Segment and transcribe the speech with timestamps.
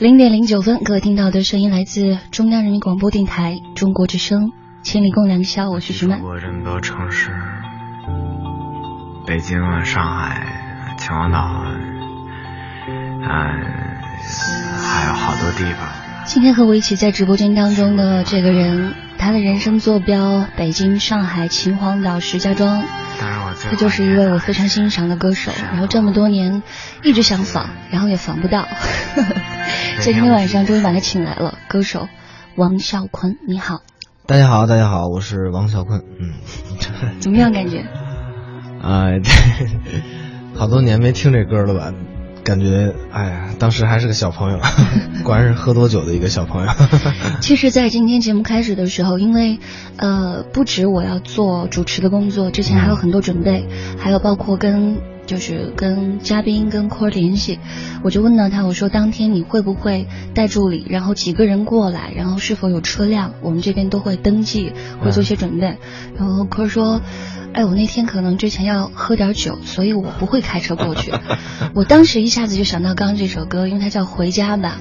[0.00, 4.50] 零点零九分，各位听到的声音来自中央人民广播电台中国之声，
[4.82, 6.20] 千里共良宵，我是徐曼。
[6.20, 7.30] 去过这么多城市，
[9.26, 11.66] 北京啊、上海、秦皇岛啊，
[12.88, 13.28] 嗯、
[14.78, 15.86] 还有好多地方。
[16.24, 22.82] 今天和我一起在直播间当中的这个人，他的人生坐标北京、上海、秦皇岛、石家庄，
[23.20, 25.52] 当然我最他就是一位我非常欣赏的歌手。
[25.70, 26.62] 然后这么多年
[27.02, 28.66] 一直想访，然后也访不到，
[30.00, 31.58] 今天晚上终于把他请来了。
[31.68, 32.08] 歌手
[32.56, 33.80] 王啸坤，你好，
[34.26, 36.02] 大家好，大家好，我是王啸坤。
[36.18, 36.32] 嗯，
[37.20, 37.84] 怎么样感觉？
[38.82, 39.10] 啊、
[40.54, 41.92] 好多年没听这歌了吧？
[42.42, 44.58] 感觉，哎呀，当时还是个小朋友，
[45.22, 46.72] 果然是喝多酒的一个小朋友。
[47.40, 49.58] 其实，在今天节目开始的时候，因为
[49.96, 53.68] 呃，不止我要做主持的工作，之前还有很多准备，
[53.98, 54.96] 还有包括跟
[55.30, 57.60] 就是跟嘉宾跟 core 联系，
[58.02, 65.78] 我就问到他，我说当天你会不会带助理，然后几个人过来，然后是否有车辆，我们这边都会登记，会做些准备。
[66.16, 67.00] 然后 core 说。
[67.52, 71.12] 哎，我那天可能之前要喝点酒，所以我不会开车过去。
[71.74, 74.78] 我当时一下子就想到刚刚这首歌，因为它叫《回家吧》，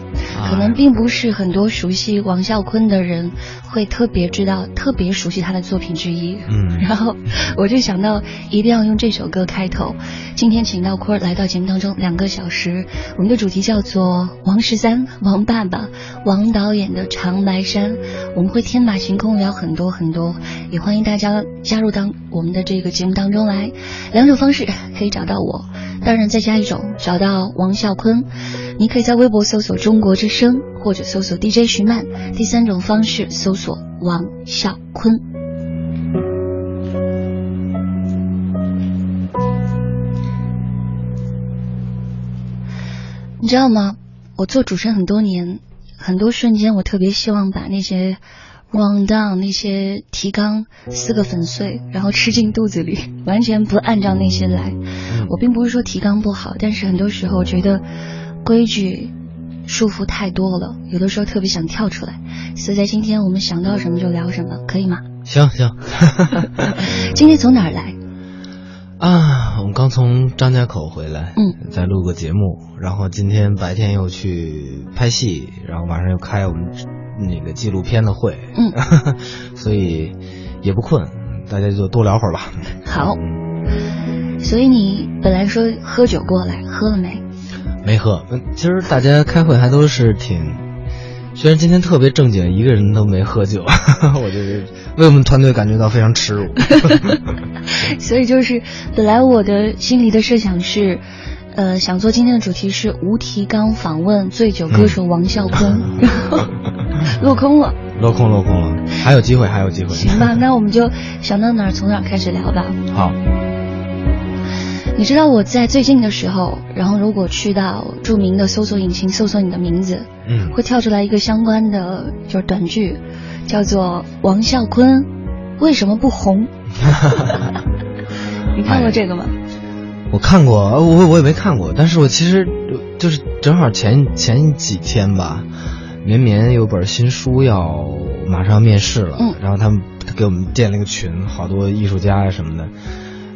[0.49, 3.31] 可能并不是很多熟悉王啸坤的人
[3.69, 6.37] 会特别知道、特别熟悉他的作品之一。
[6.47, 7.15] 嗯 然后
[7.57, 9.95] 我就想到一定要用这首歌开头。
[10.35, 12.85] 今天请到坤儿来到节目当中两个小时，
[13.17, 15.89] 我们的主题叫做王十三、王爸爸、
[16.25, 17.97] 王导演的长白山。
[18.35, 20.35] 我们会天马行空聊很多很多，
[20.71, 23.71] 也欢迎大家加入当我们的这个节目当中来。
[24.13, 25.65] 两种方式可以找到我，
[26.05, 28.25] 当然再加一种找到王啸坤。
[28.77, 32.05] 你可以在微博搜索“中国之声”或者搜索 DJ 徐曼。
[32.33, 35.19] 第三种方式搜索王啸坤。
[43.41, 43.95] 你知道吗？
[44.35, 45.59] 我做主持人很多年，
[45.97, 48.17] 很多瞬间我特别希望把那些
[48.71, 54.73] round down 那些提纲撕个粉碎，然后吃进肚子里， 完全不按照那些来。
[55.29, 57.81] 我并不是说提纲不好，但是很多时候我觉得
[58.45, 59.11] 规矩
[59.67, 62.19] 束缚太多了，有的时候特别想跳出来。
[62.55, 64.99] 所以在今天我们想到什么就聊什么，可以吗？
[65.23, 65.69] 行行
[67.15, 67.95] 今天从哪儿来？
[68.97, 76.73] 啊，我们刚从张家口回来，嗯，再录个节目，然后今天白天又去拍戏，然后晚上又开我们
[77.19, 78.73] 那个纪录片的会，嗯，
[79.55, 80.13] 所以
[80.61, 81.07] 也不困，
[81.49, 82.51] 大家就多聊会儿吧。
[82.85, 83.15] 好，
[84.39, 87.21] 所以你本来说喝酒过来，喝了没？
[87.85, 88.25] 没喝。
[88.31, 90.55] 嗯，其实大家开会还都是挺，
[91.33, 93.63] 虽然今天特别正经，一个人都没喝酒，
[94.21, 94.65] 我就是
[94.97, 96.53] 为我们团队感觉到非常耻辱。
[97.99, 98.61] 所以就是，
[98.95, 100.99] 本来我的心里的设想是，
[101.55, 106.37] 呃，想做今天的主题是无提纲访问醉酒歌手王啸坤，然后
[107.21, 107.73] 落空了。
[107.99, 109.93] 落空落空了，还有机会，还有机会。
[109.95, 110.89] 行吧，那我们就
[111.21, 112.65] 想到哪儿从哪儿开始聊吧。
[112.93, 113.11] 好。
[114.97, 122.97] 你知道我在最近的时候，然后如果去到著名的搜索引擎搜索你的名字，嗯，会跳出来一个相关的就是短剧，
[123.47, 125.05] 叫做王啸坤
[125.59, 126.47] 为什么不红？
[128.57, 129.23] 你看过这个吗？
[130.11, 132.47] 我看过，我我也没看过，但是我其实
[132.97, 135.43] 就是正好前前几天吧，
[136.05, 137.87] 绵绵有本新书要
[138.27, 139.81] 马上要面试了，嗯，然后他们
[140.15, 142.67] 给我们建了一个群，好多艺术家呀什么的，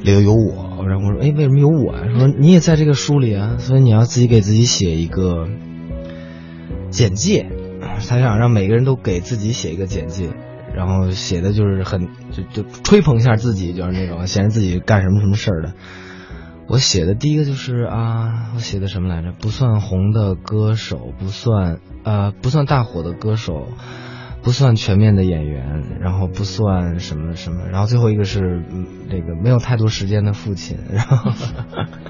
[0.01, 2.01] 里头有我，然后我说，哎，为什么有我呀？
[2.17, 5.47] 说你也在这个书里啊，所以你要自己给自己写一个
[6.89, 7.49] 简介，
[7.81, 10.29] 他想让每个人都给自己写一个简介。
[10.75, 15.73] 然后写的就是很就就吹捧一下自己，就是那种显示自己干什么什么事儿的。
[16.67, 19.31] 我写的第一个就是啊，我写的什么来着？
[19.33, 23.67] 不算红的歌手，不算呃不算大火的歌手，
[24.41, 28.63] 不算全面的演员，然后不算什么什么，然后最后一个是
[29.09, 31.31] 那个没有太多时间的父亲，然后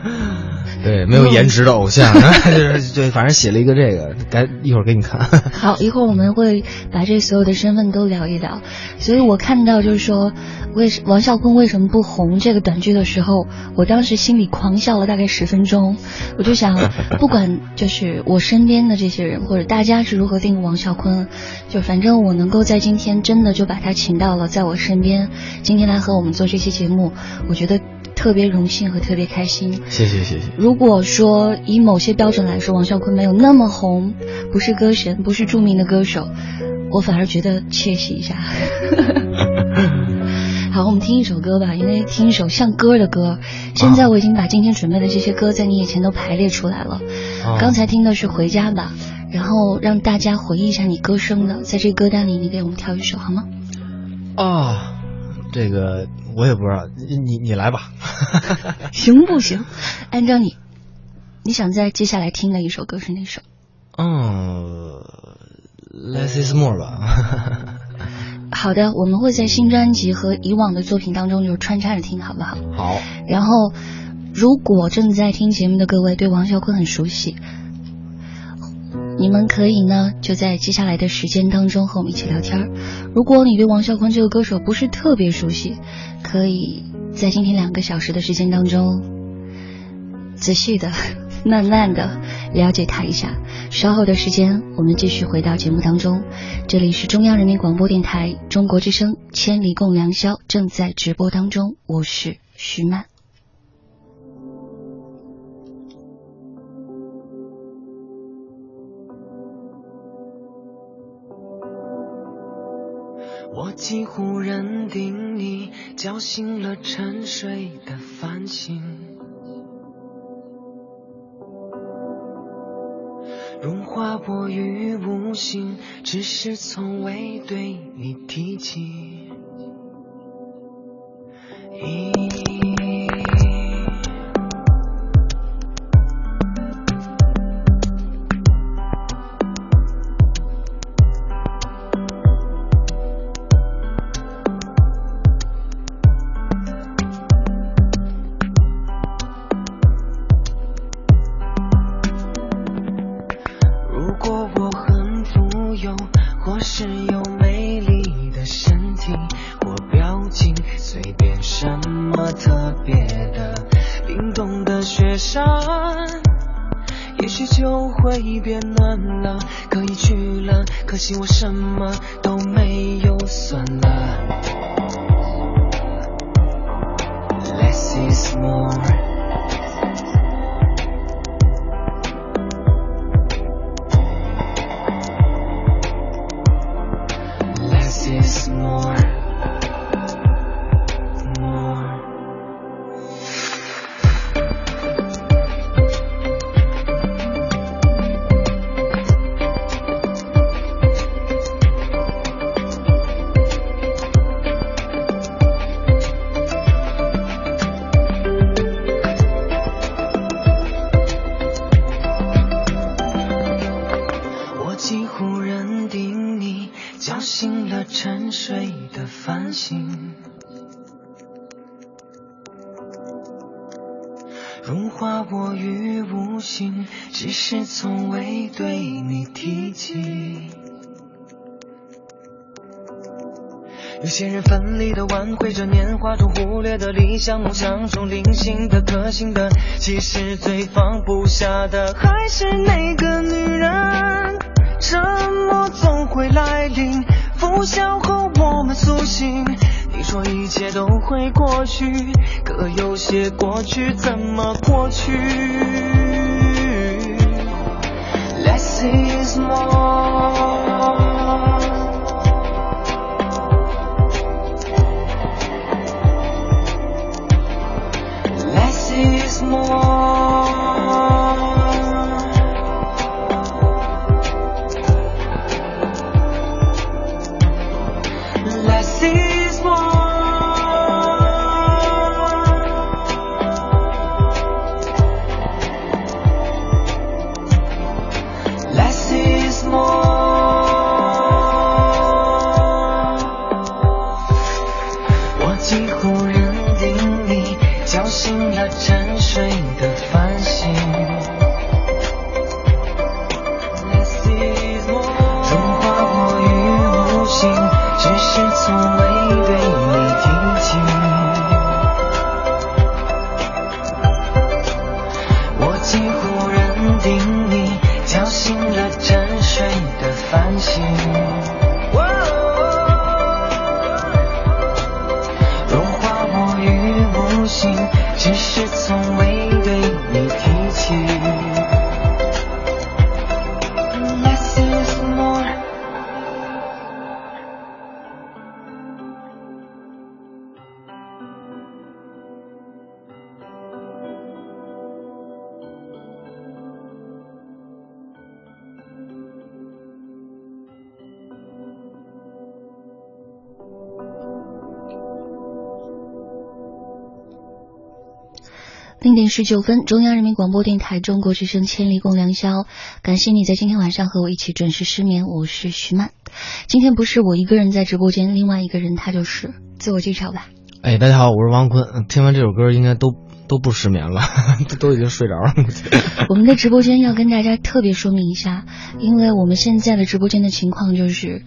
[0.84, 5.22] 对没有颜值的偶像， 就是对，反正写了一个这个，该一会儿给你看。
[5.54, 8.62] 好，一会儿我们会把这所有的身份都聊一聊。
[9.00, 10.34] 所以我看到就是说，
[10.74, 15.96] 为王啸坤为什么不红这个短剧的时候，我当时心里狂笑了大概十分钟。
[16.38, 16.78] 我就想，
[17.18, 21.30] 不管就是我身边的这些人或者大家是如何定义王啸坤，
[21.70, 25.30] 就反正我能够在今天真的就把他请到了在我身边，
[25.62, 27.14] 今天来和我们做这期节目，
[27.48, 27.80] 我觉得。
[28.24, 30.46] 特别荣幸和特别开心，谢谢谢谢。
[30.56, 34.14] 如果说以某些标准来说，王啸坤没有那么红，
[34.54, 36.30] 不是歌神，不是著名的歌手，
[36.90, 38.38] 我反而觉得窃喜一下。
[40.72, 43.40] 好，我们听一首歌吧，因为听一首像歌的歌。
[43.76, 47.02] 现在我已经把今天准备的这些歌在你眼前都排列出来了。
[47.46, 48.94] 哦、刚才听的是《回家吧》，
[49.36, 53.44] 然后让大家回忆一下你歌声的，在这歌单里，你给我们挑一首好吗？
[54.36, 54.94] 啊，
[55.54, 57.92] 这个我也不知道，你你来吧。
[58.92, 59.64] 行不行？
[60.10, 60.58] 按照你，
[61.44, 63.42] 你想在接下来听的一首歌是哪首？
[63.98, 65.04] 嗯
[65.94, 67.78] ，Less is more 吧。
[68.52, 72.58] 好的，我们会在新专辑和以往的作品当中就是穿插着听，好不好？
[72.76, 72.98] 好。
[73.28, 73.72] 然后，
[74.34, 77.36] 如果正在听节目的各位对王啸坤很熟悉。
[79.18, 82.70] 你们可以呢，就在接下来的时间当中和我们一起聊天
[83.14, 85.78] 如果你对王啸坤这个歌手不是特别熟悉，
[86.24, 86.84] 可以
[87.14, 89.02] 在今天两个小时的时间当中，
[90.36, 90.92] 仔细的、
[91.46, 92.20] 慢慢的
[92.54, 93.38] 了解他一下。
[93.70, 96.24] 稍后的时间，我们继续回到节目当中。
[96.68, 101.76] 这里是中央人民广播电台中国之声《千里共良宵》，正在直播当中。
[101.86, 103.13] 我是徐曼。
[113.76, 118.82] 几乎认定你叫醒了沉睡的繁星，
[123.62, 129.30] 融化我于无形，只是从未对你提起。
[131.74, 132.14] 一
[167.56, 169.40] 就会变暖了。
[169.70, 174.42] 可以去了，可惜我什么都没有，算了。
[178.10, 178.93] Is more.
[234.14, 239.50] 些人奋力的挽回着年华中忽略的理想，梦想中零星的可信的，
[239.80, 244.38] 其实最放不下的还是那个女人。
[244.80, 245.02] 沉
[245.50, 247.04] 默总会来临，
[247.38, 249.44] 拂晓后我们苏醒。
[249.98, 251.92] 你说一切都会过去，
[252.46, 255.12] 可有些过去怎么过去
[258.46, 260.73] ？Less is more。
[269.44, 269.83] more.
[308.66, 309.02] 从未
[309.46, 310.26] 对你提
[310.62, 310.78] 起
[315.60, 317.12] 我几乎认定
[317.50, 319.68] 你叫醒了沉睡
[320.00, 320.82] 的繁星
[359.04, 362.60] 零点十九分，中央人民广播电台中国之声《千里共良宵》，
[363.02, 365.26] 感谢你在今天晚上和我一起准时失眠。
[365.26, 366.12] 我是徐曼，
[366.68, 370.48] 今天不是我一个人在直播间，另外一个人他就是自我介绍吧。
[370.82, 372.06] 哎，大家好，我是王坤。
[372.08, 373.10] 听完这首歌，应该都
[373.50, 374.22] 都不失眠了，
[374.80, 375.54] 都已经睡着了。
[376.30, 378.64] 我们的直播间要跟大家特别说明一下，
[379.00, 381.44] 因为我们现在的直播间的情况就是。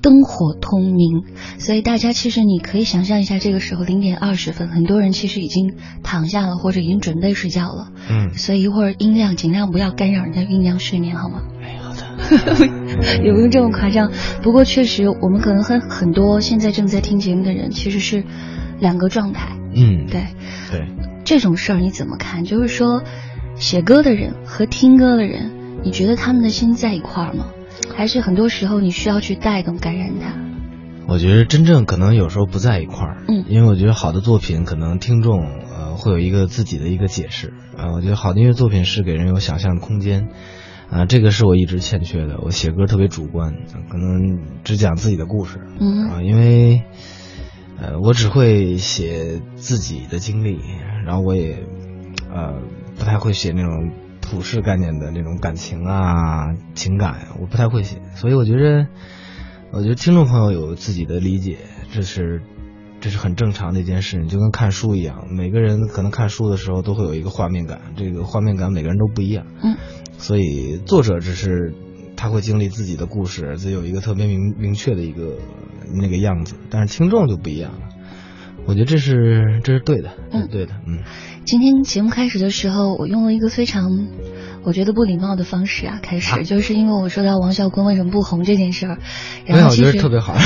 [0.00, 1.24] 灯火通明，
[1.58, 7.88] 所以大家其实你可以想象一下，这个时候零点二十分，很多人其实已经躺下了，或者已经准备睡觉了。
[8.08, 11.42] 嗯，所以一会儿音量尽量不要干扰人家酝酿睡眠，好吗？
[11.62, 12.06] 哎，好的。
[13.24, 14.12] 有没有这么夸张？
[14.42, 18.24] 不过确实，我们可能很很多现在正在听节目的人其实是
[18.80, 19.56] 两个状态。
[19.74, 20.26] 嗯，对
[20.70, 20.86] 对。
[21.24, 22.44] 这种事儿你怎么看？
[22.44, 23.02] 就是说，
[23.56, 25.50] 写歌的人和听歌的人，
[25.84, 27.46] 你觉得他们的心在一块儿吗？
[27.94, 30.34] 还是很多时候你需要去带动感染他。
[31.06, 35.40] 我觉得真正可能有时候不在一块儿，嗯，因为我觉得好的作品可能听众
[35.74, 37.92] 呃会有一个自己的一个解释啊。
[37.94, 40.28] 我觉得好的音乐作品是给人有想象的空间
[40.90, 42.38] 啊，这个是我一直欠缺的。
[42.42, 43.54] 我写歌特别主观，
[43.88, 46.82] 可能只讲自己的故事，嗯啊，因为
[47.80, 50.60] 呃我只会写自己的经历，
[51.06, 51.64] 然后我也
[52.30, 52.60] 呃
[52.98, 53.92] 不太会写那种。
[54.30, 58.86] 普世概念的那种感情啊、情感，我不太会写，所以我觉得，
[59.70, 61.56] 我觉得听众朋友有自己的理解，
[61.92, 62.42] 这是
[63.00, 64.18] 这是很正常的一件事。
[64.18, 69.46] 你就跟看书一样，每个人可能看书的时候都会有一个画面感，这个画面感每个人都不一样。
[69.62, 69.76] 嗯，
[70.18, 71.72] 所以作者只是
[72.14, 75.38] 他会经历自己的故事，自己有一个特别明明确的一个
[75.94, 77.87] 那个样子，但是听众就不一样了。
[78.68, 80.98] 我觉得这是这是对的，嗯，对的，嗯。
[81.46, 84.06] 今天节目开始的时候，我用了一个非常
[84.62, 88.98] 我觉得不礼貌的方式啊，开始就是因为我说到王啸坤为什么不红这件事儿，
[89.46, 90.36] 然后其实特别好，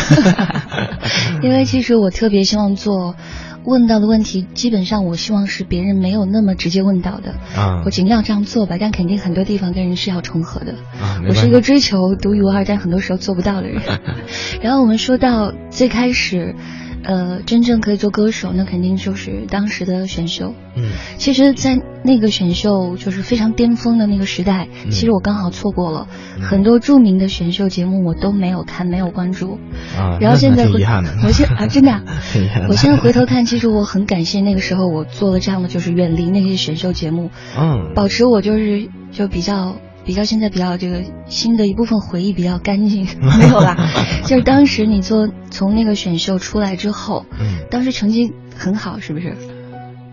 [1.43, 3.17] 因为其实我特别希望做
[3.65, 13.83] 问到的问题，基本上我希望是别人没有那么直接问到的啊，我尽量这样做吧，但肯定很多地方跟人是要重合的啊，我是一个追求独一无二，但很多时候做不到的人。
[14.63, 16.55] 然后我们说到最开始。
[17.05, 20.55] 呃，真正可以做歌手，那肯定就是当时的选秀。
[20.75, 26.09] 嗯，其实，在那个选秀就是非常巅峰的那个时代，其实我刚好错过了
[26.41, 29.59] 很多著名的选秀节目，我都没有看，没有关注。
[29.99, 30.67] 啊，然后现在。
[30.67, 32.03] 我现 啊，真的，
[32.69, 39.77] 我现在回头看，其实我很感谢那个时候我做了这样的，就是远离那些选秀节目，嗯，保持我就是就比较。
[40.05, 43.07] 比较现在比较这个新的一部分回忆比较干净，
[43.39, 43.77] 没有啦。
[44.25, 49.37] 就是当时你做从那个选秀出来之后，嗯，当时成绩很好，是不是？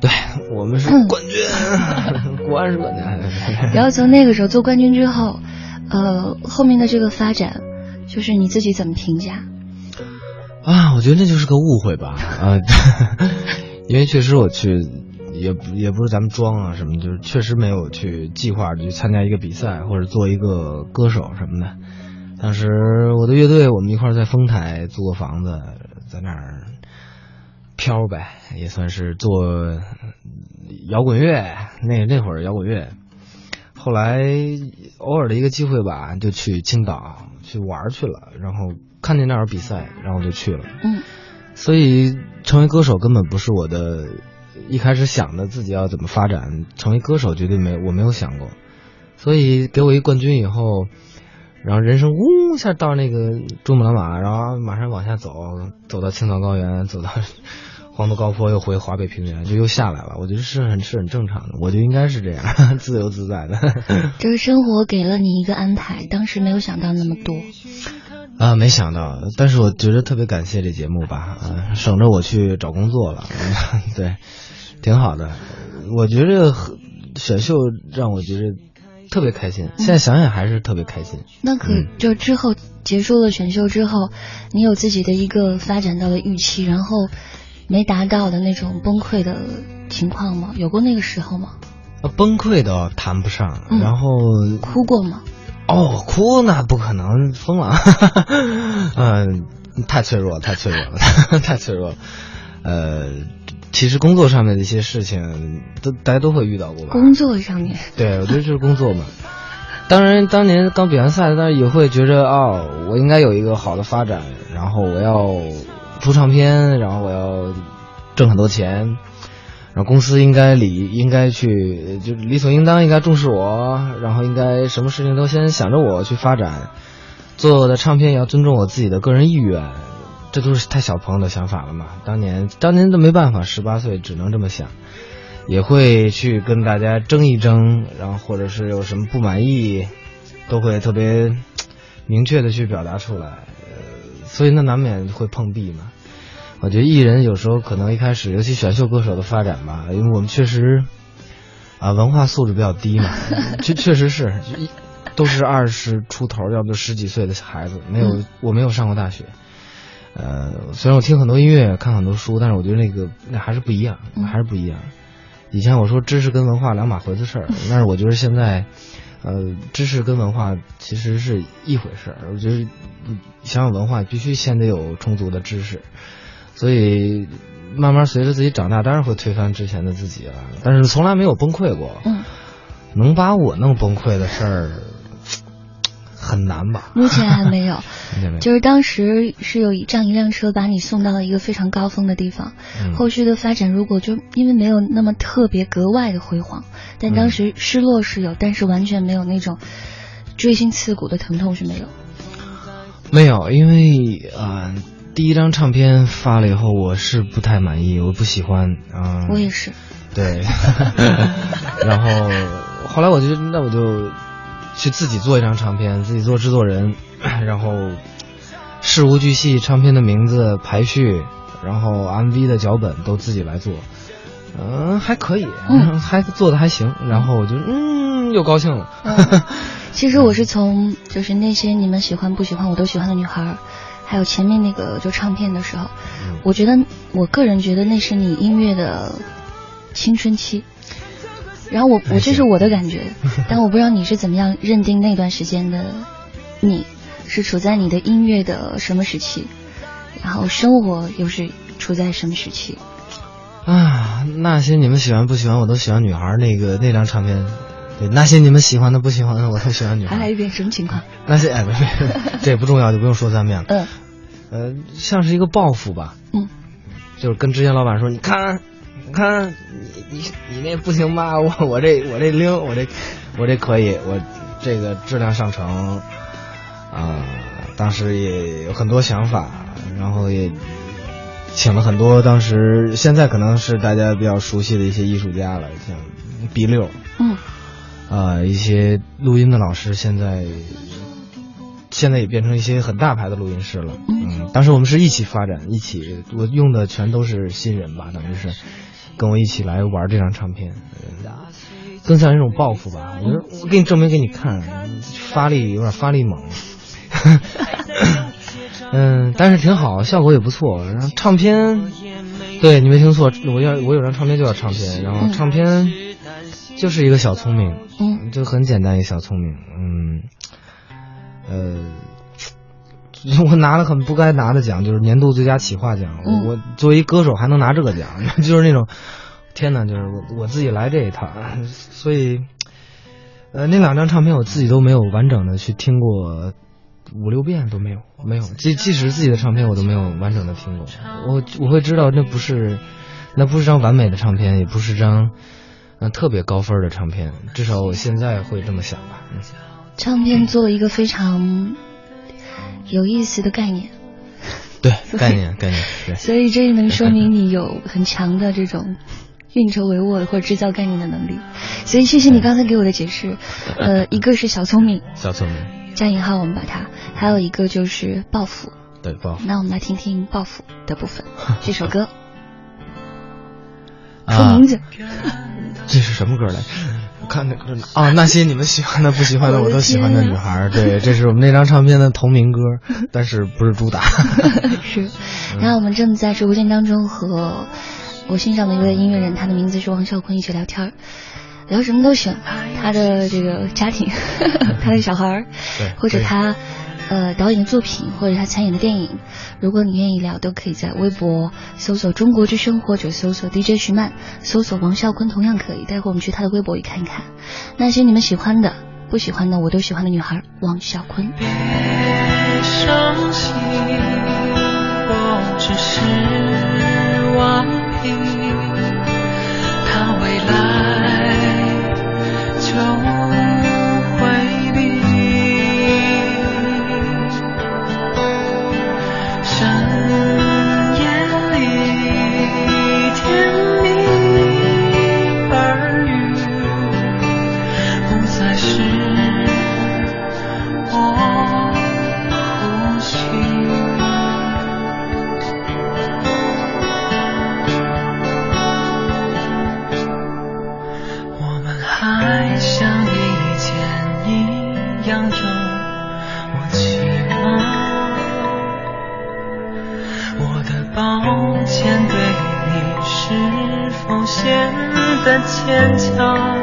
[0.02, 0.10] 对，
[0.56, 3.04] 我们是冠军， 国安是冠军。
[3.74, 5.40] 然后从那个时候做冠军之后，
[5.90, 7.62] 呃，后面的这个发展，
[8.08, 9.44] 就是你自己怎么评价？
[10.64, 12.58] 啊，我觉得那就是个误会吧，啊，
[13.90, 14.88] 因为确实我去。
[15.40, 21.78] 也也不是咱们装啊什么，就是确实没有去计划去参加一个比赛或者做一个歌手什么的。
[22.42, 25.62] 当时我的乐队我们一块在丰台租个房子，
[26.08, 26.68] 在那儿
[27.76, 29.44] 飘呗，也算是做
[30.90, 31.56] 摇滚乐。
[31.84, 32.90] 那那会儿摇滚乐，
[33.76, 34.22] 后来
[35.00, 40.64] 偶尔的一个机会吧，就去青岛去玩去了，然后看见那儿比赛，然后就去了。
[40.84, 41.02] 嗯，
[41.56, 44.08] 所以成为歌手根本不是我的。
[44.68, 48.50] 一开始想的自己要怎么发展成为歌手，绝对没我没有想过，
[49.18, 50.88] 所以给我一冠军以后，
[51.64, 55.32] 然后人生呜一下到那个珠穆朗玛，然后马上往下走，
[55.88, 57.10] 走到青藏高原，走到
[57.94, 60.16] 黄土高坡，又回华北平原，就又下来了。
[60.20, 62.44] 我觉得是很是很正常的，我就应该是这样
[62.80, 63.60] 自由自在的。
[64.20, 67.36] 这个生活给了你一个安排，当时没有想到那么多。
[68.38, 73.26] 啊，没想到，但是我觉得特别感谢这节目吧，啊，省着我去找工作了，
[73.98, 74.16] 对。
[74.82, 75.32] 挺好的，
[75.98, 76.54] 我觉得
[77.16, 77.56] 选秀
[77.92, 78.42] 让我觉得
[79.12, 79.70] 特别开心。
[79.78, 81.20] 现在想想还是特别开心。
[81.42, 84.10] 那可就之后结束了选秀之后，
[84.52, 87.10] 你有自己的一个发展到的预期，然后
[87.68, 89.38] 没达到的那种崩溃的
[89.90, 90.52] 情况吗？
[90.56, 91.50] 有过那个时候吗？
[92.16, 94.08] 崩溃倒谈不上，然后
[94.62, 95.22] 哭过吗？
[95.68, 97.76] 哦，哭那不可能，疯了。
[98.96, 99.46] 嗯，
[99.88, 100.98] 太脆弱，太脆弱了，
[101.40, 101.96] 太脆弱了。
[102.64, 103.10] 呃。
[103.72, 106.92] 其实工作上面的一些事情，都大家都会遇到过吧？
[106.92, 109.06] 工作上面，对，我觉得就是工作嘛。
[109.88, 114.22] 当然，当年刚比完赛，但是也会觉着哦，我应该有一个好的发展，
[114.54, 115.26] 然后我要
[116.00, 117.54] 出唱片，然后我要
[118.16, 118.98] 挣很多钱，
[119.74, 126.70] 然后公司应该理应该去就理所应当应该重视我，然后应该什么事情都先想着我去发展，
[127.38, 129.64] 做的唱片也要尊重我自己的个人意愿。
[130.32, 131.88] 这都是太小朋友的想法了嘛？
[132.06, 134.68] 当年，当年都没办法，十八岁只能这么想。
[135.48, 139.88] 也会去跟大家争一争，然后或者是有什么不满意，
[140.48, 141.36] 都会特别
[142.06, 143.26] 明确的去表达出来。
[143.28, 145.92] 呃，所以那难免会碰壁嘛。
[146.60, 150.84] 我觉得艺人有时候可能一开始，尤其选秀歌手的发展吧，因为我们确实
[151.80, 153.10] 啊文化素质比较低嘛，
[153.64, 154.70] 确确实是一
[155.16, 159.26] 都是二十出头，要不就十几岁的孩子，没有我没有上过大学。
[160.16, 164.80] 呃，虽然我听很多音乐，看很多书，但是我觉得那个那还是不一样，还是不一样。
[165.52, 168.66] 以前我说知识跟文化两码回事事儿，但是我觉得现在，
[169.24, 172.18] 呃，知识跟文化其实是一回事儿。
[172.32, 172.68] 我觉得
[173.44, 175.82] 想有文化，必须先得有充足的知识。
[176.56, 177.28] 所以
[177.76, 182.02] 慢慢随着自己长大，当然会推翻之前的自己了，但是从来没有崩溃过。
[182.06, 182.24] 嗯，
[182.94, 184.72] 能把我弄崩溃的事儿
[186.30, 186.92] 很难吧？
[186.94, 187.80] 目前还没有。
[188.40, 196.64] 就是当时是有一这样一辆车把你送到了一个非常高峰的地方，嗯后续的发展如果就因为没有那么特别格外的辉煌，
[197.00, 199.58] 但当时失落是有，但是完全没有那种
[200.38, 201.86] 锥心刺骨的疼痛是没有。
[203.12, 204.76] 没有，因为呃，
[205.16, 208.78] 第一张唱片发了以后，我是不太满意，我不喜欢。
[208.94, 209.72] 嗯、我也是。
[210.14, 210.42] 对，
[211.86, 212.10] 然后
[212.88, 214.12] 后来我就那我就
[214.80, 216.96] 去自己做一张唱片，自己做制作人，
[217.46, 217.74] 然后
[218.82, 221.22] 事无巨细，唱片的名字、排序，
[221.66, 223.74] 然后 MV 的脚本都自己来做，
[224.58, 226.00] 嗯、还可以，嗯。
[226.00, 229.42] 还做的还行，然后我就嗯又高兴了，嗯。
[229.92, 233.58] 其实我是从就是那些你们喜欢不喜欢我都喜欢的女孩，
[234.06, 235.90] 还有前面那个就唱片的时候，
[236.26, 236.40] 嗯。
[236.44, 236.80] 我觉得
[237.12, 239.14] 我个人觉得那是你音乐的
[239.94, 240.64] 青春期。
[241.72, 243.04] 然后我我这是我的感觉，
[243.50, 245.86] 但我不知道你是怎么样认定那段时间的
[246.62, 246.86] 你
[247.28, 249.48] 是处在你的音乐的什么时期，
[250.24, 252.78] 然后生活又是处在什么时期？
[253.66, 257.46] 啊，那些你们喜欢不喜欢我都喜欢女孩那个那张唱片，
[258.00, 260.16] 对，那些你们喜欢的不喜欢的我都喜欢女孩。
[260.16, 261.02] 还来一遍什么情况？
[261.28, 261.86] 那些哎，不是，
[262.42, 263.66] 这也不重要，就不用说三遍了。
[263.68, 263.88] 嗯
[264.52, 266.50] 呃，像是一个报复吧，嗯，
[267.20, 268.62] 就是跟之前老板说，你看，
[269.06, 269.54] 你看，
[270.12, 270.24] 你你
[270.56, 271.40] 你那不行吧？
[271.42, 272.88] 我我这我这拎，我这
[273.38, 274.20] 我这可以，我
[274.62, 276.02] 这个质量上乘，
[276.92, 277.26] 啊、
[277.78, 279.48] 当时也有很多想法，
[279.98, 280.52] 然后也
[281.54, 285.98] 请了很多当时现在可能是大家比较熟悉的一些艺术家了，像
[286.54, 287.38] B 六，嗯
[288.10, 290.46] 啊，一些录音的老师现在
[291.92, 293.94] 现在也变成一些很大牌的录音师了。
[294.08, 298.54] 嗯，当时我们是一起发展，一起我用的全都是新人吧，等于是
[299.20, 301.32] 跟我一起来玩这张唱片，呃
[302.06, 303.18] 更像一种报复吧。
[303.20, 304.62] 我觉得我给你证明给你看，
[305.04, 306.42] 发力有点发力猛。
[308.92, 310.84] 嗯，但是挺好，效果也不错。
[310.86, 311.92] 然后唱片，
[312.62, 315.92] 对你没听错，我要我有张唱片就叫唱片，然后嗯唱片
[316.78, 320.24] 就是一个小聪明，嗯就很简单一个小聪明，嗯，
[321.48, 321.76] 呃，
[323.50, 326.20] 我拿了很不该拿的奖，就是年度最佳企划奖。
[326.26, 328.08] 嗯我我作为一歌手还能拿这个奖，
[328.42, 328.88] 就是那种，
[329.54, 332.40] 天哪，就是我我自己来这一趟，所以，
[333.54, 336.54] 呃，那两张唱片我自己都没有完整的去听过。
[337.12, 340.86] 五六遍都没有，没有，即即使自己的唱片我都没有完整的听过，
[341.28, 342.78] 我我会知道那不是，
[343.36, 345.32] 那不是张完美的唱片，也不是张，
[346.00, 349.22] 嗯、特别高分的唱片，至少我现在会这么想吧。
[349.34, 349.40] 嗯，
[349.98, 351.76] 唱片做了一个非常
[352.90, 353.90] 有意思的概念，
[354.82, 358.96] 对， 概念概念，对，所以这也能说明你有很强的这种
[359.54, 361.40] 运筹帷幄或者制造概念的能力。
[361.86, 363.38] 所以谢谢你刚才给我的解释，
[363.78, 368.72] 呃，一个是小聪明，小聪明，加引号我们把它，还有一个就是报复。
[369.02, 369.46] 对，报复。
[369.46, 371.26] 那我们来听听报复的部分，
[371.62, 372.10] 这首歌
[374.28, 374.80] 说啊名，字，
[375.88, 376.60] 这是什么歌来？
[377.30, 380.68] 我看那个啊，那些你们喜欢的、不喜欢的，我都喜欢的女孩。
[380.74, 382.60] 对，这是我们那张唱片的同名歌，
[383.14, 384.02] 但是不是主打。
[384.82, 385.08] 是。
[385.62, 387.68] 然后我们正在直播间当中和
[388.28, 390.94] 我欣赏的一位音乐人，他的名字是王啸坤，一起聊天儿，
[391.68, 392.36] 聊什么都行，
[392.82, 394.10] 他的这个家庭，
[394.82, 395.46] 他的小孩儿，
[396.00, 396.56] 或者他
[397.10, 399.20] 呃导演的作品，或者他参演的电影，
[399.60, 405.86] 如果你愿意聊，都可以在微博搜索“中国之声”或者搜索 DJ 徐曼，搜索王啸坤同样可以。
[405.86, 407.24] 待会我们去他的微博里看一看，
[407.78, 408.74] 那些你们喜欢的、
[409.10, 411.34] 不喜欢的，我都喜欢的女孩王啸坤。
[411.38, 411.48] 别
[412.62, 413.56] 伤心，
[415.10, 416.00] 我只是
[417.36, 417.66] 顽
[418.02, 418.10] 皮，
[419.88, 420.54] 他未来
[422.60, 422.70] 就
[464.50, 466.60] 变得坚强。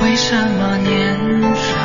[0.00, 1.83] 为什么年少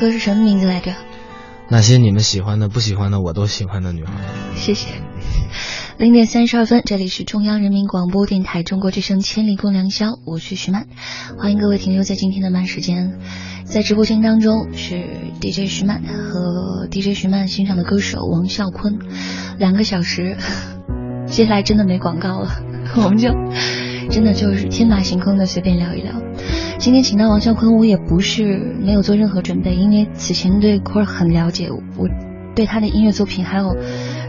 [0.00, 0.94] 歌是什么名字来着？
[1.68, 4.12] 那些你们喜欢的、不喜欢的，我都喜欢的女孩。
[4.56, 4.88] 谢谢。
[5.98, 10.86] 零点三十二分，这里是中央人民广播电台中国之声《千里共良宵》，我是徐曼，
[11.36, 13.18] 欢迎各位停留在今天的慢时间。
[13.64, 15.04] 在直播间当中是
[15.38, 18.98] DJ 徐曼和 DJ 徐曼欣赏的歌手王啸坤，
[19.58, 20.38] 两个小时，
[21.26, 22.50] 接下来真的没广告了，
[22.96, 23.28] 我们就
[24.10, 26.14] 真的就是天马行空的随便聊一聊。
[26.80, 32.08] 今天请到王啸坤，我也不是没有做任何准备，因为此前对坤儿很了解，我
[32.56, 33.76] 对他的音乐作品还有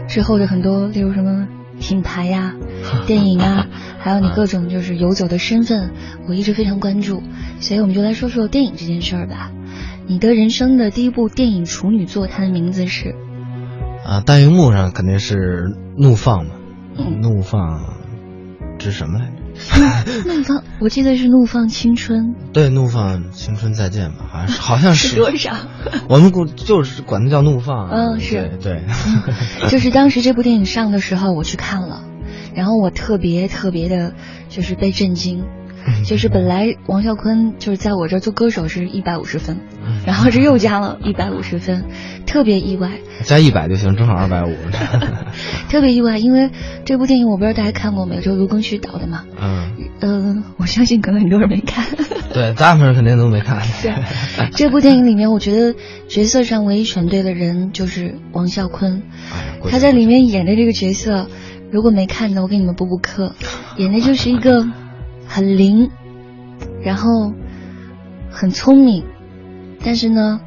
[0.06, 1.48] 之后的很多，例如什么
[1.80, 2.54] 品牌呀、
[3.08, 3.66] 电影啊，
[3.98, 5.92] 还有你各种就是游走的身份，
[6.28, 7.22] 我一直非常关注，
[7.58, 9.50] 所以我们就来说说电影这件事儿吧。
[10.06, 13.14] 你的人生的第一部电影处女作，它的名字是
[14.04, 16.50] 啊，大荧幕上肯定是怒放嘛，
[16.98, 17.80] 嗯怒放，
[18.78, 20.34] 这是什么来着？
[20.34, 25.16] 怒放，我记得是怒放青春，对，怒放青春再见吧， 好像是，好像是。
[25.16, 25.54] 多少？
[26.08, 27.88] 我们管就是管它叫怒放。
[27.88, 29.68] 嗯是对对。
[29.70, 32.02] 就是当时这部电影上的时候，我去看了，
[32.54, 34.14] 然后我特别特别的，
[34.48, 35.44] 就是被震惊。
[36.04, 39.58] 就是本来王啸坤就是在我这儿做歌手是一百五十分，
[40.06, 41.84] 然后这又加了一百五十分，
[42.26, 42.90] 特别意外，
[43.24, 44.54] 加一百就行，正好二百五。
[45.68, 46.50] 特别意外，因为
[46.84, 49.24] 这部电影我不知道大家看过没有，就卢庚戌导的嘛。
[49.40, 51.84] 嗯，嗯、我相信可能很多人没看。
[52.32, 53.62] 对，大部分人肯定都没看。
[53.82, 53.92] 对，
[54.52, 55.74] 这部电影里面，我觉得
[56.08, 61.28] 角色上唯一选对的人就是王啸坤，哎他在里面演的这个角色，
[61.70, 63.34] 如果没看的，我给你们补补课，
[63.76, 64.66] 演的就是一个
[65.26, 65.90] 很灵，
[66.84, 67.32] 然后
[68.30, 69.04] 很聪明，
[69.84, 70.40] 但是呢，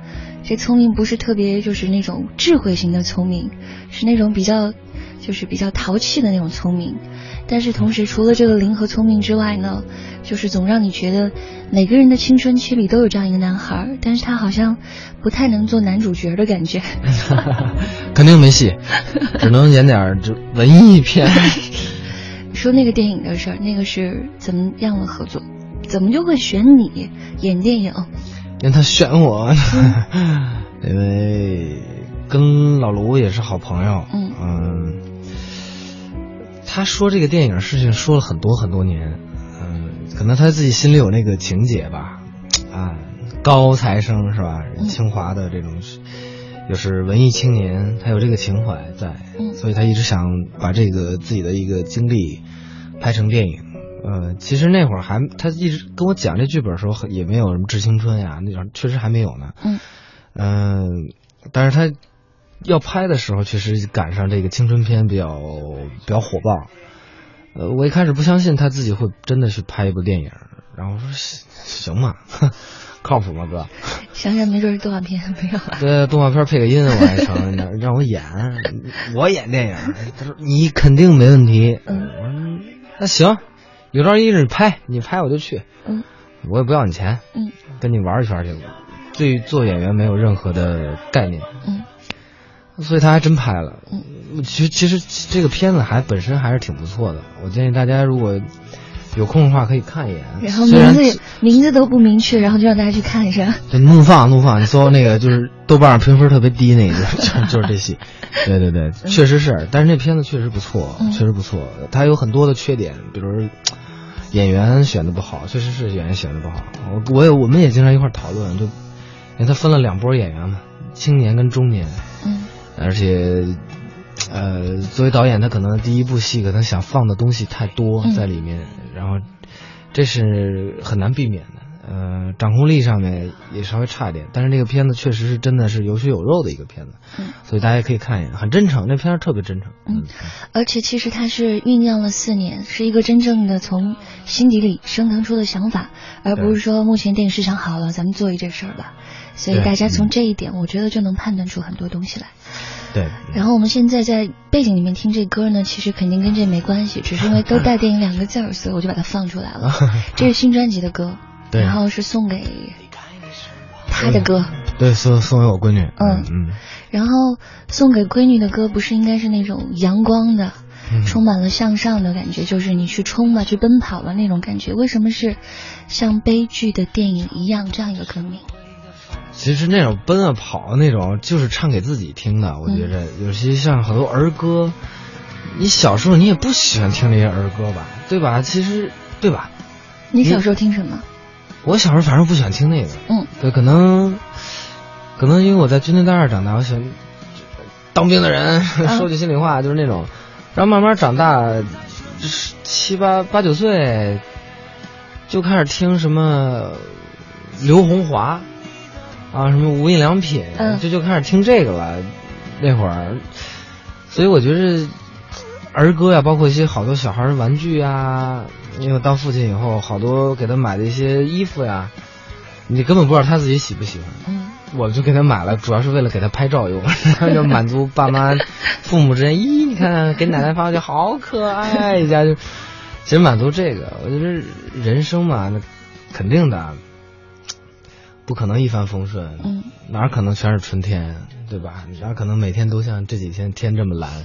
[0.44, 3.52] 这聪明不是特别就是那种智慧型的聪明，
[3.90, 4.74] 是那种比较
[5.22, 6.96] 就是比较淘气的那种聪明。
[7.48, 9.84] 但是同时，除了这个灵和聪明之外呢，
[10.24, 11.32] 就是总让你觉得
[11.72, 14.78] 每个人的青春期里都有这样一个男孩，但是他好像
[15.22, 16.82] 不太能做男主角的感觉。
[18.16, 18.76] 肯定没戏，
[19.38, 21.28] 只能演点儿这文艺片。
[22.66, 25.40] 说那个电影的事儿，那个是怎么样的合作？
[25.88, 27.94] 怎么就会选你演电影？
[28.60, 29.54] 因为他选我，
[30.84, 31.84] 因为
[32.28, 34.04] 跟老卢也是好朋友。
[34.12, 34.94] 嗯嗯，
[36.66, 39.20] 他说这个电影事情说了很多很多年，
[39.62, 42.20] 嗯，可能他自己心里有那个情节吧，
[42.74, 42.96] 啊，
[43.44, 44.64] 高材生是吧？
[44.76, 45.82] 嗯清华的这种
[46.70, 50.26] 又是文艺青年，他有这个情怀在，嗯所以他一直想
[50.60, 52.42] 把这个自己的一个经历
[53.00, 53.64] 拍成电影。
[54.04, 59.54] 呃，其实那会儿还他一直跟我讲这剧本的时候，也没有什么致青春呀，那种确实还没有呢。
[59.64, 59.80] 嗯
[60.34, 60.90] 嗯、
[61.52, 61.96] 但是他
[62.64, 65.40] 要拍的时候，确实赶上这个青春片比较
[66.06, 66.68] 比较火爆。
[67.56, 70.32] 呃，我一开始不相信他自己会真的去拍一部电影，
[70.78, 72.16] 然后我说行行吗？
[73.06, 73.68] 靠谱吗，哥？
[74.14, 75.78] 想想没准是动画片，没有啊。
[75.80, 78.24] 对，动画片配个音我还成，让让我演，
[79.16, 79.76] 我演电影。
[80.18, 81.80] 他说你肯定没问题。
[81.86, 82.60] 嗯我说
[83.00, 83.38] 那行，
[83.92, 86.04] 有朝一日你拍，你拍我就去，嗯
[86.50, 88.56] 我也不要你钱，嗯跟你玩一圈去。
[89.16, 91.84] 对做演员没有任何的概念，嗯
[92.84, 93.84] 所以他还真拍了。
[93.92, 98.42] 嗯，其实其实这个片子还本身还是挺不错的，我建议大家如果
[99.16, 100.24] 有空的话可以看一眼。
[100.42, 103.56] 然后名字名字都不明确，然后就让大家去看一下。
[103.72, 107.98] 就怒放怒放，你搜那个就是豆瓣上评分特别低那个，就就是这戏。
[108.46, 111.68] 对对对，确实是，但是那片子确实不错，嗯确实不错。
[111.92, 113.48] 它有很多的缺点，比如
[114.32, 116.64] 演员选的不好，确实是演员选的不好。
[116.94, 118.72] 我我也我们也经常一块儿讨论，就因
[119.40, 120.60] 为他分了两波演员嘛，
[120.94, 121.88] 青年跟中年，
[122.26, 122.44] 嗯
[122.78, 123.46] 而且。
[124.32, 129.26] 呃，作为导演，他可能第一部戏可能想放的东西太多嗯在里面，然后
[129.94, 131.62] 这是很难避免的。
[131.88, 139.72] 呃，掌控力上面也稍微差一点，但是这个片子确实是真的是有血有肉的一个片子，嗯所以大家可以看一眼，很真诚，那片儿特别真诚。
[139.86, 140.02] 嗯，
[140.52, 145.92] 而且其实它是酝酿了四年，是一个真正的从心底里升腾出的想法，
[146.24, 148.96] 而不是说目前电影市场好了，咱们做一这事儿吧。
[149.36, 152.30] 所以大家从这一点，我觉得就能判断出很多东西来。
[152.96, 159.74] 对，然后我们现在在背景里面听这歌呢，其实肯定跟这没关系，只是因为都带电影两个字儿，所以我就把它放出来了。
[160.16, 161.18] 这是新专辑的歌，
[161.52, 162.48] 对然后是送给
[163.90, 164.46] 他的歌，
[164.80, 165.82] 对，送送给我闺女。
[166.00, 166.54] 嗯嗯
[166.90, 167.12] 然后
[167.68, 170.54] 送给闺女的歌不是应该是那种阳光的，
[170.94, 174.72] 嗯，充满了向上的感觉，就是你去冲吧，去奔跑吧那种感觉。
[174.72, 175.36] 为什么是
[175.90, 178.40] 像悲剧的电影一样这样一个歌名？
[179.36, 182.58] 其实那种奔啊跑啊那种，就是唱给自己听的。
[182.60, 184.72] 我觉着嗯有些像很多儿歌，
[185.58, 188.42] 你小时候你也不喜欢听那些儿歌吧，对吧？
[188.42, 189.50] 其实对吧？
[190.12, 191.00] 你小时候听什么？
[191.64, 194.18] 我小时候反正不喜欢听那个，嗯对，可能
[195.18, 196.84] 可能因为我在军队大院长大，我喜欢
[197.94, 198.62] 当兵的人，
[198.98, 200.06] 说句心里话，就是那种，
[200.56, 201.42] 然后慢慢长大，
[202.20, 204.20] 就是七八八九岁
[205.28, 206.72] 就开始听什么
[207.62, 208.40] 刘红华
[209.36, 211.98] 啊，什么无印良品，嗯就就开始听这个了。
[212.62, 213.18] 那会儿，
[214.10, 214.88] 所以我觉得
[215.74, 218.46] 儿歌呀，包括一些好多小孩的玩具呀，
[218.80, 221.90] 因为当父亲以后，好多给他买的一些衣服呀，
[222.68, 224.08] 你根本不知道他自己喜不喜欢。
[224.28, 224.42] 嗯
[224.76, 228.34] 我就给他买了，主要是为了给他拍照用，然 后就满足爸妈、
[228.82, 234.42] 父母之间，咦，你看给奶奶发过去，好可爱，一家就，其实满足这个，我觉得
[234.84, 235.62] 人生嘛，那
[236.12, 236.74] 肯定的，
[238.26, 241.16] 不可能一帆风顺，嗯哪可能全是春天，
[241.50, 241.86] 对吧？
[242.02, 244.24] 哪可能每天都像这几天天这么蓝，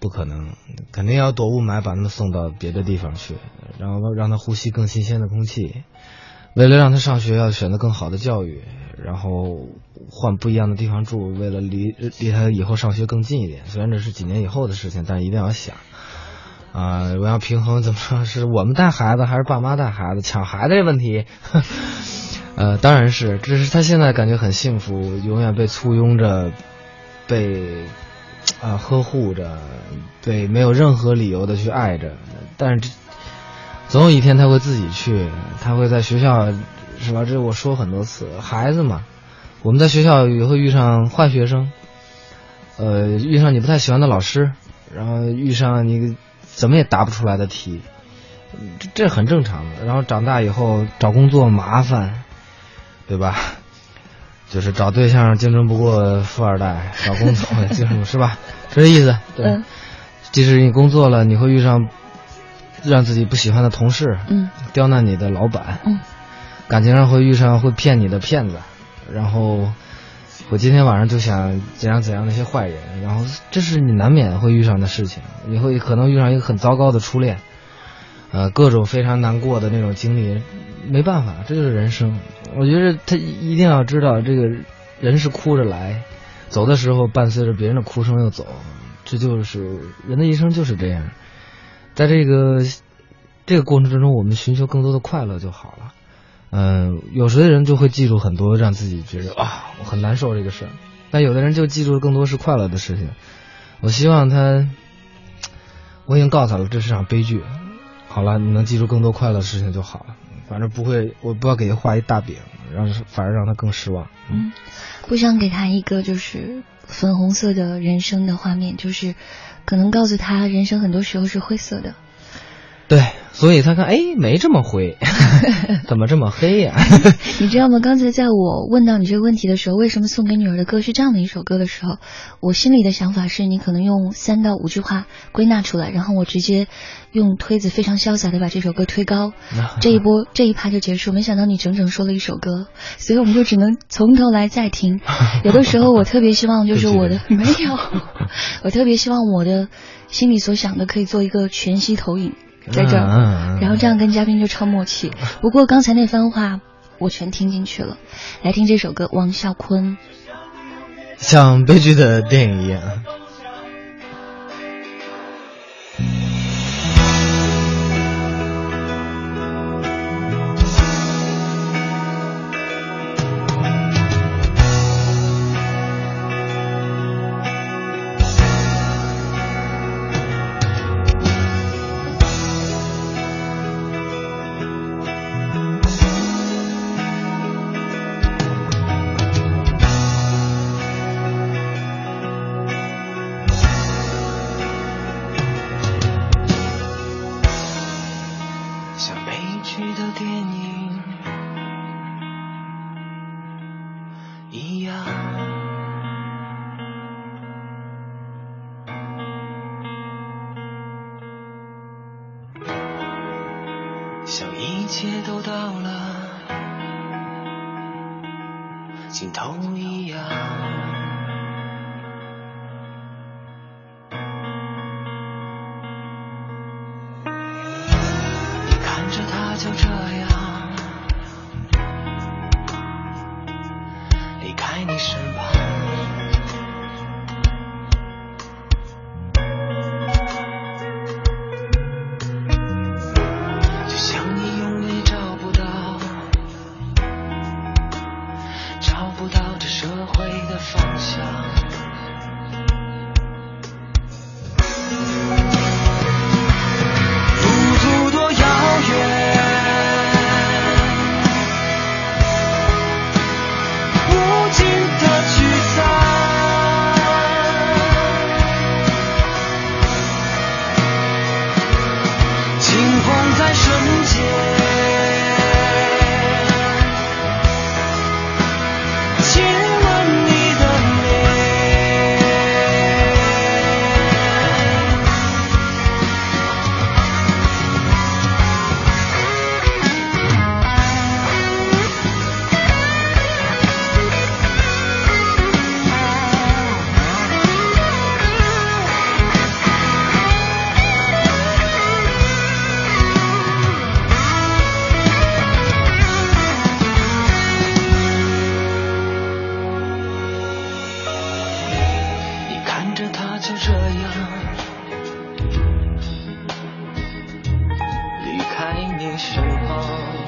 [0.00, 0.50] 不可能，
[0.92, 3.34] 肯定要躲雾霾，把他们送到别的地方去，
[3.78, 5.82] 然后让他呼吸更新鲜的空气。
[6.54, 8.62] 为了让他上学，要选择更好的教育，
[8.96, 9.66] 然后
[10.08, 13.66] 换不一样的地方住，为了离离他以后上学更近一点。
[13.66, 15.74] 虽然这是几年以后的事情，但一定要想。
[16.72, 18.24] 啊、我要平衡怎么说？
[18.24, 20.22] 是我们带孩子还是爸妈带孩子？
[20.22, 21.24] 抢孩子这问题，
[22.56, 26.52] 呃，当然是，只是他现在感觉很幸福，永远被簇拥着，
[27.26, 27.86] 被
[28.62, 29.58] 啊、呵护着，
[30.24, 32.12] 被没有任何理由的去爱着。
[32.56, 32.90] 但是
[33.88, 35.28] 总有一天他会自己去，
[35.60, 36.52] 他会在学校，
[37.00, 37.24] 是吧？
[37.24, 39.04] 这我说很多次，孩子嘛，
[39.62, 41.72] 我们在学校也会遇上坏学生，
[42.76, 44.52] 呃，遇上你不太喜欢的老师，
[44.94, 47.82] 然后遇上你怎么也答不出来的题，
[48.78, 49.84] 这这很正常的。
[49.84, 52.23] 然后长大以后找工作麻烦，
[53.08, 53.36] 对吧？
[54.50, 58.38] 就是找对象竞争不过富二代，找工作竞争 是吧？
[58.70, 59.16] 是这意思。
[59.36, 59.64] 对，嗯
[60.32, 61.88] 即使你工作了，你会遇上
[62.84, 65.98] 让自己不喜欢的同事，嗯刁难你的老板，嗯
[66.68, 68.58] 感情上会遇上会骗你的骗子，
[69.12, 69.72] 然后
[70.50, 77.38] 我今天晚上就想怎样怎样那些坏人，然后这是你难免会遇上的事情，你会可能遇上一个很糟糕的初恋，
[78.32, 80.42] 呃，各种非常难过的那种经历，
[80.88, 82.18] 没办法，这就是人生。
[82.56, 84.42] 我觉得他一定要知道，这个
[85.00, 86.02] 人是哭着来，
[86.48, 88.46] 走的时候伴随着别人的哭声又走，
[89.04, 91.10] 这就是人的一生就是这样。
[91.94, 92.58] 在这个
[93.46, 95.92] 这个过程之中，我们寻求更多的快乐就好了。
[96.50, 100.68] 嗯，有时的人就会记住很多让自己觉得啊，我很难受这个事，
[101.10, 103.10] 但有的人就记住更多是快乐的事情。
[103.80, 104.68] 我希望他，
[106.06, 107.42] 我已经告诉他了，这是场悲剧。
[108.08, 110.14] 好了，你能记住更多快乐的事情就好了。
[110.54, 112.36] 反正不会，我不要给他画一大饼，
[112.72, 114.08] 让反而让他更失望。
[114.30, 114.52] 嗯，
[115.08, 119.16] 不想给他一个就是粉红色的人生的画面，就是
[119.64, 121.96] 可能告诉他，人生很多时候是灰色的。
[122.86, 124.96] 对，所以他看，哎，没这么灰，
[125.88, 126.74] 怎么这么黑呀？
[127.40, 127.80] 你知道吗？
[127.80, 131.96] 刚才在我问到你这个问题的时候，为什么送给女儿的歌是这样的一首歌的时候，
[132.38, 136.68] 我心里的想法是你可能用三到五句话归纳出来，然后我直接
[137.10, 139.32] 用推子非常潇洒的把这首歌推高，
[139.80, 141.10] 这一波这一趴就结束。
[141.12, 142.68] 没想到你整整说了一首歌，
[142.98, 145.00] 所以我们就只能从头来再听。
[145.44, 147.76] 有的时候我特别希望就是我的没有，
[148.62, 149.66] 我特别希望我的
[150.06, 152.34] 心里所想的可以做一个全息投影。
[152.70, 155.12] 在这儿，然后这样跟嘉宾就超默契。
[155.40, 156.60] 不过刚才那番话
[156.98, 157.98] 我全听进去了。
[158.42, 159.96] 来听这首歌，王啸坤。
[161.18, 162.80] 像悲剧的电影一样。
[319.14, 320.23] 你身旁。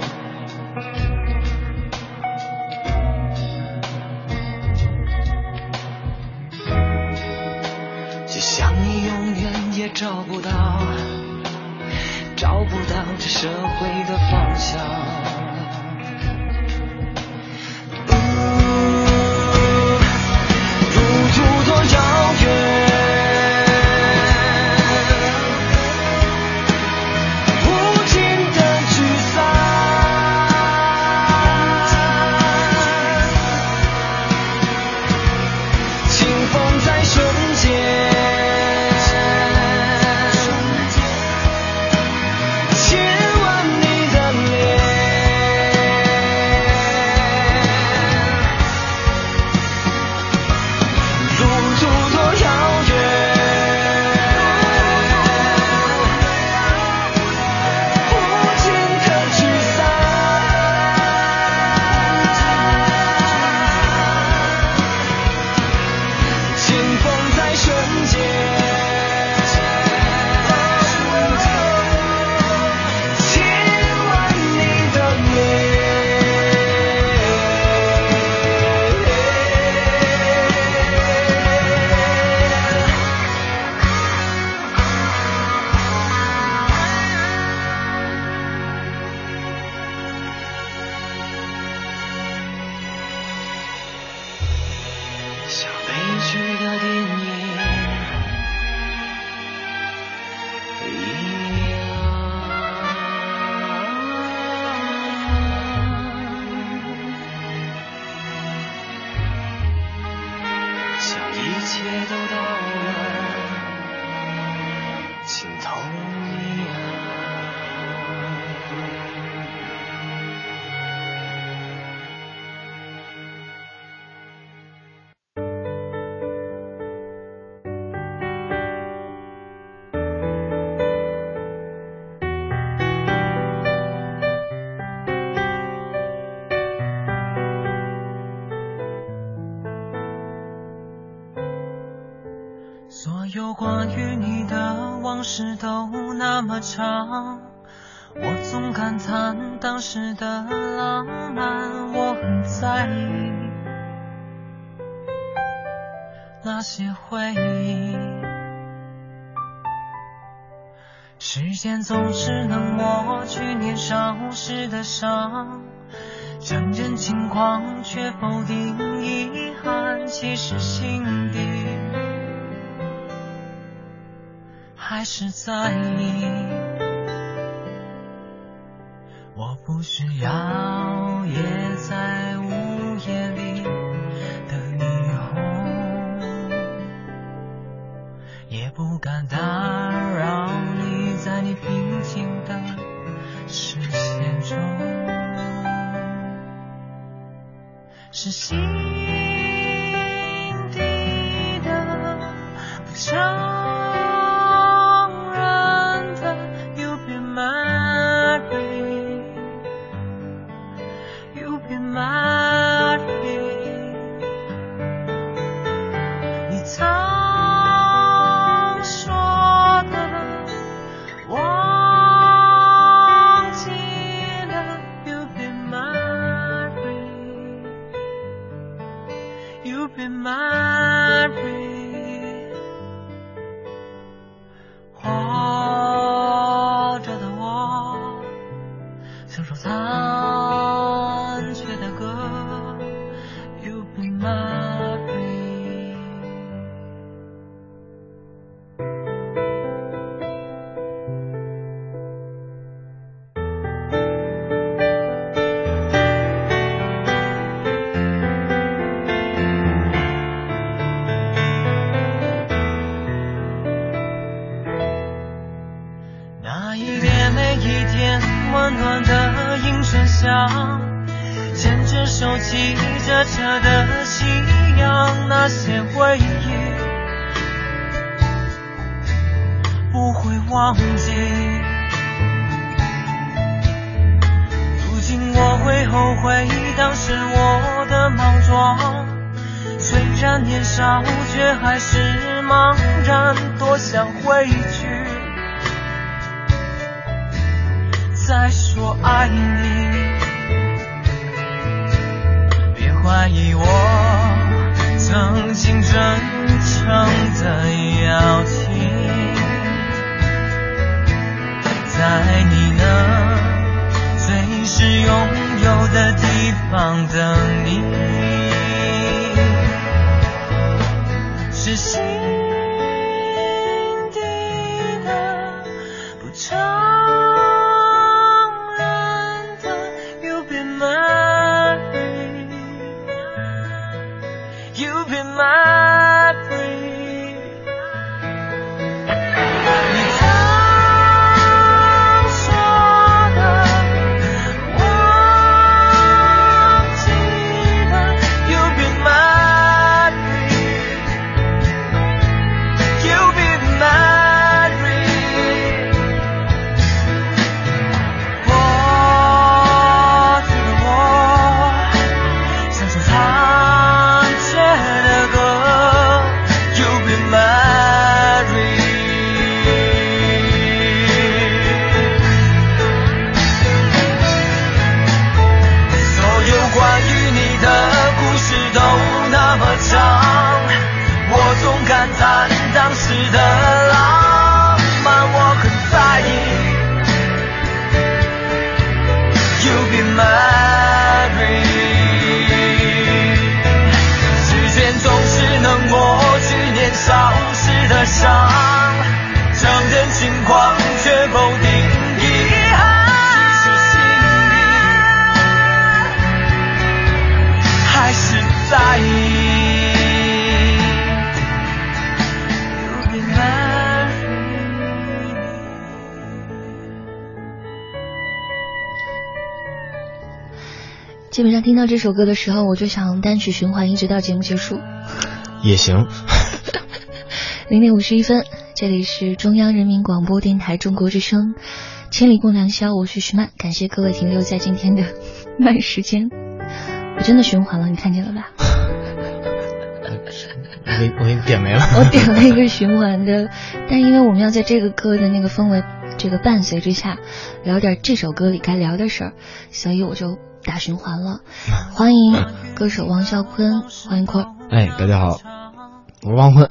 [149.58, 150.26] 当时的
[150.76, 153.50] 浪漫，我很在意
[156.44, 157.96] 那些回忆。
[161.18, 165.62] 时间总是能抹去年少时的伤，
[166.40, 171.02] 承认轻狂却否定遗憾，其实心
[171.32, 171.38] 底
[174.76, 176.65] 还是在意。
[179.76, 181.36] 不需要也
[181.76, 183.60] 在午夜里
[184.48, 184.80] 的霓
[185.12, 185.36] 虹，
[188.48, 192.58] 也不敢打扰你在你平静的
[193.46, 194.56] 视线中，
[198.10, 198.58] 是心
[421.36, 424.80] 基本上听到这首歌的时候，我就想单曲循环，一直到节目结束。
[425.62, 426.06] 也行。
[427.68, 428.42] 零点五十一分，
[428.74, 431.54] 这里是中央人民广播电台中国之声，
[432.10, 435.04] 千里共良宵，我是徐曼，感谢各位停留在今天的
[435.58, 436.30] 慢时间。
[437.18, 438.48] 我真的循环了，你看见了吧？
[440.86, 441.80] 我给我给你点没了。
[442.00, 443.50] 我点了一个循环的，
[443.90, 445.84] 但因为我们要在这个歌的那个氛围
[446.16, 447.18] 这个伴随之下，
[447.62, 449.32] 聊点这首歌里该聊的事儿，
[449.70, 451.40] 所以我就打循环了。
[451.94, 452.34] 欢迎
[452.74, 454.44] 歌手王啸坤，欢迎坤。
[454.68, 455.38] 哎，大家好，
[456.22, 456.68] 我是王坤。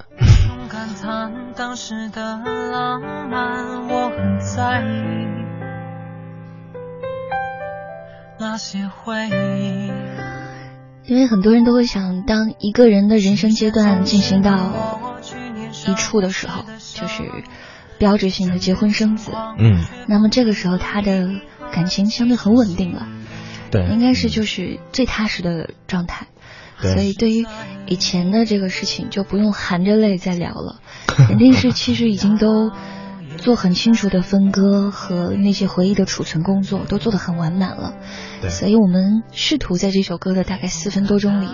[0.67, 5.25] 感叹当时的浪漫，我很在意
[8.37, 9.89] 那些回忆。
[11.05, 14.73] 因为很多人都会想，当一个人的人生阶段进行到
[15.87, 17.23] 一处的时候，就是
[17.97, 19.31] 标志性的结婚生子。
[19.57, 21.29] 嗯，那么这个时候他的
[21.71, 23.07] 感情相对很稳定了，
[23.75, 26.27] 对，应该是就是最踏实的状态。
[26.77, 27.45] 所以对于
[27.87, 32.71] 以前的这个事情，就不用含着泪再聊了， 肯定是其实已经都
[33.37, 37.93] 做很清楚的分割和那些回忆的储存工作都做得很完满了。
[38.49, 41.47] 所以我们试图在这首歌的大概四分多钟里，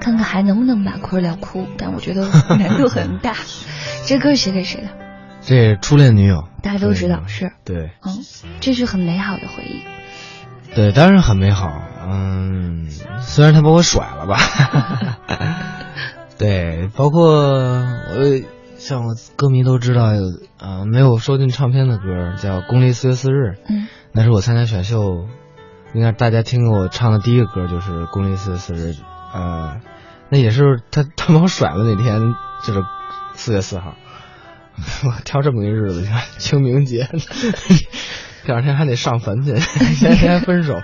[0.00, 3.34] 看看还能不能把坤儿聊哭，但我觉得难度很大。
[4.06, 4.88] 这歌是写给谁的？
[5.42, 8.24] 这初恋女友，大家都知道是，对嗯，
[8.60, 9.82] 这是很美好的回忆。
[10.74, 11.82] 对，当然很美好。
[12.08, 12.88] 嗯，
[13.20, 14.38] 虽然他把我甩了吧，
[16.38, 18.42] 对，包括我
[18.78, 20.12] 像我歌迷都知道，
[20.58, 23.86] 啊、没有收进唱片的歌叫《公历四月四日》，嗯。
[24.14, 25.26] 那是我参加选秀，
[25.94, 28.90] 应该大家听过我唱的第一个歌就是《公历四月四日》，
[29.32, 29.80] 呃，
[30.28, 32.20] 那也是他 他把我甩了那天，
[32.62, 32.82] 就是
[33.32, 33.94] 四月四号，
[35.06, 36.06] 我挑这么一个日子，
[36.36, 37.08] 清明节，
[38.44, 40.80] 第二天还得上坟去，前天还分手，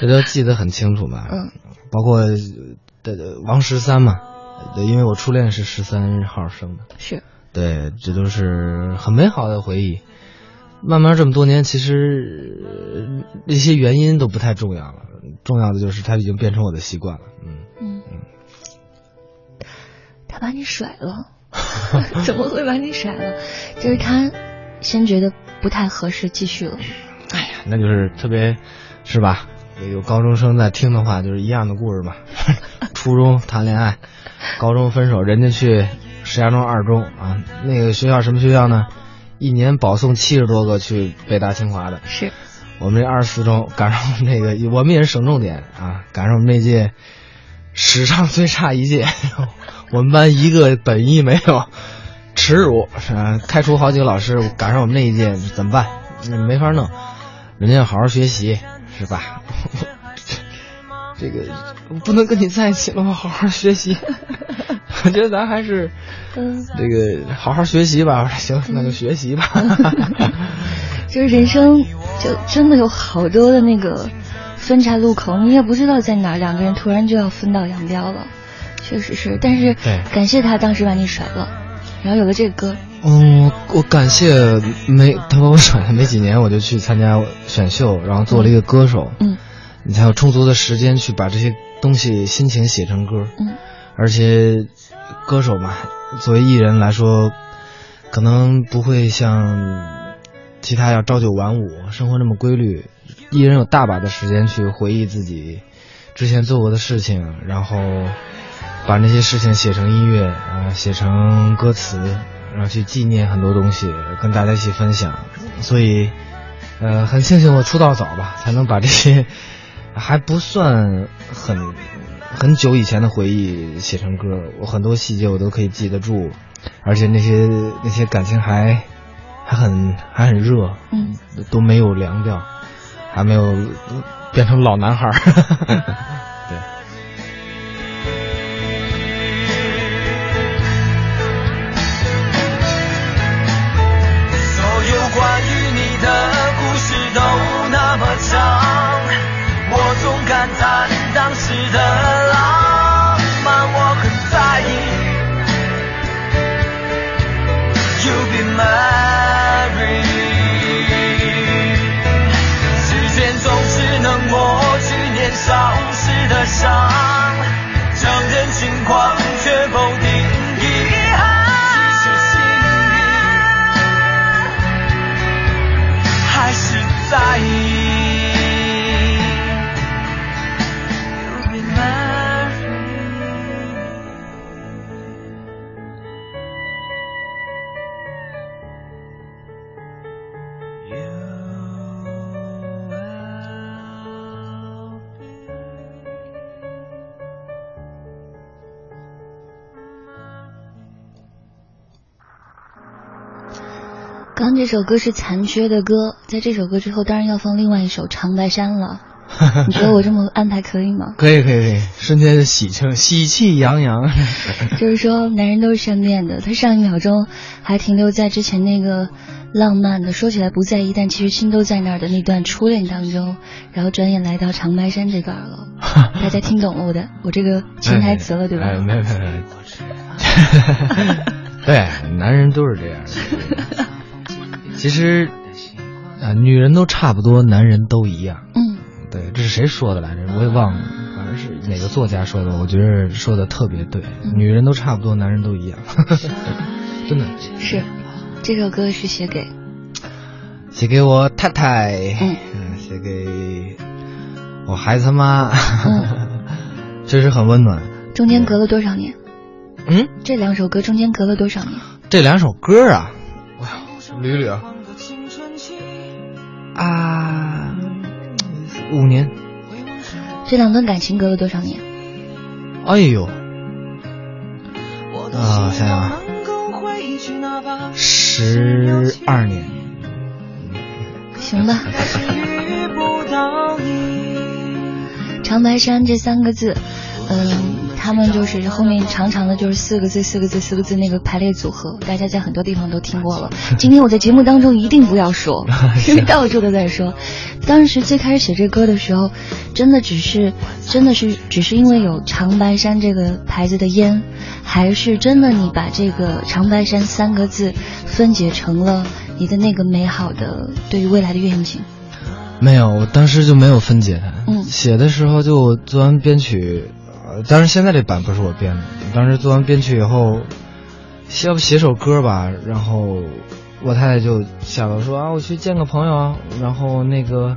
[0.00, 1.28] 这都记得很清楚吧？
[1.30, 1.50] 嗯，
[1.90, 2.22] 包括
[3.02, 4.14] 的王十三嘛，
[4.74, 7.22] 对，因为我初恋是十三号生的，是，
[7.52, 10.00] 对，这都是很美好的回忆。
[10.82, 15.02] 慢慢这么多年，其实呃那些原因都不太重要了，
[15.44, 17.20] 重要的就是他已经变成我的习惯了。
[17.44, 18.02] 嗯，嗯，
[20.26, 21.26] 他把你甩了，
[22.24, 23.38] 怎么会把你甩了？
[23.76, 24.30] 就是他
[24.80, 26.78] 先觉得不太合适，继续了。
[27.32, 28.56] 哎呀，那就是特别，
[29.04, 29.46] 是吧？
[29.92, 32.14] 有高中生在听的话，就是一样的故事嘛。
[32.94, 33.96] 初中谈恋爱，
[34.58, 35.86] 高中分手，人家去
[36.24, 38.86] 石家庄二中啊，那个学校什么学校呢？
[39.38, 42.00] 一年保送七十多个去北大清华的。
[42.04, 42.30] 是，
[42.78, 46.92] 我们这二十四中赶上那个，我们也是省重点啊，赶上我们那届
[47.72, 49.06] 史上最差一届，
[49.92, 51.64] 我们班一个本一没有，
[52.40, 55.86] 耻辱，是吧开除好几个老师，赶上我们那一届怎么办？
[56.30, 56.88] 嗯没法弄，
[57.58, 58.58] 人家要好好学习，
[58.98, 59.42] 是吧？
[61.20, 61.44] 这个
[62.02, 63.94] 不能跟你在一起了，我好好学习。
[65.04, 65.90] 我觉得咱还是
[66.34, 68.22] 嗯，这个好好学习吧。
[68.22, 69.44] 我说行，那就学习吧。
[71.08, 71.84] 就是人生
[72.20, 74.08] 就真的有好多的那个
[74.56, 78.26] 分岔路口，你也不知道在哪，两个人突然就要分道扬镳了。
[78.82, 79.76] 确实是，但是
[80.12, 81.59] 感谢他当时把你甩了，
[82.02, 82.76] 然后有了这个歌。
[83.02, 84.34] 嗯，我感谢
[84.86, 89.12] 没他把我甩了没几年，我就去参加选秀，然后做了一个歌手。
[89.20, 89.36] 嗯
[89.82, 93.26] 你才有充足的时间去把这些东西心情写成歌。
[93.38, 93.56] 嗯
[93.96, 94.66] 而且
[95.26, 95.74] 歌手嘛，
[96.20, 97.32] 作为艺人来说，
[98.10, 99.88] 可能不会像
[100.60, 102.84] 其他要朝九晚五，生活那么规律。
[103.30, 105.60] 艺人有大把的时间去回忆自己
[106.14, 107.78] 之前做过的事情，然后
[108.86, 112.18] 把那些事情写成音乐啊、写成歌词，
[112.52, 115.14] 然后去纪念很多东西，跟大家一起分享。
[115.60, 116.10] 所以，
[116.80, 119.26] 呃，很庆幸我出道早吧，才能把这些
[119.94, 121.74] 还不算很
[122.34, 124.26] 很久以前的回忆写成歌。
[124.58, 126.30] 我很多细节我都可以记得住，
[126.82, 127.48] 而且那些
[127.84, 128.82] 那些感情还
[129.46, 131.16] 还很还很热，嗯，
[131.50, 132.42] 都没有凉掉，
[133.12, 133.54] 还没有
[134.32, 135.12] 变成老男孩儿。
[147.14, 147.20] 都
[147.70, 148.38] 那么长，
[149.70, 152.29] 我总感叹当时的
[204.40, 208.98] 刚这首歌是残缺的歌，在这首歌之后，当然要放另外一首《长白山》了。
[209.68, 211.12] 你觉得我这么安排可以吗？
[211.20, 214.08] 可以可以可以，瞬间喜庆喜气洋洋。
[214.80, 217.26] 就是说，男人都是善变的，他上一秒钟
[217.62, 219.10] 还停留在之前那个
[219.52, 223.36] 浪漫的，说起来不在意，但其实心都在那儿的那段初恋当中，
[223.74, 225.68] 然后转眼来到长白山这段了。
[226.18, 228.68] 大家听懂了我的我这个潜台词了，对吧？
[228.68, 229.42] 哎，没有没有没有。
[231.66, 231.86] 对，
[232.16, 233.89] 男人都是这样的。
[234.80, 235.28] 其实
[236.22, 238.44] 啊，女人都差不多，男人都一样。
[238.54, 238.78] 嗯。
[239.10, 240.22] 对，这是谁说的来着？
[240.34, 240.80] 我也忘了，
[241.16, 242.58] 反正是哪个作家说的。
[242.58, 244.02] 我觉得说的特别对，
[244.34, 245.78] 女人都差不多，男人都一样，
[247.08, 247.26] 真的
[247.58, 247.82] 是。
[248.42, 249.48] 这首歌是写给
[250.70, 253.76] 写给我太太，嗯，写给
[254.66, 255.50] 我孩子妈，
[257.04, 257.82] 确实很温暖。
[258.14, 259.14] 中间隔了多少年？
[259.86, 261.74] 嗯，这两首歌中间隔了多少年？
[262.08, 263.19] 这两首歌啊，哇，
[264.20, 264.62] 捋捋啊，
[266.74, 267.76] 啊。
[268.92, 269.30] 五年，
[270.46, 271.78] 这两段感情隔了多少年？
[272.86, 273.24] 哎呦，
[275.32, 276.20] 啊，想想啊，
[277.94, 279.64] 十二年。
[281.38, 281.80] 行吧。
[285.44, 286.76] 长白山这三个字，
[287.28, 287.89] 嗯。
[288.02, 293.50] 他们就是后面长长的，就是四个字、四个字、四个字那个排列组合，大家在很多地方都听过了。
[293.78, 295.66] 今天我在节目当中一定不要说，
[296.08, 297.12] 因为到处都在说。
[297.66, 299.30] 当时最开始写这歌的时候，
[299.74, 300.54] 真的只是，
[300.88, 304.22] 真的是只是因为有长白山这个牌子的烟，
[304.62, 307.74] 还是真的你把这个长白山三个字
[308.06, 311.82] 分解成了你的那个美好的对于未来的愿景？
[312.60, 314.52] 没有，我当时就没有分解它。
[314.52, 316.84] 嗯，写的时候就做完编曲。
[317.48, 318.82] 当然，现在这版不是我编的。
[319.14, 320.40] 当时做完编曲以后，
[321.44, 322.50] 要不写首歌吧？
[322.66, 323.22] 然后
[323.82, 327.56] 我太太就下楼说啊，我去见个朋友，然后那个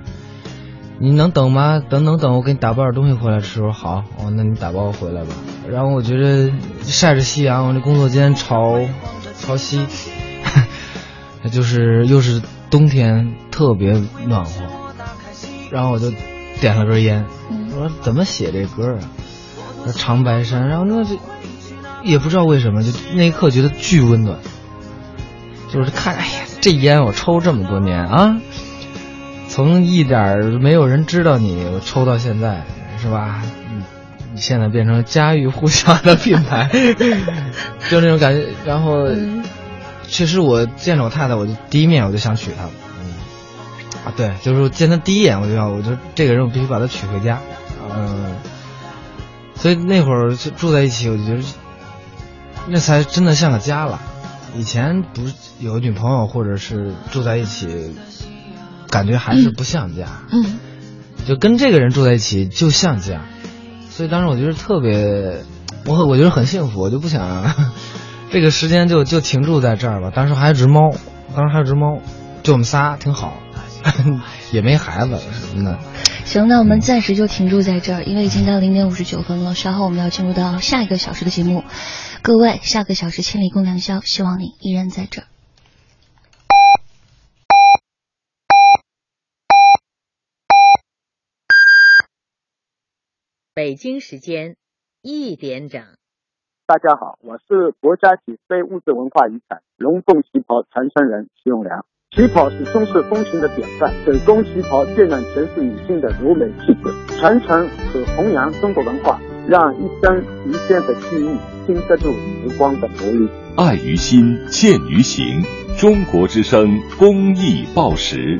[1.00, 1.80] 你能等吗？
[1.80, 3.62] 等等等，我给你打包点东西回来吃。
[3.62, 5.34] 我说好，哦，那你打包回来吧。
[5.70, 6.52] 然后我觉得
[6.84, 8.80] 晒着夕阳，我这工作间朝
[9.40, 9.86] 朝西，
[11.52, 13.92] 就是又是冬天，特别
[14.28, 14.52] 暖和。
[15.72, 16.12] 然后我就
[16.62, 17.26] 点了根烟，
[17.72, 19.00] 我说怎么写这歌啊？
[19.92, 21.18] 长白山，然后那就
[22.04, 24.38] 也不知道为什么，就那一刻觉得巨温暖。
[25.72, 28.38] 就是看，哎呀，这烟我抽这么多年啊，
[29.50, 32.64] 从一点没有人知道你，我抽到现在，
[33.02, 33.42] 是吧？
[34.36, 36.70] 你现在变成家喻户晓的品牌，
[37.90, 38.48] 就那种感觉。
[38.66, 39.08] 然后，
[40.08, 42.66] 其实我见着我太太，我就第一面我就想娶她。
[43.00, 43.14] 嗯，
[44.06, 47.40] 啊，对，就是见她第一眼我就要，我就这个人我必须把她娶回家。
[47.96, 48.36] 嗯。
[49.64, 51.42] 所以那会儿就住在一起，我觉得
[52.68, 53.98] 那才真的像个家了。
[54.58, 57.96] 以前不是有女朋友或者是住在一起，
[58.90, 60.06] 感觉还是不像家。
[60.34, 60.60] 嗯，
[61.26, 63.22] 就跟这个人住在一起就像家。
[63.90, 65.46] 所以当时我觉得特别，
[65.86, 67.56] 我我觉得很幸福，我就不想
[68.32, 70.12] 这个时间就就停住在这儿吧。
[70.14, 70.92] 当时还有只猫，
[71.34, 72.02] 当时还有只猫，
[72.44, 73.38] 就我们仨挺好，
[74.52, 75.18] 也没孩子
[75.50, 75.80] 什么的。
[76.26, 79.54] 行，那我们暂时就停住在这儿，因为已经到零点五十九分了。
[79.54, 81.64] 稍后我们要进入到下一个小时的节目。
[82.24, 85.28] 各位，下个小时千里共良宵，希望你依然在这儿。
[93.54, 94.56] 北京时间
[95.04, 95.84] 一点整。
[96.66, 101.86] 大家好，我是国家级非物质文化遗产龙凤旗袍传承人徐永良。
[102.16, 111.36] 旗袍是中式风情的典范，整工旗袍渲染全是女性的柔美气质，传承和弘扬中国文化，让一生一线的记忆
[111.66, 113.28] 经得住时光的磨砺。
[113.56, 115.42] 爱于心，见于行。
[115.76, 118.40] 中国之声公益报时。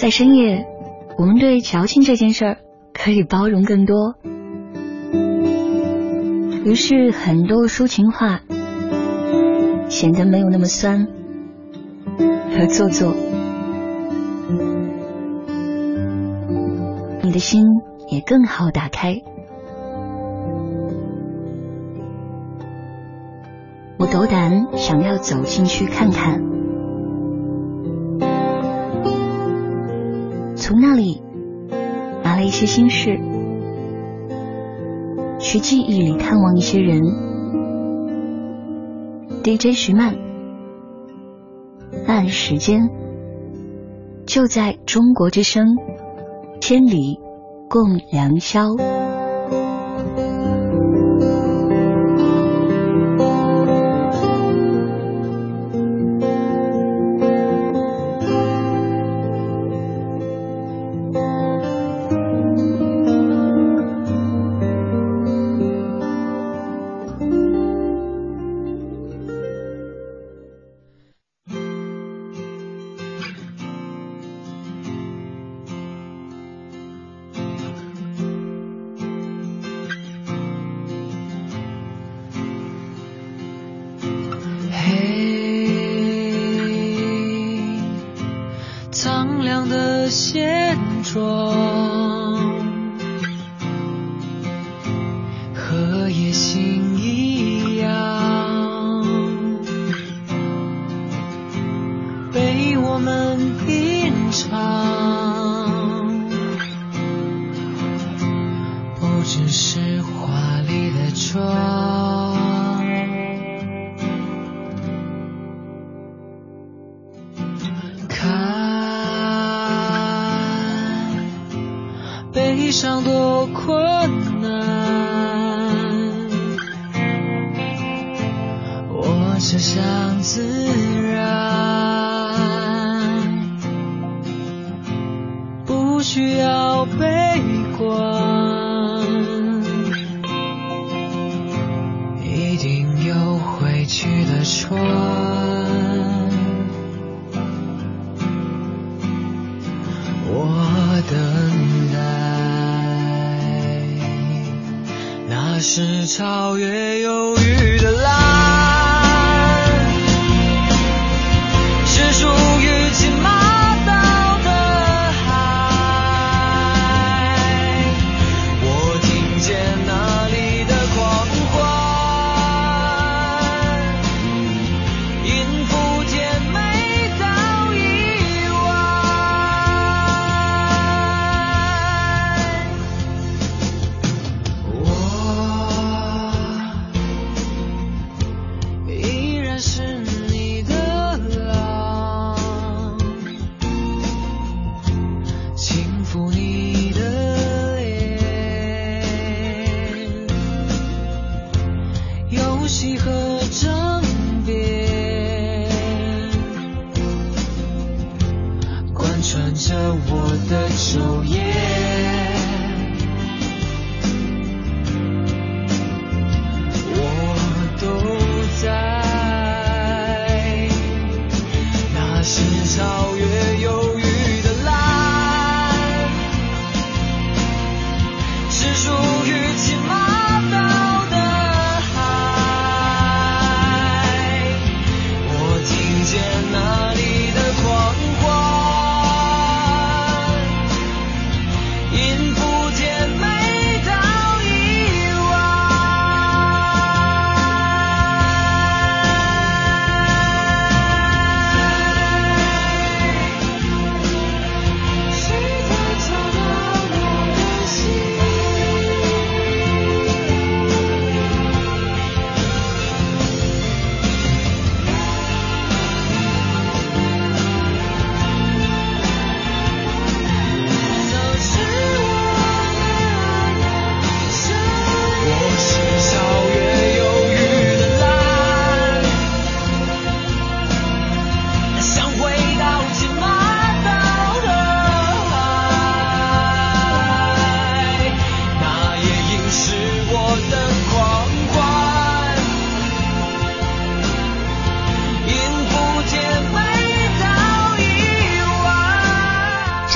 [0.00, 0.64] 在深夜，
[1.18, 2.58] 我们对矫情这件事儿
[2.94, 4.14] 可以包容更多。
[6.64, 8.42] 于是，很多抒情话
[9.88, 11.08] 显得没有那么酸
[12.52, 13.12] 和做作，
[17.22, 17.64] 你的心
[18.08, 19.16] 也更好打开。
[23.98, 26.40] 我斗胆想要走进去看看，
[30.68, 31.22] 从那里
[32.22, 33.18] 拿了一些心事，
[35.38, 37.00] 去记忆里探望一些人。
[39.42, 40.14] DJ 徐曼，
[42.06, 42.90] 按时间
[44.26, 45.64] 就在中国之声，
[46.60, 47.18] 千里
[47.70, 48.76] 共良宵。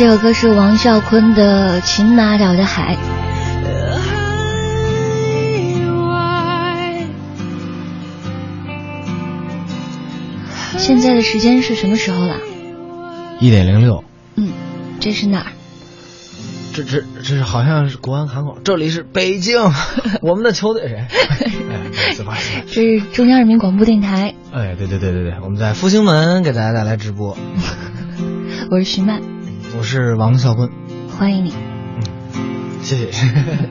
[0.03, 2.97] 这首歌是王啸坤的《秦马岛的海》。
[10.77, 12.35] 现在的时间是什么时候了？
[13.39, 14.03] 一点零六。
[14.35, 14.49] 嗯，
[14.99, 15.47] 这是哪儿？
[16.75, 19.63] 这这这是好像是国安喊口，这里是北京，
[20.21, 21.07] 我们的球队谁？
[21.71, 22.61] 哎，不好意思，不好意思。
[22.67, 24.35] 这是中央人民广播电台。
[24.53, 27.37] 哎，对对对对对，我们在复兴门给大家带来直播。
[28.69, 29.21] 我是徐曼，
[29.77, 30.71] 我是王啸坤，
[31.19, 31.55] 欢迎你。
[32.83, 33.11] 谢谢。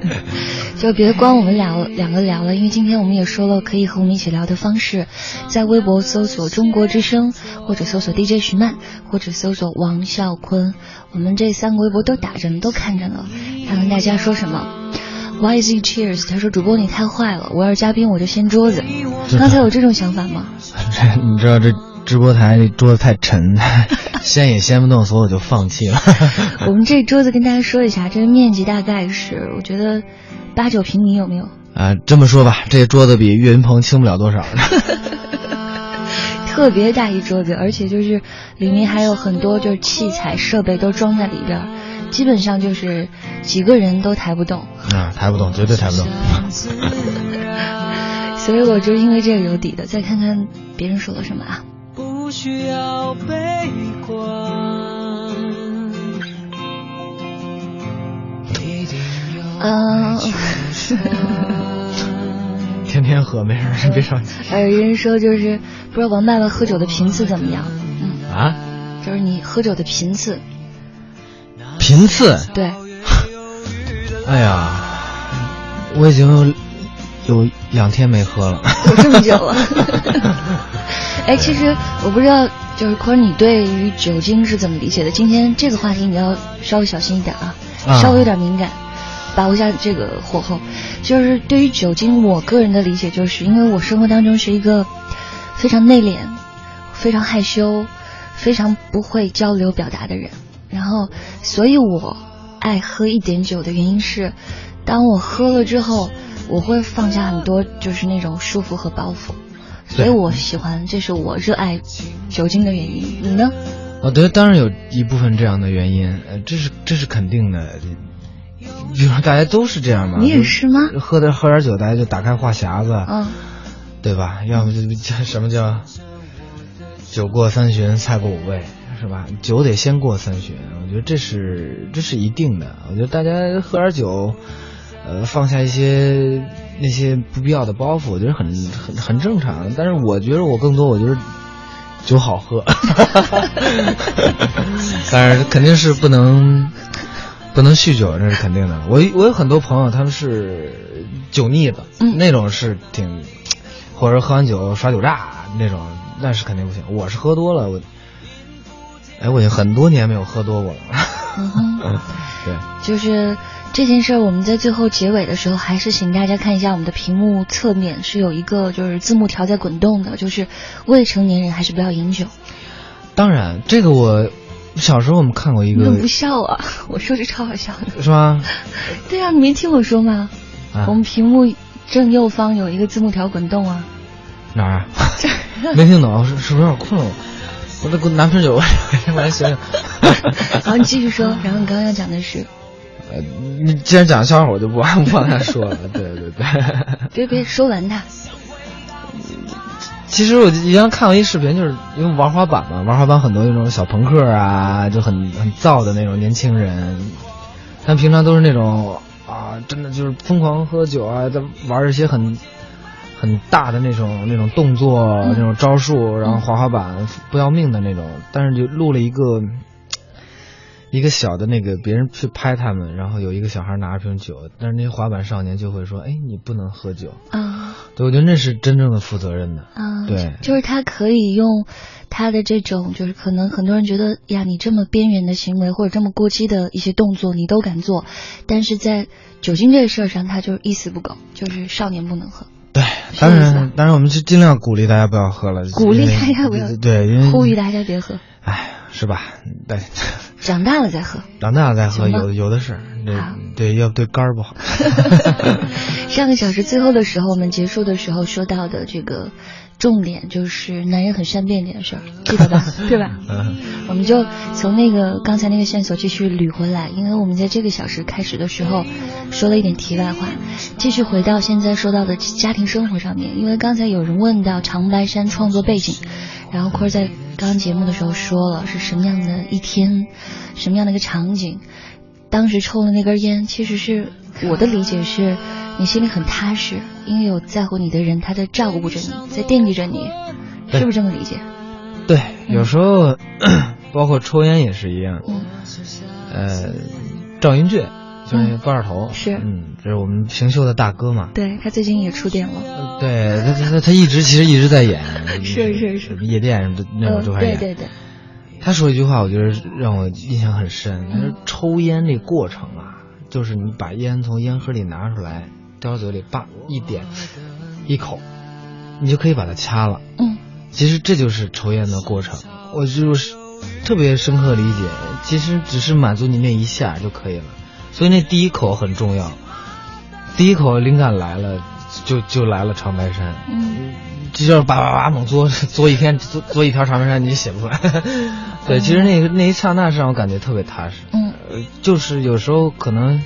[0.77, 5.05] 就别光我们俩两个聊了，因为今天我们也说了可以和我们一起聊的方式，
[5.47, 7.33] 在微博搜索“中国之声”
[7.67, 8.75] 或者搜索 DJ 徐曼，
[9.09, 10.73] 或者搜索王啸坤，
[11.11, 13.25] 我们这三个微博都打着呢，都看着呢，
[13.69, 14.91] 他跟大家说什么。
[15.39, 18.83] YZ Cheers，他说主播你太坏了，我要是嘉宾我就掀桌子。
[19.37, 20.45] 刚才有这种想法吗？
[21.21, 21.73] 你知道这
[22.05, 23.55] 直播台桌子太沉，
[24.21, 26.01] 掀也掀不动，所以我就放弃了。
[26.67, 30.03] 我们这桌子跟大家说一下，这个面积大概是我觉得
[30.55, 31.45] 八九平米有没有？
[31.73, 34.43] 啊，这么说吧，这桌子比岳云鹏轻不了多少。
[36.47, 38.21] 特别大一桌子，而且就是
[38.57, 41.65] 里面还有很多就是器材设备都装在里边，
[42.11, 43.07] 基本上就是
[43.41, 44.67] 几个人都抬不动。
[44.93, 46.05] 啊，抬不动，绝对抬不动。
[48.35, 49.85] 所以我就因为这个有底的。
[49.85, 51.63] 再看看别人说了什么啊？
[52.31, 53.35] 不需要悲
[54.07, 54.17] 观。
[59.59, 60.17] 嗯。
[62.87, 64.31] 天天喝没事，别着急。
[64.49, 65.59] 还有人说就是
[65.89, 67.65] 不知道王爸爸喝酒的频次怎么样？
[68.01, 68.55] 嗯啊，
[69.05, 70.39] 就是你喝酒的频次。
[71.79, 72.39] 频次？
[72.55, 72.71] 对。
[74.25, 74.69] 哎呀，
[75.97, 76.55] 我已经
[77.25, 78.61] 有两天没喝了。
[78.87, 79.53] 有这么久了？
[81.27, 85.11] 哎，其实我不知道，就是坤儿，你对于酒精是怎么理解的？
[85.11, 87.55] 今天这个话题你要稍微小心一点啊，
[88.01, 88.69] 稍微有点敏感。
[89.33, 90.59] 把握一下这个火候，
[91.03, 94.85] 就是对于酒精，我个人的理解就是，因为我生活当中是一个
[95.55, 96.17] 非常内敛、
[96.91, 97.85] 非常害羞、
[98.35, 100.31] 非常不会交流表达的人，
[100.69, 101.07] 然后，
[101.41, 102.17] 所以我
[102.59, 104.33] 爱喝一点酒的原因是，
[104.83, 106.09] 当我喝了之后，
[106.49, 109.31] 我会放下很多就是那种束缚和包袱，
[109.95, 111.81] 所以我喜欢，这是我热爱
[112.29, 113.19] 酒精的原因。
[113.21, 113.51] 你呢？
[114.01, 117.75] 我觉得当然有一部分这样的原因，呃，这是这是肯定的。
[118.93, 120.79] 比如说大家都是这样嘛，你也是吗？
[120.99, 123.27] 喝点喝点酒，大家就打开话匣子，嗯，
[124.01, 124.43] 对吧？
[124.45, 125.81] 要么就叫什么叫
[127.09, 128.63] 酒过三巡，菜过五味，
[128.99, 129.25] 是吧？
[129.41, 132.75] 酒得先过三巡，我觉得这是这是一定的。
[132.89, 134.35] 我觉得大家喝点酒，
[135.05, 136.41] 呃，放下一些
[136.79, 139.71] 那些不必要的包袱，我觉得很很很正常。
[139.75, 141.17] 但是我觉得我更多，我觉得
[142.05, 142.63] 酒好喝，
[145.11, 146.69] 但是肯定是不能。
[147.53, 148.79] 不能酗酒，那是肯定的。
[148.87, 150.73] 我我有很多朋友，他们是
[151.31, 151.83] 酒腻子，
[152.15, 153.25] 那种是挺，
[153.93, 155.27] 或者喝完酒耍酒诈
[155.59, 155.85] 那种，
[156.21, 156.81] 那是肯定不行。
[156.87, 157.81] 我是喝多了，我，
[159.19, 160.77] 哎，我已经很多年没有喝多过了。
[161.37, 161.99] 嗯，
[162.45, 163.37] 对，就是
[163.73, 170.47] 这件事儿，我们在最后结尾的时候，还是请大家看一下我们的屏幕侧面是有一个就是字幕条在滚动的，就是
[170.85, 172.25] 未成年人还是不要饮酒。
[173.15, 174.29] 当然，这个我。
[174.77, 176.63] 小时候我们看过一个，你怎么不笑啊？
[176.87, 178.41] 我说是超好笑的，是吗？
[179.09, 180.29] 对啊，你没听我说吗？
[180.87, 181.53] 我们屏幕
[181.89, 183.83] 正右方有一个字幕条滚动啊。
[184.53, 184.85] 哪儿？
[185.75, 187.11] 没听懂，是是不是有点困了？
[187.83, 188.61] 我得给我拿瓶酒，
[189.13, 189.57] 我来醒醒。
[190.63, 191.35] 好，你继续说。
[191.43, 192.47] 然后你刚刚要讲的是，
[193.11, 193.21] 呃，
[193.61, 195.77] 你既然讲笑话，我就不不往下说了。
[195.93, 196.45] 对对对。
[197.13, 198.01] 别别说完它。
[200.07, 206.97] 其实我以前看过一视频，就是因为玩滑板嘛，玩滑板很多那种小朋克啊，就很很燥的那种年轻人，
[207.85, 208.97] 他平常都是那种
[209.27, 212.37] 啊，真的就是疯狂喝酒啊，在玩一些很
[213.21, 219.41] 很大的那种那种动作、那种招数，然后滑滑板不要命的那种，但是就录了一个。
[220.91, 230.05] 一个小的那个别人去拍他们，然后有一个小孩拿着瓶酒，但是那些滑板少年就会说：“哎，你不能喝酒啊！”对，我觉得那是真正的负责任的啊。
[230.05, 231.65] 对，就是他可以用
[232.09, 238.03] 他的这种，就是可能很多人觉得呀，你这么边缘的行为或者这么过激的一些动作，你都敢做，
[238.45, 239.07] 但是在
[239.39, 242.47] 酒精这个事儿上，他就是一丝不苟，就是少年不能喝。
[242.73, 242.83] 对，
[243.17, 248.19] 当然，当然，我们是尽量鼓励大家不要喝了，鼓励大家不要，对，因为呼吁大家别喝。
[248.43, 248.80] 哎。
[248.91, 249.21] 是吧？
[249.67, 249.79] 对，
[250.39, 252.79] 长大了再喝，长大了再喝，有有的是。
[253.55, 254.55] 对，要对肝儿不好。
[256.07, 259.31] 上个小时最后的时候，我们结束的时候说到的这个
[259.81, 262.63] 重点就是男人很善变这件事儿，记得吧？
[262.87, 263.17] 对吧？
[263.89, 264.23] 我们就
[264.53, 268.85] 从那个刚才那个线索继续捋回来，因为我们在这个小时开始的时候
[269.31, 270.27] 说了一点题外话，
[270.77, 273.39] 继续回到现在说到的家庭生活上面。
[273.39, 275.95] 因为刚才有人问到长白山创作背景，
[276.51, 280.05] 然后坤儿在刚刚节目的时候说了是什么样的一天，
[280.53, 281.59] 什么样的一个场景。
[282.29, 284.09] 当时抽的那根烟，其实是
[284.43, 285.37] 我的理解是。
[285.81, 286.75] 你心里很踏实，
[287.07, 290.11] 因为有在乎你的人，他在照顾着你，在惦记着你，
[290.67, 291.39] 是不是这么理解？
[292.07, 293.17] 对，有时候
[293.91, 295.23] 包括抽烟也是一样。
[295.27, 295.41] 嗯。
[296.31, 296.73] 呃，
[297.39, 297.87] 赵云俊
[298.27, 301.29] 就是那个高二头，是，嗯，这是我们平秀的大哥嘛。
[301.33, 302.99] 对他最近也出电了。
[302.99, 305.01] 对他，他他他一直其实一直在演。
[305.43, 306.15] 是 是是。
[306.23, 307.57] 夜店什么的那会儿就开始演。
[307.57, 307.87] 对对对。
[308.59, 311.07] 他说一句话，我觉得让我印象很深。
[311.11, 313.01] 他说：“抽烟这过程啊，
[313.31, 315.49] 就是你把烟从烟盒里拿出来。”
[315.81, 317.07] 叼嘴里，叭一点，
[317.87, 318.19] 一口，
[319.01, 319.99] 你就可以把它掐了。
[320.19, 320.37] 嗯，
[320.71, 322.37] 其实这就是抽烟的过程。
[322.71, 323.35] 我就是
[323.83, 324.87] 特别深刻理解，
[325.23, 327.43] 其实只是满足你那一下就可以了。
[327.91, 329.31] 所以那第一口很重要，
[330.37, 331.63] 第一口灵感来了，
[332.05, 333.33] 就就来了长白山。
[333.49, 333.95] 嗯，
[334.33, 337.79] 就是叭叭叭猛嘬嘬一天，嘬嘬一条长白山，你就写不出来。
[338.67, 340.97] 对，其实那个那一刹那是让我感觉特别踏实。
[341.11, 341.33] 嗯，
[341.81, 343.23] 就是有时候可能。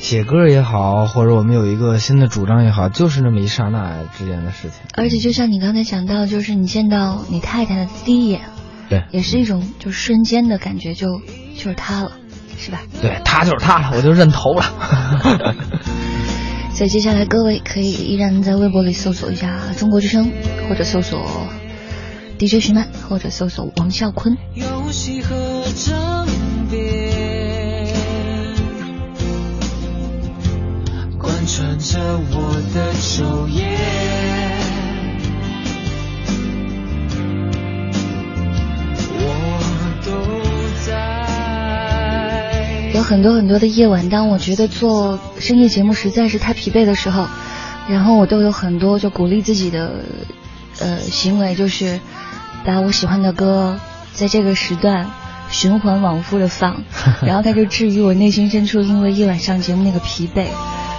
[0.00, 4.80] 写歌也好，或者我们有一个新的主张也好，就是那么一刹那之间的事情。
[4.94, 8.40] 而且就像你刚才讲到，就是你见到你太太的第一眼，
[8.88, 11.20] 对，也是一种就瞬间的感觉，就
[11.54, 12.12] 就是他了，
[12.58, 12.80] 是吧？
[13.02, 15.54] 对他就是他了，我就认头了。
[16.74, 20.32] 所以接下来各位可以依然在微博里搜索一下中国之声，
[20.68, 21.46] 或者搜索
[22.38, 24.38] DJ 徐曼，或者搜索王啸坤。
[31.46, 31.98] 穿着
[32.30, 33.66] 我的昼夜，
[39.18, 39.22] 我
[40.04, 40.10] 都
[40.86, 40.90] 在。
[42.94, 47.26] 有很多很多的夜晚，当我觉得做深夜节目实在是太疲惫的时候，
[47.88, 50.04] 然后我都有很多就鼓励自己的
[50.78, 51.98] 呃行为，就是
[52.64, 53.80] 把我喜欢的歌
[54.12, 55.10] 在这个时段
[55.50, 56.84] 循环往复的放，
[57.26, 60.46] 然后它就治愈我内心深处因为一晚上节目那个疲惫。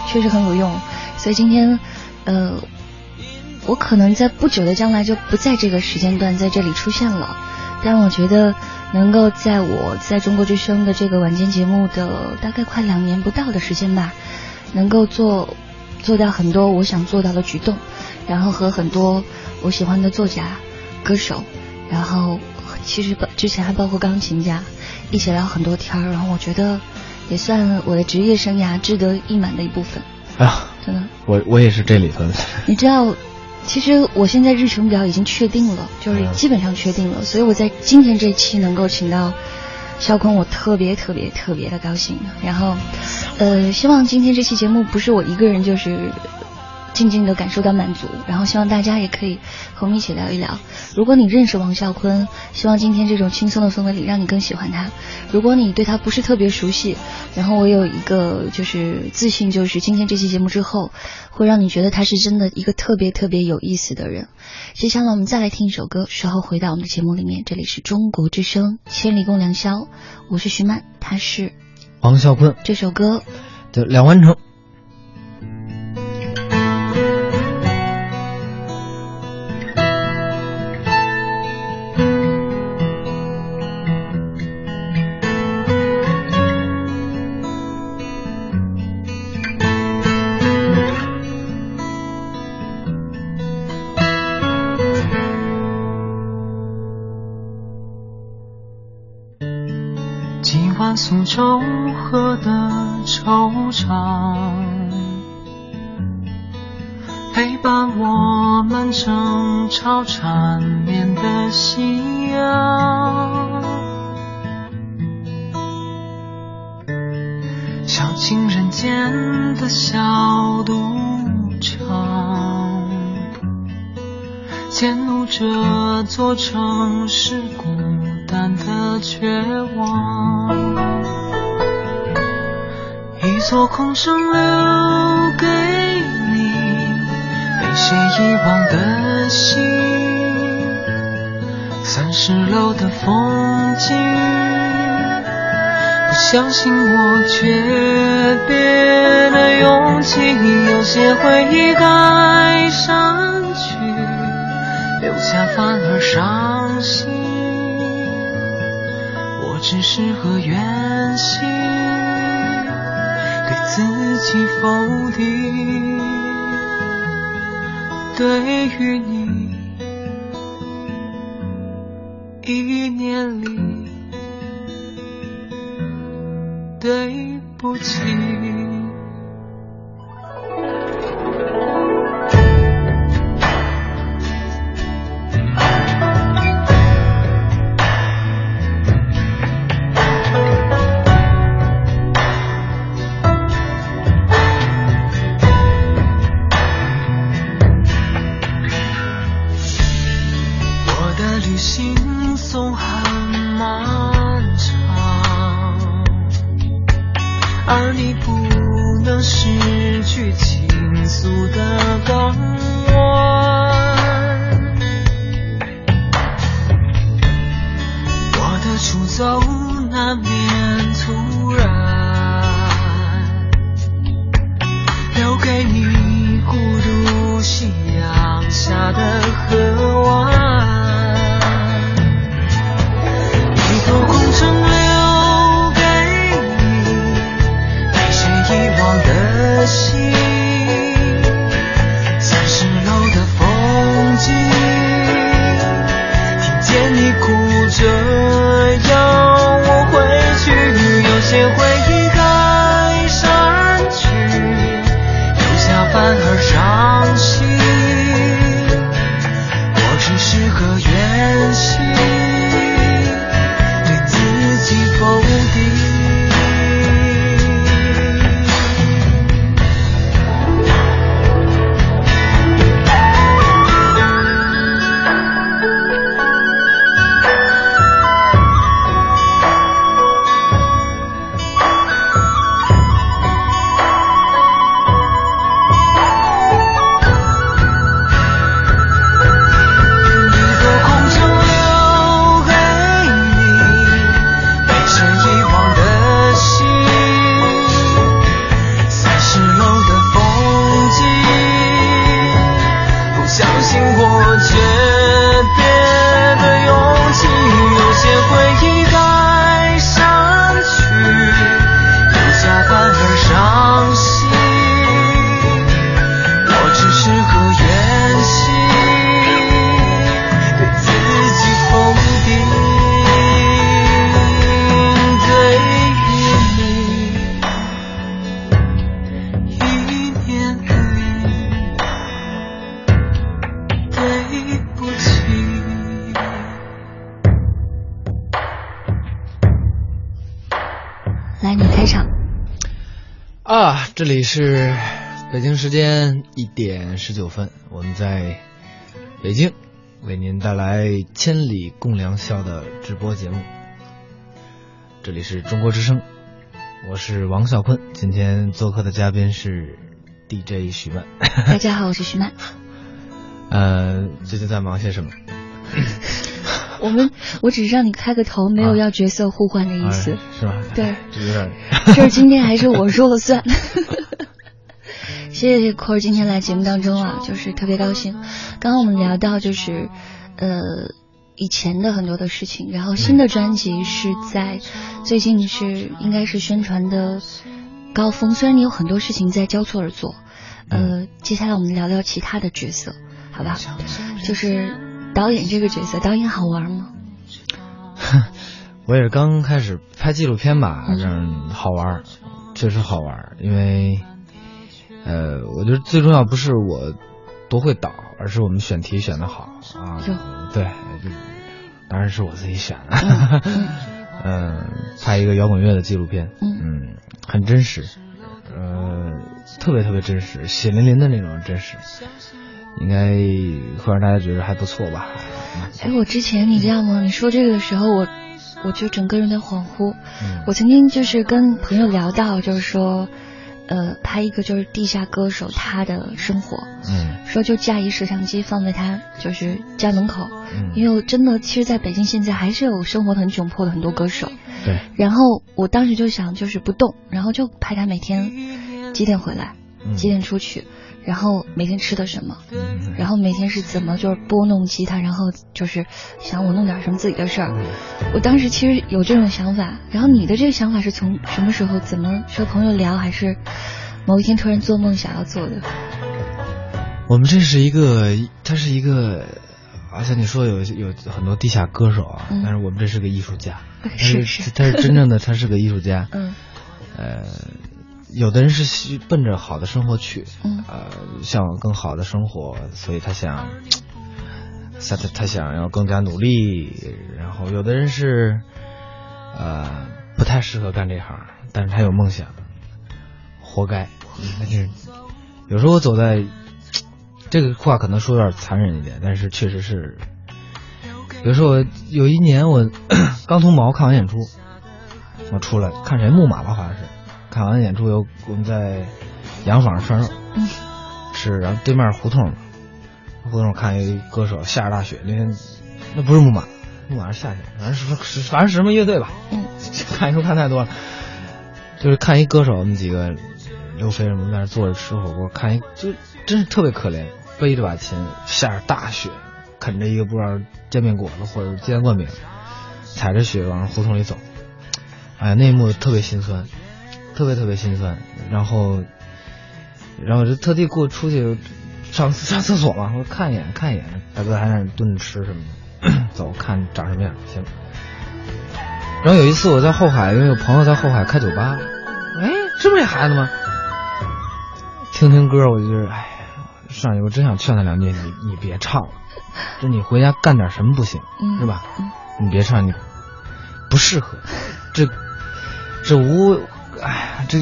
[0.08, 0.80] 确实很有用，
[1.18, 1.80] 所以今天，
[2.26, 2.54] 呃，
[3.66, 7.38] 我可能在不久的将来就不在这个时间段在这里出现了，
[7.84, 8.54] 但我觉得
[8.92, 14.12] 能够在我在中国之声的这个晚间节目的大概快两年不到的时间吧，
[14.74, 15.56] 能够做
[16.02, 17.78] 做到很多我想做到的举动，
[18.28, 19.24] 然后和很多
[19.62, 20.58] 我喜欢的作家、
[21.04, 21.44] 歌手，
[21.90, 22.40] 然后
[22.84, 24.62] 其实之前还包括钢琴家
[25.12, 26.82] 一起聊很多天儿，然后我觉得。
[27.32, 30.04] 也算我的职业生涯志得意满的一部分。
[30.38, 32.34] 哎呀，真的，我我也是这里头的。
[32.68, 33.16] 你知道，
[33.66, 39.34] 其实我现在日程表已经确定了，就是基本上确定了，所以我在今天这期能够请到
[40.00, 42.18] 肖坤，我特别特别特别的高兴。
[42.44, 42.76] 然后，
[43.38, 46.12] 呃，希望今天这期节目不是我一个人，就是。
[46.94, 49.40] 静静的感受到满足，然后希望大家也可以
[49.74, 50.60] 和我们一起聊一聊。
[50.96, 54.92] 如果你认识王啸坤，希望今天这种轻松的氛围里让你更喜欢他。
[55.32, 56.98] 如果你对他不是特别熟悉，
[57.36, 60.92] 然后我有一个就是自信，就是今天这期节目之后，
[61.32, 64.28] 会让你觉得他是真的一个特别特别有意思的人。
[64.74, 67.44] 接下来我们再来听一首歌，稍后回到我们的节目里面。
[67.46, 69.88] 这里是中国之声，千里共良宵，
[70.30, 71.54] 我是徐曼，他是
[72.02, 72.56] 王啸坤。
[72.64, 73.24] 这首歌
[73.72, 74.34] 叫《两完成》。
[151.24, 153.78] 回忆该删去，
[155.02, 157.08] 留下反而伤心。
[159.44, 160.58] 我只适合远
[161.18, 161.42] 行，
[163.48, 166.02] 对自己否定。
[168.18, 169.21] 对于你，
[344.02, 344.76] 这里是
[345.32, 348.40] 北京时间一点十九分，我们在
[349.22, 349.54] 北京
[350.02, 353.40] 为您带来《千里共良宵》的直播节目。
[355.04, 356.02] 这里是中国之声，
[356.90, 359.78] 我是王小坤，今天做客的嘉宾是
[360.28, 361.06] DJ 徐曼。
[361.46, 362.34] 大家好，我是徐曼。
[363.52, 365.12] 呃，最近在忙些什么？
[366.82, 370.12] 我们我只是让你开个头，没有要角色互换的意思。
[370.12, 370.54] 哎是吧？
[370.76, 370.96] 对。
[371.96, 373.44] 就是今天还是我说了算。
[375.32, 378.14] 谢谢坤儿今天来节目当中啊，就是特别高兴。
[378.60, 379.90] 刚刚我们聊到就是
[380.38, 380.60] 呃
[381.36, 384.60] 以前的很多的事情，然后新的专辑是在
[385.04, 387.22] 最近是应该是宣传的
[387.94, 390.16] 高峰，虽然你有很多事情在交错而做。
[390.70, 392.94] 呃，接下来我们聊聊其他的角色，
[393.32, 393.58] 好吧？
[394.26, 394.76] 就是
[395.14, 396.90] 导演这个角色，导演好玩吗？
[398.88, 402.04] 我也是刚开始拍纪录片吧，嗯这样好玩儿，
[402.56, 403.38] 确实好玩儿。
[403.40, 404.00] 因为，
[405.06, 406.94] 呃，我觉得最重要不是我
[407.50, 409.44] 多会导，而是我们选题选的好
[409.76, 410.02] 啊。
[410.54, 410.66] 对，
[411.04, 411.10] 就
[411.90, 412.98] 当然是我自己选的。
[413.46, 413.68] 嗯
[414.24, 414.68] 嗯嗯，
[415.04, 416.98] 拍一个摇滚乐的纪录片，嗯嗯，
[417.28, 417.86] 很真实，
[418.56, 419.20] 呃，
[419.60, 421.78] 特别特别真实，血淋淋的那种真实，
[422.82, 423.12] 应该
[423.84, 425.08] 会让大家觉得还不错吧。
[425.82, 427.02] 哎，我之前你知道吗？
[427.02, 428.08] 你说这个的时候，我
[428.64, 429.94] 我就整个人在恍惚。
[430.24, 433.08] 嗯我曾经就是跟朋友聊到，就是说，
[433.68, 436.58] 呃，拍一个就是地下歌手他的生活，
[436.90, 444.32] 嗯说就架一摄像机放在他就是家门口，嗯，因为我真的其实，在北京现在还是有生活很窘迫的很多歌手。
[444.66, 448.32] 对，然后我当时就想，就是不动，然后就拍他每天
[448.94, 449.54] 几点回来，
[449.86, 450.66] 嗯几点出去，
[451.06, 452.94] 然后每天吃的什么，嗯。
[452.98, 455.86] 然后每天是怎么就是拨弄吉他，然后就是
[456.20, 457.54] 想我弄点什么自己的事儿。
[458.14, 463.38] 我当时其实有这种想法，然后你的这个想法是从什么时候，怎么和朋友聊，还是
[464.06, 465.62] 某一天突然做梦想要做的？
[467.08, 469.26] 我们这是一个，他是一个，
[469.92, 472.42] 而且你说有有很多地下歌手啊，嗯。
[472.44, 473.60] 但是我们这是个艺术家，
[473.98, 476.34] 是是他是真正的他是个艺术家， 嗯。
[476.98, 477.24] 呃，
[478.14, 480.64] 有的人是奔着好的生活去，嗯。
[480.68, 480.88] 呃，
[481.24, 483.50] 向往更好的生活，所以他想，
[484.88, 488.42] 他他他想要更加努力，然后有的人是，
[489.38, 492.28] 呃，不太适合干这行，但是他有梦想，
[493.42, 493.90] 活该，
[494.40, 494.70] 那就是
[495.48, 496.24] 有时候我走在，
[497.30, 499.98] 这个话可能说有点残忍一点，但是确实是，
[501.24, 502.70] 比如说我有一年我
[503.28, 504.18] 刚从毛看完演出，
[505.32, 506.84] 我出来看谁木马吧，好像是，
[507.32, 508.86] 看完演出有我们在
[509.46, 510.48] 洋坊涮肉，嗯。
[511.14, 512.34] 是然后对面胡同，
[513.24, 515.36] 胡同看一歌手下着大雪，那天
[515.94, 516.46] 那不是木马，
[516.88, 519.44] 木马是夏天，反正是是反正是什么乐队吧，嗯，
[520.00, 520.70] 看演出看太多了，
[521.80, 523.14] 就是看一歌手，我们几个
[523.78, 525.94] 刘飞什么在那坐着吃火锅，看一就
[526.26, 527.06] 真是特别可怜，
[527.40, 529.10] 背着把琴，下着大雪，
[529.60, 530.40] 啃着一个不知道
[530.70, 532.08] 煎饼果子或者鸡蛋灌饼，
[532.86, 534.18] 踩着雪往胡同里走，
[535.20, 536.46] 哎呀，那一幕特别心酸，
[537.16, 537.98] 特别特别心酸。
[538.32, 538.84] 然后，
[540.04, 541.38] 然后我就特地过出去
[541.92, 543.86] 上上厕所嘛，我看一眼看一眼，
[544.16, 545.42] 大哥还在那儿蹲着吃什么
[545.82, 547.44] 的， 走看长什么样行。
[549.04, 551.58] 然后有一次我在后海，因为有朋友在后海开酒吧，
[552.22, 552.30] 哎，
[552.60, 553.30] 这不是这孩子吗？
[554.94, 556.08] 听听歌，我就是哎，
[556.70, 558.90] 上去我真想劝他两句，你你别唱了，
[559.60, 561.64] 这你回家干点什么不行，嗯是吧？
[561.80, 561.90] 嗯
[562.22, 562.74] 你别唱，你
[563.72, 564.20] 不适合，
[564.76, 564.88] 这
[565.84, 566.40] 这无，
[566.82, 567.40] 哎呀，这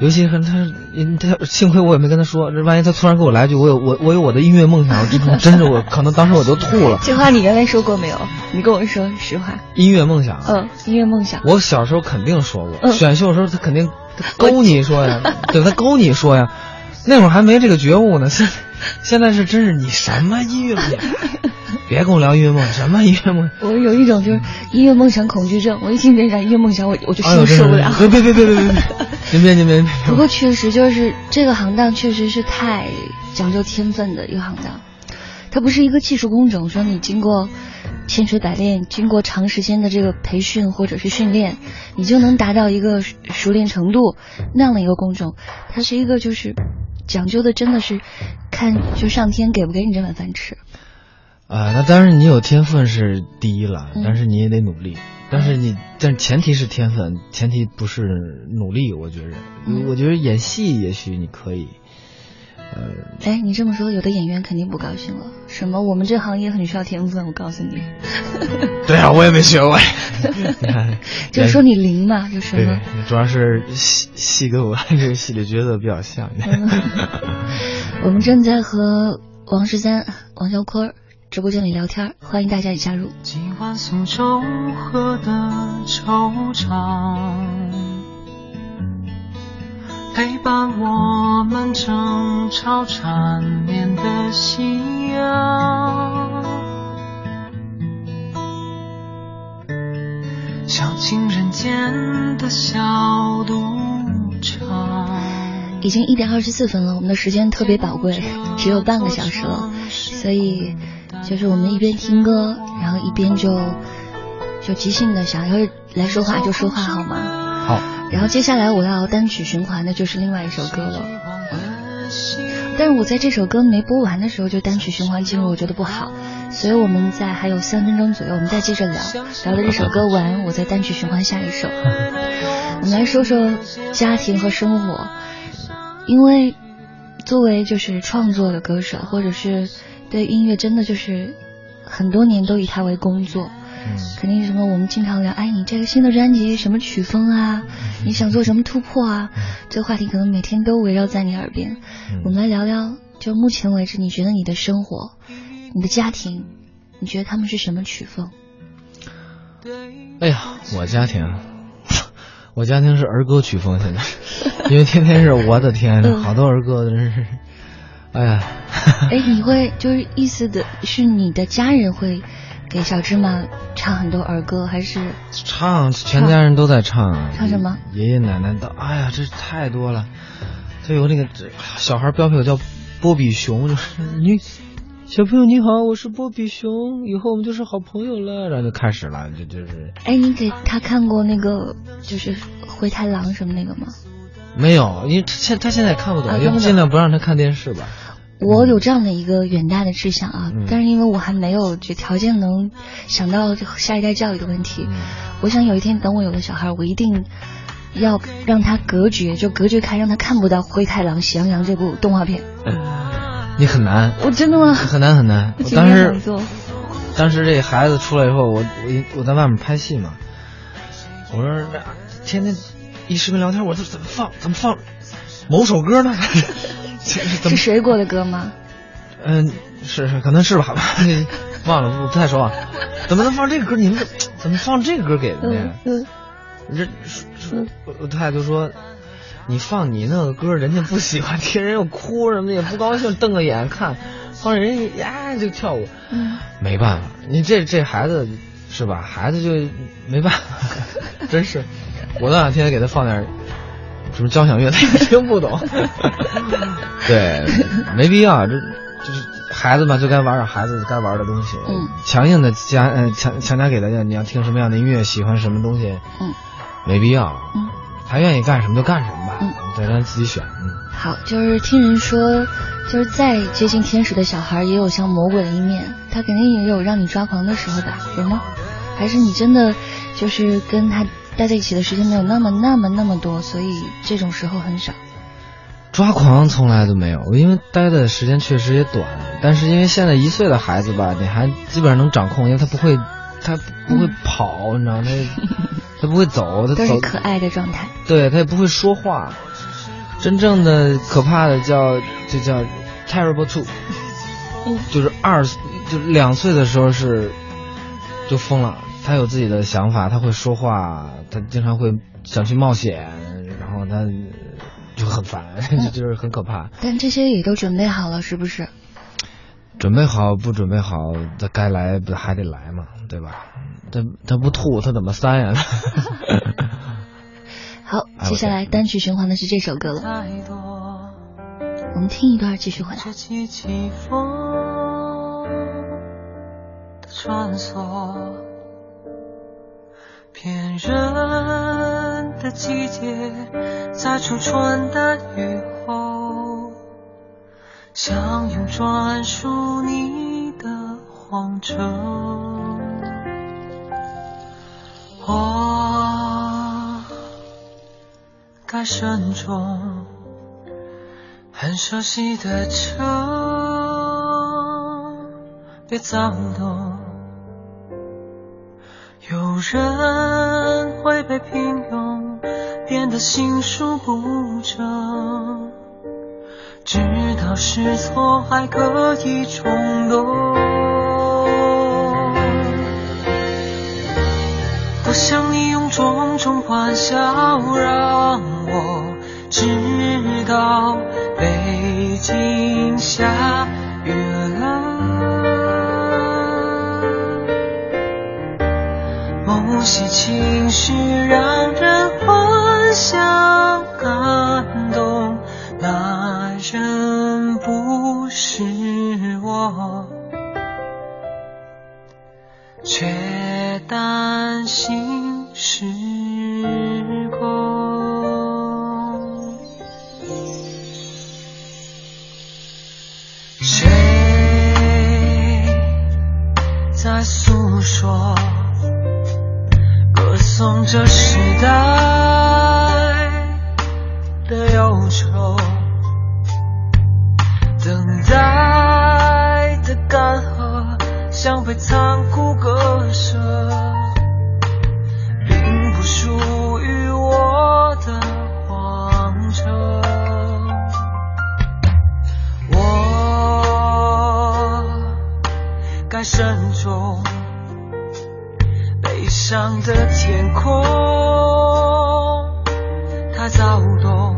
[0.00, 7.00] 尤其是他他幸亏我也没跟他说，这万一他突然给我来一句，我有我我有我的音乐梦想，我真的真是我可能当时我都吐了。
[7.02, 8.16] 这话你原来说过没有？
[8.52, 9.54] 你跟我说实话。
[9.74, 11.40] 音乐梦想，嗯，音乐梦想。
[11.44, 15.20] 我小时候肯定说过，嗯选秀的时候他肯定他勾你说呀，
[15.52, 16.48] 对，他勾你说呀，
[17.04, 18.46] 那会儿还没这个觉悟呢，现
[19.02, 20.98] 现在是真是你什么音乐梦想，
[21.88, 23.68] 别跟我聊音乐梦想，什么音乐梦想。
[23.70, 24.40] 我有一种就是
[24.72, 27.94] 音乐梦想恐惧症，我一听人家音乐梦想，我我就心受不了。
[27.98, 28.82] 别别别别别别别，
[29.32, 29.84] 您别您 别。
[30.06, 32.88] 不过确实就是这个行当确实是太
[33.34, 34.80] 讲究天分的一个行当，
[35.50, 37.48] 它不是一个技术工种，说你经过
[38.06, 41.56] 千锤百炼，经过长时间的这个培训或者是训练，
[41.96, 44.16] 你就能达到一个熟熟练程度
[44.54, 45.34] 那样的一个工种，
[45.68, 46.54] 它是一个就是
[47.08, 48.00] 讲究的真的是
[48.52, 50.56] 看就上天给不给你这碗饭吃。
[51.48, 54.96] 啊、那当然你有天分是第一了，嗯但是你也得努力。
[55.30, 58.02] 但是你，但前提是天分，前提不是
[58.50, 58.94] 努力。
[58.94, 59.36] 我觉着，
[59.66, 61.68] 嗯我觉得演戏也许你可以，
[62.74, 62.82] 呃，
[63.24, 65.26] 哎，你这么说，有的演员肯定不高兴了。
[65.46, 65.82] 什么？
[65.82, 67.82] 我们这行业很需要天分，我告诉你。
[68.86, 69.78] 对啊，我也没学过。
[71.32, 76.30] 就是说你灵嘛，就是对主要是戏戏跟我这个戏里角色比较像。
[78.04, 80.92] 我们正在和王十三、王小坤
[81.30, 83.10] 直播间里聊天，欢迎大家一起加入。
[83.22, 84.40] 今晚苏州
[84.74, 85.30] 河的
[85.86, 87.32] 惆怅，
[90.18, 96.42] 陪伴我们争吵缠绵的夕阳。
[100.66, 103.54] 小情人间的小赌
[104.42, 105.08] 场。
[105.82, 108.20] 已经一点二十四分了，我们的时间特别宝贵，
[108.56, 110.74] 只有半个小时了，所以
[111.22, 113.56] 就是我们一边听歌，然后一边就
[114.66, 117.16] 就即兴的想要来说话就说话，好吗？
[117.68, 121.04] 好，然后接下来我要单曲循环的就是另外一首歌了。
[122.78, 126.12] 但是我在这首歌没播完的时候就单曲循环进入，我觉得不好，
[126.50, 129.02] 所以我们在还有三分钟左右，我们再接着聊，
[129.44, 131.68] 聊了这首歌完，我再单曲循环下一首。
[131.68, 133.58] 我们来说说
[133.92, 135.08] 家庭和生活，
[136.06, 136.54] 因为
[137.24, 139.68] 作为就是创作的歌手，或者是
[140.08, 141.34] 对音乐真的就是
[141.84, 143.50] 很多年都以它为工作。
[143.86, 147.62] 嗯肯定什么，我们经常聊，哎，你这个新的专辑什么曲风啊？
[148.04, 149.30] 你想做什么突破啊？
[149.70, 151.76] 这个话题可能每天都围绕在你耳边。
[152.12, 155.12] 嗯我们来聊聊，就目前为止，你觉得你的生活、
[155.74, 156.46] 你的家庭，
[157.00, 158.30] 你觉得他们是什么曲风？
[160.20, 160.38] 哎呀，
[160.76, 161.24] 我家庭，
[162.54, 164.00] 我家庭是儿歌曲风，现在，
[164.70, 167.26] 因为天天是我的天，嗯好多儿歌真是，
[168.12, 168.42] 哎呀，
[169.10, 172.22] 哎，你会就是意思的是你的家人会
[172.68, 175.00] 给小芝麻唱很多儿歌，还是
[175.30, 177.78] 唱，全家人都在唱，唱什么？
[177.92, 180.06] 爷爷奶奶的，哎呀，这太多了，
[180.86, 181.26] 他有那个
[181.76, 182.58] 小孩标配叫
[183.00, 184.38] 波比熊，就是你
[185.06, 192.36] 小朋友你好，我是波比熊，以后我们就是好朋友了，然后就开始了，就就是哎，你给他看过那个就是
[192.66, 193.86] 灰太狼什么那个吗？
[194.56, 197.86] 没有，因为他现他现在看不懂，要不尽量不让他看电视吧。
[198.40, 202.70] 我有这样的一个远大的志向啊，嗯但是因为我还没有这条件能
[203.06, 204.96] 想到下一代教育的问题，嗯
[205.40, 207.24] 我想有一天等我有了小孩，我一定
[207.94, 212.42] 要让他隔绝，就隔绝开，让他看不到《灰太狼》《喜羊羊》这部动画片。
[213.58, 214.72] 你很难，我真的吗？
[214.72, 215.54] 很难很难。
[215.58, 216.20] 我我当时。
[217.16, 220.14] 当时这孩子出来以后，我我我在外面拍戏嘛，
[221.32, 221.80] 我说那
[222.24, 222.54] 天天
[223.08, 224.78] 一视频聊天，我说怎么放怎么放
[225.50, 226.14] 某首歌呢？
[227.08, 228.52] 这 是怎么是谁过的歌吗？
[229.24, 229.50] 嗯，
[229.82, 230.74] 是是，可能是吧，
[231.66, 232.52] 忘了，不太熟啊。
[233.08, 233.76] 怎么能放这个歌？
[233.76, 234.06] 你们
[234.36, 236.06] 怎么放这个歌给的呢嗯？
[236.70, 236.84] 嗯，这
[237.38, 238.70] 说我我太太就说，
[239.46, 243.96] 你放你那个歌，人家不喜欢听，人又哭什么的，也不高兴，瞪个眼看，
[244.34, 248.28] 放着人家呀就跳舞，嗯，没办法，你这这孩子
[248.70, 249.00] 是吧？
[249.00, 249.68] 孩子就
[250.06, 250.40] 没办法，
[251.30, 251.64] 真是，
[252.20, 253.26] 我那两天给他放点
[254.14, 255.58] 什么交响乐，他 也听不懂。
[257.06, 257.44] 对，
[257.96, 261.56] 没必要，这就是孩子嘛，就该玩点孩子该玩的东西。
[261.68, 266.32] 嗯，强硬的加呃强强加给大家，你要听什么样的音乐，喜欢什么东西，嗯，
[266.86, 267.36] 没必要。
[267.54, 267.68] 嗯，
[268.08, 270.42] 他愿意干什么就干什么吧，嗯，对，让他自己选。
[270.60, 272.46] 嗯，好，就是听人说，
[272.90, 277.98] 就是再接近天使的小孩，也有像魔鬼的一面，他肯定也有让你抓狂的时候吧？
[278.16, 278.42] 有吗？
[278.98, 279.74] 还是你真的
[280.16, 281.06] 就是跟他
[281.38, 284.92] 待在一起的时间没有那么那么那么多，所以这种时候很少。
[285.92, 289.06] 抓狂从来都没有，因为待的时间确实也短，
[289.42, 292.98] 但是因为现在一岁的孩子吧，你还基本上能掌控，因为他不会，
[293.40, 293.56] 他
[293.88, 295.04] 不会跑，你知道吗？
[295.06, 297.88] 他他不会走，他走都是可爱的状态。
[298.06, 299.32] 对他也不会说话。
[300.20, 302.64] 真正的可怕的叫就叫
[303.08, 303.64] terrible two，
[304.66, 307.30] 嗯 就是二就两岁的时候是
[308.28, 311.92] 就疯了，他有自己的想法，他会说话，他经常会
[312.24, 313.10] 想去冒险，
[313.60, 314.04] 然后他
[314.96, 316.70] 就很烦，就 就是很可怕。
[316.80, 318.68] 但这些也都准备好了，是不是？
[319.78, 323.46] 准备好不准备好，他该来不还得来嘛，对吧？
[323.92, 325.54] 他他不吐，他怎么塞呀？
[327.84, 330.56] 好，哎接下来单曲循环的是这首歌了，太多，
[331.94, 333.00] 我们听一段，继续回来。
[333.04, 335.44] 这起起风
[337.00, 338.47] 的穿梭，
[340.32, 343.32] 骗人的季节，
[343.92, 346.72] 在初春的雨后，
[347.92, 350.68] 相拥专属你的
[351.12, 351.74] 荒丘。
[355.26, 357.04] 我
[358.66, 360.06] 该慎重。
[361.50, 363.02] 很熟悉的车，
[365.88, 367.07] 别躁动。
[369.30, 369.36] 有
[369.72, 372.38] 人会被平庸
[372.88, 375.70] 变得心术不正，
[376.82, 376.98] 知
[377.34, 380.24] 道是错还可以冲动。
[385.06, 387.14] 我想你用种种欢笑
[387.76, 389.14] 让我
[389.50, 389.66] 知
[390.48, 390.96] 道
[391.36, 393.68] 北京下
[394.06, 394.10] 雨
[394.57, 394.57] 了。
[399.90, 405.38] 些情绪让人幻想感动，
[405.80, 408.62] 那人不是
[409.42, 410.06] 我。
[412.84, 415.86] 却担心失
[417.30, 417.48] 控。
[423.60, 423.88] 谁
[426.92, 428.37] 在诉说，
[430.58, 431.68] 送这时代
[434.48, 435.56] 的忧愁？
[437.84, 440.98] 等待的干涸，
[441.30, 443.38] 像被残酷割舍，
[445.46, 446.36] 并不属
[446.80, 448.20] 于我的
[448.66, 450.02] 荒城。
[452.72, 452.76] 我
[456.08, 457.22] 该慎重，
[459.50, 460.84] 上的天空
[463.34, 464.36] 它躁动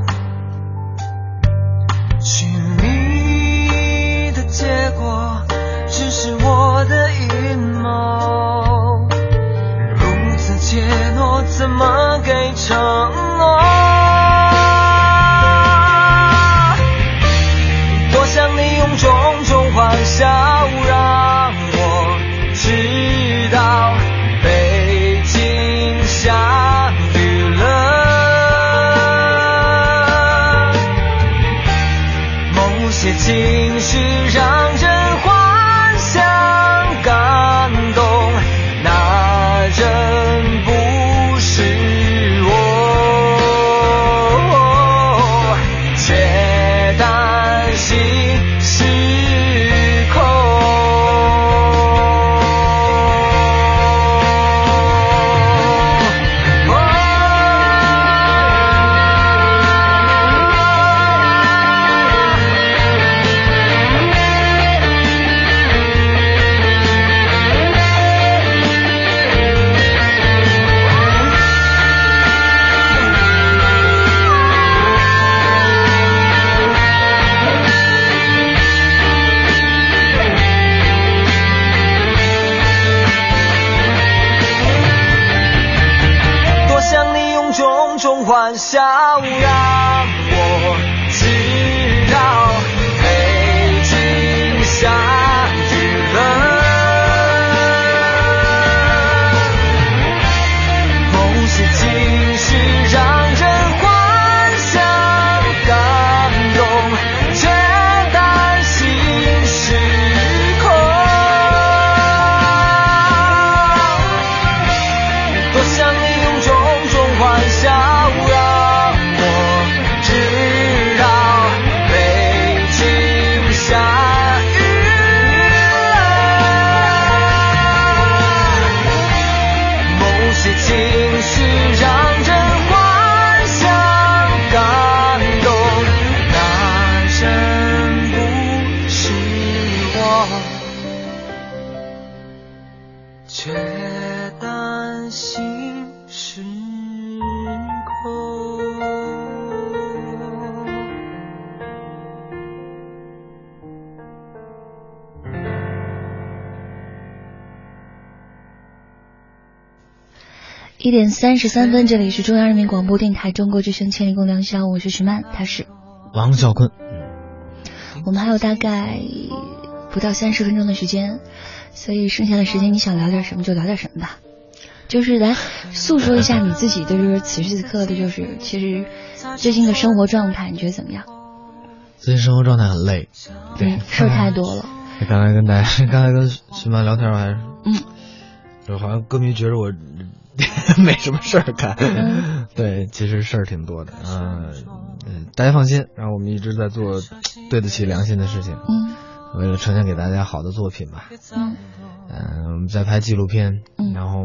[2.20, 2.48] 寻
[2.80, 5.42] 觅的结果
[5.88, 9.08] 只是我的阴谋。
[9.96, 10.80] 如此怯
[11.18, 12.78] 懦怎么给承
[13.36, 13.60] 诺？
[18.12, 19.10] 多想你用种
[19.48, 20.28] 种幻想
[20.86, 22.16] 让我
[22.54, 23.09] 知
[33.10, 33.59] 一起
[160.90, 165.64] 一点三十三分，这里是中央人民广播电台中国之声《千里共良宵》，我是徐曼，他是。
[166.12, 166.72] 王啸坤，
[168.04, 168.98] 我们还有大概
[169.92, 171.20] 不到三十分钟的时间，
[171.70, 174.16] 所以剩下的时间你想聊点什么就聊点什么吧，
[174.88, 175.32] 就是来
[175.70, 178.84] 诉说一下你自己的就是此时此刻的，就是其实
[179.36, 181.04] 最近的生活状态，你觉得怎么样？
[181.98, 183.08] 最近生活状态很累，
[183.56, 184.64] 对，嗯，事儿太多了。
[185.08, 187.74] 刚才跟大家，刚才跟徐曼聊天，我还是，嗯，
[188.66, 189.72] 就好像歌迷觉得我
[190.85, 192.47] 没什么事儿干，嗯。
[192.55, 194.52] 对，其实事儿挺多的，嗯、
[195.07, 197.01] 嗯，大家放心，然后我们一直在做
[197.51, 198.94] 对得起良心的事情，嗯
[199.32, 201.57] 为了呈现给大家好的作品吧，嗯。
[202.09, 204.19] 嗯、我们在拍纪录片，嗯然后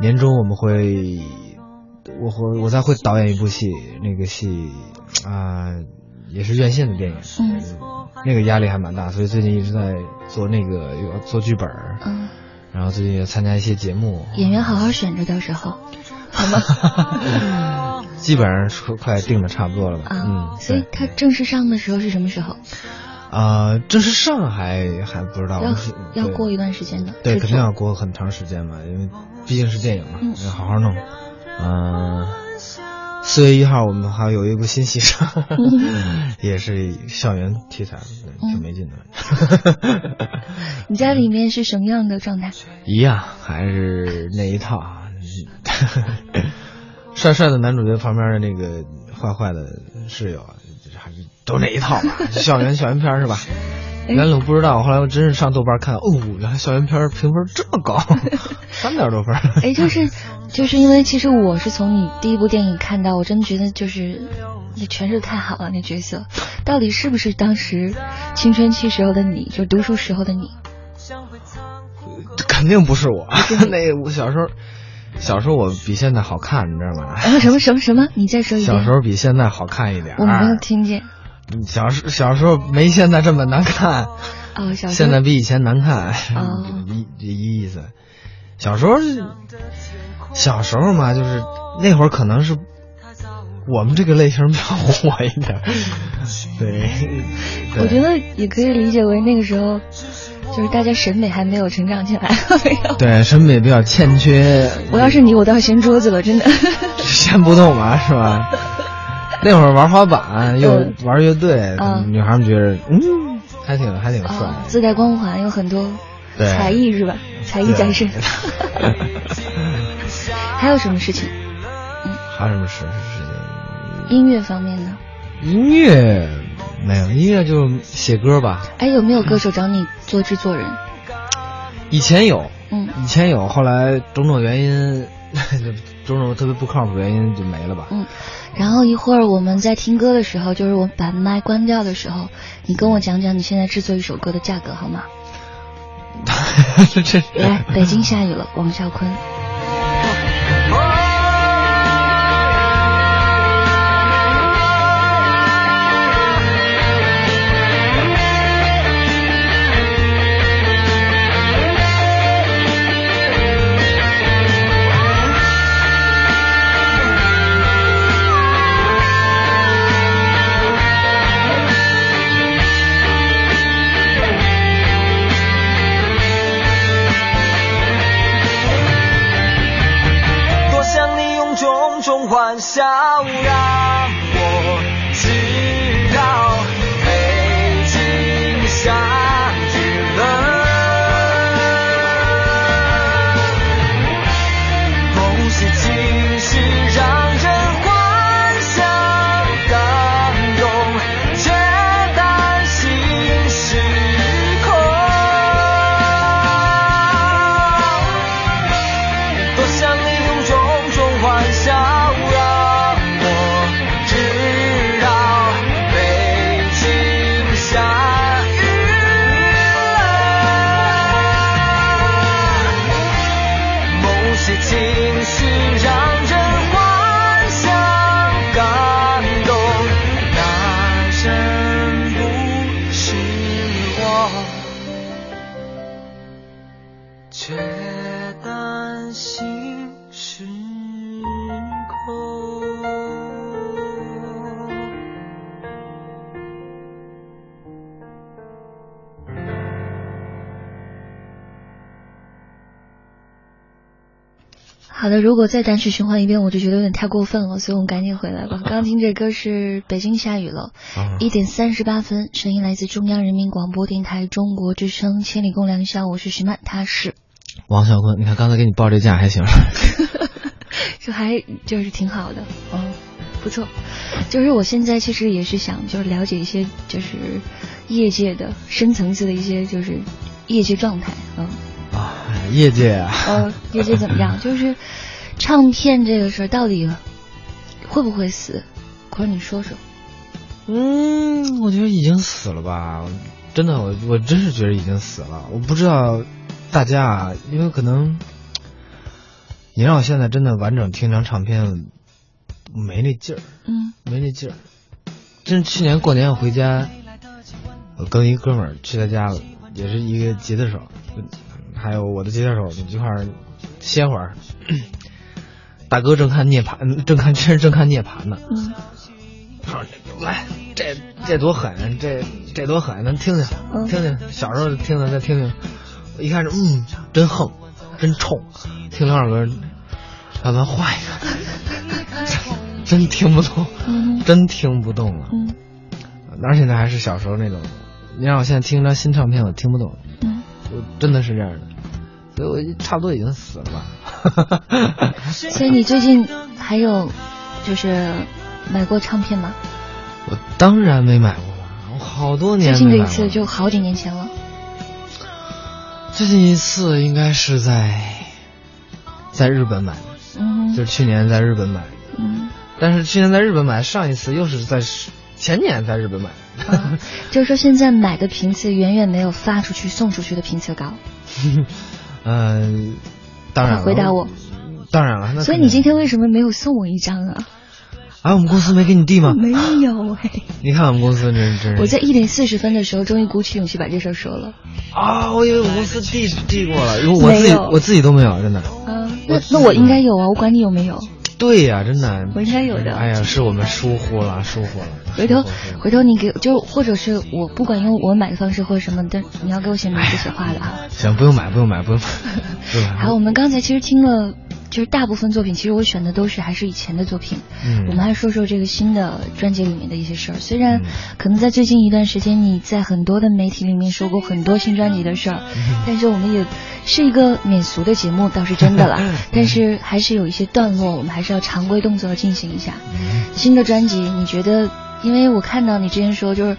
[0.00, 1.18] 年终我们会，
[2.20, 3.66] 我会我再会导演一部戏，
[4.02, 4.70] 那个戏
[5.26, 5.66] 啊、
[6.30, 7.60] 也是院线的电影，嗯
[8.24, 9.94] 那个压力还蛮大，所以最近一直在
[10.28, 12.28] 做那个要做剧本儿，嗯，
[12.76, 15.78] 然后最近也参加一些节目，演员好好选着，到时候
[16.30, 18.04] 好吗？
[18.18, 20.04] 基本上说快定的差不多了吧？
[20.14, 22.56] 啊，嗯，所以他正式上的时候是什么时候？
[23.30, 25.74] 啊，正式上还还不知道，要
[26.14, 29.08] 要过一段时间的，对，肯定要过很长时间嘛，因为
[29.46, 30.94] 毕竟是电影嘛，嗯要好好弄。
[31.58, 32.26] 嗯、
[33.28, 35.28] 四月一号我们还有一部新戏上，
[36.40, 37.98] 也是校园题材
[38.40, 38.96] 挺没劲的。
[40.88, 42.52] 你在里面是什么样的状态？
[42.86, 44.80] 一样，还是那一套。
[47.14, 49.66] 帅帅的男主角旁边的那个坏坏的
[50.08, 50.46] 室友，
[50.96, 53.36] 还是都那一套吧，校园校园片是吧？
[54.08, 56.00] 原来我不知道，后来我真是上豆瓣看，哦，
[56.38, 57.98] 原来校园片评分这么高，
[58.70, 59.40] 三点多分儿。
[59.62, 60.08] 哎，就是
[60.48, 64.22] 就是因为其实我是从你第一部电影看到，我真的觉得就是
[64.76, 66.26] 那诠释得太好了，那角色
[66.64, 67.94] 到底是不是当时
[68.34, 70.50] 青春期时候的你，就读书时候的你？
[72.48, 73.26] 肯定不是我，
[73.70, 74.46] 那我小时候，
[75.18, 77.14] 小时候我比现在好看，你知道吗？
[77.14, 78.06] 啊，什么什么什么？
[78.14, 78.78] 你再说一遍。
[78.78, 80.16] 小时候比现在好看一点。
[80.18, 81.02] 我没有听见。
[81.66, 84.06] 小时小时候没现在这么难看，
[84.56, 87.84] 哦，小现在比以前难看，哦 一一意思。
[88.58, 88.94] 小时候，
[90.32, 91.42] 小时候嘛，就是
[91.82, 92.56] 那会儿可能是
[93.68, 95.60] 我们这个类型比较火一点，
[96.58, 96.90] 对。
[97.74, 99.78] 对我觉得也可以理解为那个时候，
[100.56, 102.30] 就是大家审美还没有成长起来，
[102.64, 102.94] 没有。
[102.96, 106.46] 对审美比较欠缺，我要是你，我倒掀桌子了，真的。
[106.98, 108.50] 掀不动嘛，是吧？
[109.42, 113.00] 那会儿玩滑板又嗯玩乐队，嗯女孩们觉得嗯，
[113.64, 115.90] 还挺还挺帅哦，自带光环，有很多
[116.36, 117.14] 对才艺是吧？
[117.44, 118.08] 才艺展示。
[120.58, 121.28] 还有什么事情？
[122.38, 122.86] 还有什么事事
[124.08, 124.16] 情？
[124.16, 124.96] 音乐方面呢？
[125.42, 126.28] 音乐，
[126.84, 128.62] 没有音乐就写歌吧。
[128.78, 130.66] 哎，有没有歌手找你做制作人？
[131.90, 135.06] 以前有，嗯，以前有，后来种种原因，
[136.06, 137.88] 种种特别不靠谱原因就没了吧。
[137.90, 138.06] 嗯，
[138.54, 142.28] 然后一会儿我们在听歌的时候，就是我把麦关掉的时候，
[142.64, 145.02] 你跟我讲讲你现在制作一首歌的价格好吗？
[147.04, 149.35] 这来，北京下雨了，王啸坤。
[182.56, 183.55] 欢笑
[255.06, 258.58] 好的，如果再单曲循环一遍，我就觉得有点太过分了，所以我们赶紧回来吧。
[258.64, 267.14] 刚 刚听这歌是《北京下雨了》，啊一点三十八分，声音来自中央人民广播电台中国之声，千里共良宵，我是徐曼，他是，
[267.70, 269.44] 王小坤，你看刚才给你报这价还行。
[270.98, 272.42] 就还就是挺好的，
[272.74, 272.90] 嗯，
[273.44, 273.68] 不错。
[274.28, 277.16] 就是我现在其实也是想就是了解一些就是
[277.86, 280.00] 业界的深层次的一些就是
[280.48, 281.46] 业界状态，嗯。
[282.46, 284.38] 啊，业界啊，呃，业界怎么样？
[284.40, 284.74] 就是
[285.38, 286.88] 唱片这个事儿到底
[287.88, 288.62] 会不会死？
[289.10, 289.76] 可是你说说。
[290.68, 293.04] 嗯，我觉得已经死了吧，
[293.54, 295.46] 真的，我我真是觉得已经死了。
[295.52, 296.22] 我不知道
[296.72, 298.18] 大家啊，因为可能
[299.74, 301.86] 你让我现在真的完整听张唱片，
[302.74, 304.54] 没那劲儿，嗯没那劲儿。
[305.44, 306.88] 真是去年过年我回家，
[307.96, 309.40] 我跟一哥们儿去他家了，
[309.74, 310.82] 也是一个吉他手，
[311.76, 313.26] 还有我的吉他手，你们一块儿
[313.80, 314.34] 歇会儿。
[315.88, 318.36] 大哥正看涅槃，正看真是正看涅槃呢。
[318.50, 318.72] 嗯
[319.68, 319.82] 他说
[320.24, 320.44] ：“来，
[320.76, 320.96] 这
[321.26, 322.22] 这多狠，这
[322.54, 323.44] 这多狠，咱听听，
[323.74, 324.16] 嗯听听。
[324.30, 325.52] 小时候听的，再听听。
[326.16, 327.50] 我一开始，嗯，真横，
[327.98, 328.44] 真冲。
[328.90, 329.44] 听两首歌，
[330.44, 331.26] 让咱换一个，
[332.84, 335.28] 真 真听不懂，嗯真听不懂了。
[335.32, 335.52] 嗯
[336.38, 337.60] 哪儿现在还是小时候那种，
[338.18, 341.60] 你让我现在听一张新唱片，我听不懂，嗯，我真的是这样的，
[342.36, 345.12] 所以我差不多已经死了吧。
[345.30, 346.26] 所以你最近
[346.58, 347.10] 还有
[347.64, 348.12] 就是
[348.72, 349.52] 买过唱片吗？
[350.28, 354.28] 我当然没买过了，我好多年最近的一次就好几年前了。
[356.12, 358.00] 最近一次应该是在
[359.32, 360.00] 在日本买的，
[360.40, 362.48] 嗯就是去年在日本买的，嗯，
[362.80, 364.80] 但是去年在日本买，上一次又是在
[365.46, 366.76] 前年在日本买的。
[366.76, 366.98] 啊
[367.30, 370.94] 就是说现在买的频次远远没有发出去送出去的频次高。
[372.24, 372.96] 嗯、
[373.54, 374.26] 当然了，回答我。
[374.90, 377.46] 当然了，所以你今天为什么没有送我一张啊？
[378.22, 379.34] 啊，我们公司没给你递吗？
[379.38, 380.30] 没有哎。
[380.62, 384.52] 你看我们公司真真是我在一点四十分的时候，终于鼓起勇气把这事儿说了。
[384.92, 388.58] 啊，我以为我们公司递递过了，因为我自己我自己都没有，真的。
[388.60, 390.98] 啊，那那我应该有啊，我管你有没有。
[391.38, 392.28] 对呀、真的。
[392.34, 394.86] 我应该有的哎呀，是我们疏忽了，疏忽了。
[395.16, 395.44] 回头
[395.78, 400.86] 回头你给就或者是我不管用我买的方式或者什么，但你要给我写名字写话的啊。
[400.90, 402.06] 行，不用买，不用买，不用买。
[402.72, 404.34] 不用买 好，我们刚才其实听了，
[404.76, 407.38] 就是大部分作品，其实我选的都是还是以前的作品。
[407.64, 410.34] 嗯我们还说说这个新的专辑里面的一些事儿。
[410.34, 410.86] 虽然嗯
[411.16, 416.44] 可能在最近一段时间，你在很多的媒体里面说过很多新专辑的事儿，嗯但是我们也
[416.84, 419.00] 是一个免俗的节目，倒是真的啦。
[419.32, 422.74] 但是还是有一些段落，我们还是要常规动作进行一下。
[423.00, 424.68] 嗯新的专辑，你觉得
[425.02, 426.56] 因为我看到你之前说，就是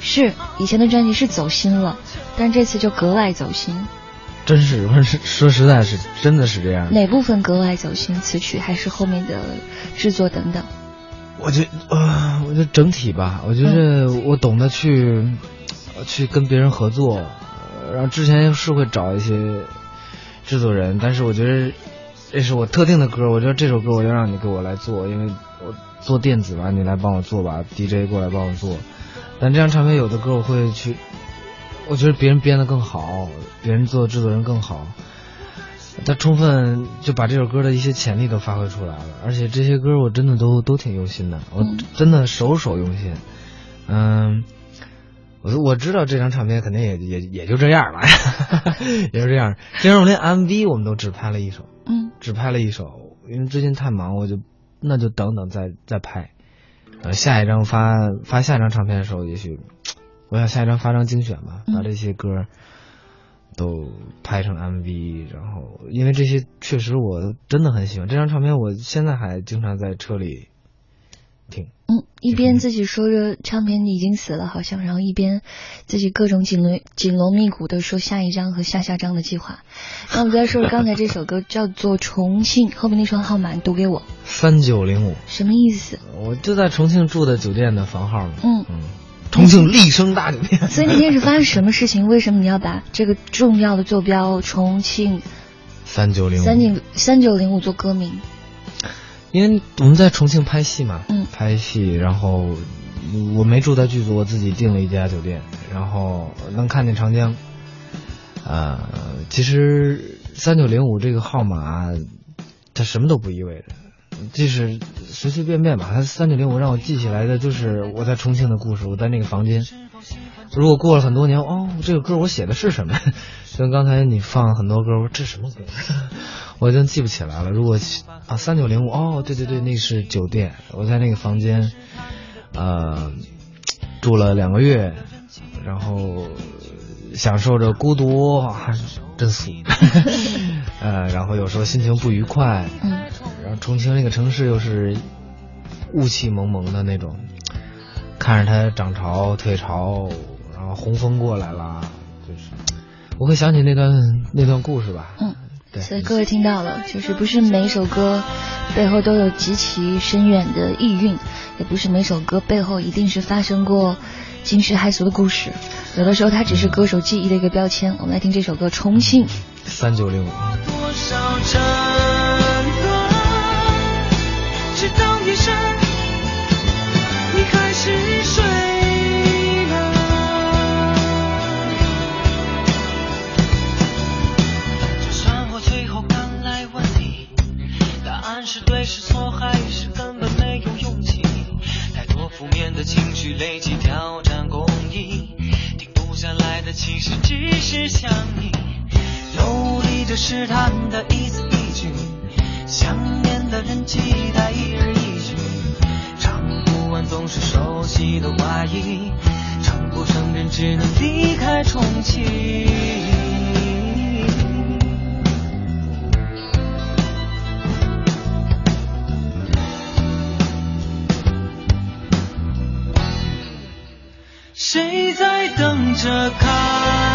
[0.00, 1.98] 是以前的专辑是走心了，
[2.36, 3.76] 但这次就格外走心。
[4.46, 6.92] 真是，我是说实在是，真的是这样。
[6.92, 8.14] 哪部分格外走心？
[8.20, 9.40] 词曲还是后面的
[9.96, 10.62] 制作等等？
[11.38, 15.32] 我觉呃，我觉得整体吧，我觉得我懂得去、
[16.06, 19.62] 去跟别人合作，呃然后之前是会找一些
[20.46, 21.72] 制作人，但是我觉得
[22.30, 25.32] 这是我特定的歌，我觉得这首歌我就让你给我来做，因为
[25.66, 28.76] 我做电子吧，你来帮我做吧，DJ 过来帮我做。
[29.40, 30.96] 但这张唱片有的歌我会去，
[31.88, 33.28] 我觉得别人编的更好，
[33.62, 34.86] 别人做制作人更好。
[36.04, 43.14] 他充分就把这首歌的一些潜力都发挥出来了，而且这些歌我真的都都挺用心的，我嗯真的首首用心。
[43.86, 44.42] 嗯，
[45.42, 48.00] 我我知道这张唱片肯定也也也就这样了，
[49.12, 49.54] 也就这样。
[49.78, 54.40] 这张我连 MV 我们都只拍了一首，嗯只拍了一首，因为最近太忙，我就
[54.80, 56.30] 那就等等再再拍。
[57.02, 57.94] 呃，下一张发
[58.24, 59.60] 发下一张唱片的时候，也许
[60.34, 62.46] 我想下一张发张精选吧，嗯把这些歌
[63.56, 63.92] 都
[64.24, 70.48] 拍成 MV，然后因为这些确实我真的很喜欢这张唱片，我现在还经常在车里
[71.50, 71.68] 听。
[71.86, 75.42] 嗯，一边自己说着唱片已经死了，好像，然后一边
[75.86, 79.60] 自己各种紧锣紧锣密鼓的说下一张和下下张的计划。
[80.12, 86.00] 那我们再说刚才这首歌叫做《重庆》，后面那串号码你读给我，三九零五，什么意思？
[86.18, 88.34] 我就在重庆住的酒店的房号嘛。
[88.42, 88.80] 嗯嗯，
[89.34, 90.68] 重庆丽声大酒店。
[90.68, 92.06] 所以那天是发生什么事情？
[92.06, 95.22] 为什么你要把这个重要的坐标重庆
[95.84, 98.20] 三九零五，三九三九零五做歌名？
[99.32, 102.54] 因为我们在重庆拍戏嘛，嗯拍戏，然后
[103.34, 105.42] 我没住在剧组，我自己订了一家酒店，
[105.72, 107.34] 然后能看见长江。
[108.46, 108.78] 呃，
[109.30, 111.88] 其实三九零五这个号码，
[112.72, 113.74] 它什么都不意味着，
[114.32, 115.90] 就是随随便便吧。
[115.92, 119.64] 它三九零五让我记起来的就是我在重庆的故事，我在那个房间。
[120.52, 122.94] 如果过了很多年，哦，这个歌我写的是什么？
[123.50, 125.62] 就跟刚才你放很多歌，我说这什么歌？
[126.60, 127.50] 我已经记不起来了。
[127.50, 127.78] 如果
[128.26, 131.72] 啊，三九零五，哦，对对对，那是酒店，我在那个房间，
[132.54, 133.12] 呃，
[134.00, 134.94] 住了两个月，
[135.64, 136.28] 然后
[137.14, 138.70] 享受着孤独，啊、
[139.16, 139.50] 真俗，
[140.84, 142.90] 呃，然后有时候心情不愉快，嗯
[143.42, 144.94] 然后重庆那个城市又是
[145.94, 147.16] 雾气蒙蒙的那种，
[148.18, 150.10] 看着它涨潮退潮，
[150.54, 151.80] 然后洪峰过来了，
[152.28, 152.50] 就是
[153.18, 153.90] 我会想起那段
[154.34, 155.14] 那段故事吧。
[155.20, 155.34] 嗯。
[155.72, 158.22] 对，所以各位听到了，就是不是每首歌
[158.76, 161.18] 背后都有极其深远的意蕴，
[161.58, 163.96] 也不是每首歌背后一定是发生过
[164.44, 165.50] 惊世骇俗的故事，
[165.96, 167.96] 有的时候它只是歌手记忆的一个标签。
[168.00, 169.26] 我们来听这首歌《重庆》。
[169.64, 170.26] 三九零五。
[170.26, 171.62] 多少争
[172.82, 173.10] 论，
[174.74, 175.54] 直到夜深，
[177.36, 178.42] 你还是睡
[179.66, 179.94] 了。
[185.06, 187.28] 就算我最后赶来问你，
[188.04, 191.22] 答案是对是错，还是根本没有勇气？
[191.94, 194.66] 太多负面的情绪累积，挑战公
[196.14, 198.08] 留下来的其实只是想
[198.38, 198.52] 你。
[199.36, 201.88] 游离着试探的一字一句，
[202.68, 203.98] 想念的人期
[204.32, 205.34] 待一日一句，
[206.20, 209.10] 唱不完总是熟悉的怀疑，
[209.60, 212.22] 承不承认只能离开重庆。
[224.56, 227.13] 谁在等着看。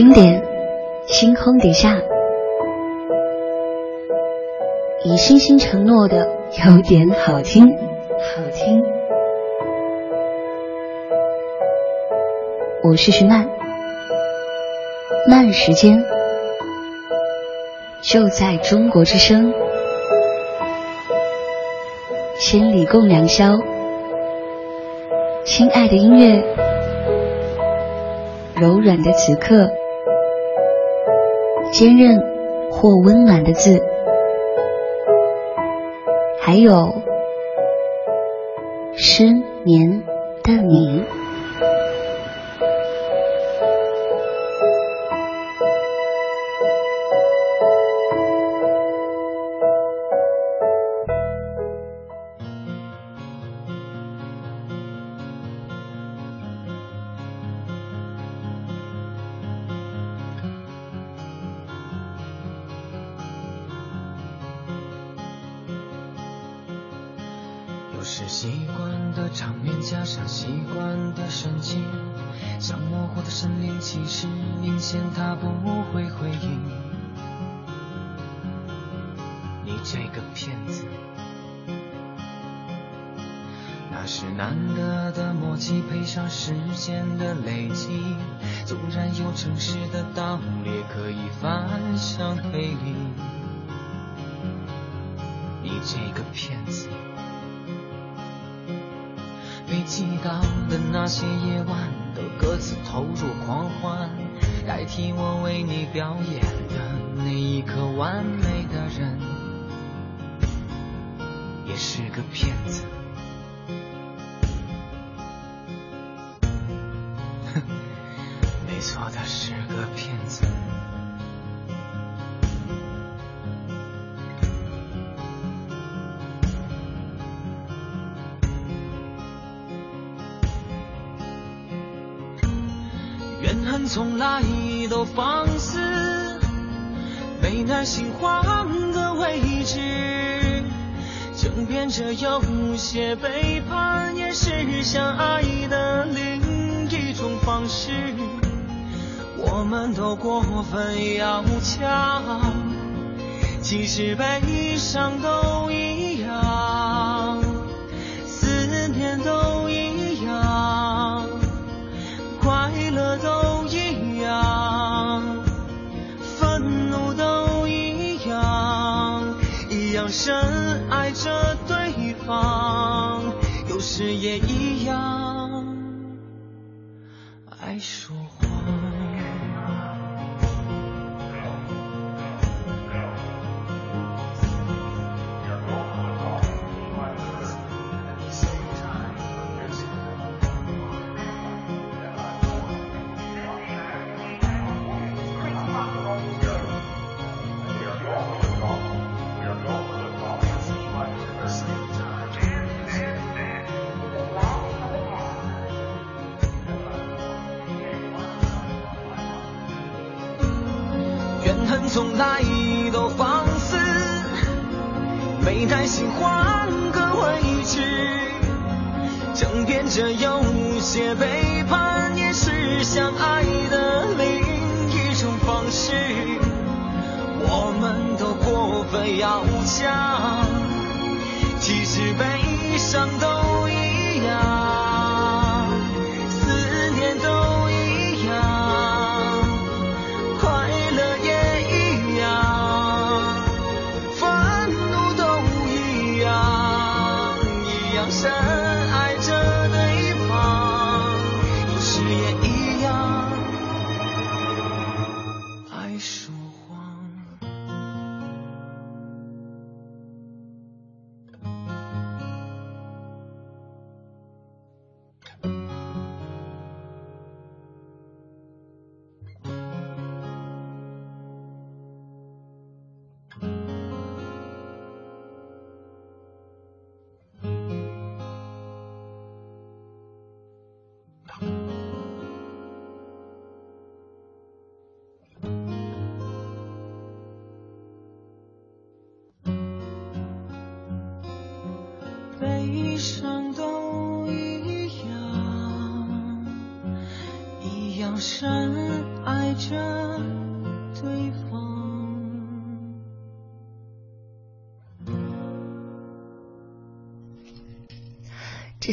[0.00, 0.42] 经典
[1.06, 2.00] 星空底下
[5.04, 6.26] 以星星承诺的
[6.64, 7.68] 有点好听。
[7.68, 8.82] 好听。
[12.82, 13.46] 我试试慢
[15.28, 16.02] 慢时间
[18.00, 19.52] 就在中国之声。
[22.38, 23.52] 千里共良宵。
[25.44, 26.42] 亲爱的音乐
[28.56, 29.70] 柔软的此刻。
[31.72, 32.20] 坚韧
[32.70, 33.82] 或温暖的字。
[36.40, 36.92] 还有
[38.94, 39.24] 失
[39.62, 40.02] 眠
[40.42, 41.04] 的你
[142.92, 147.92] 些背叛也是相爱的另一种方式。
[149.36, 152.52] 我们都过分要强
[153.62, 155.39] 其实悲伤都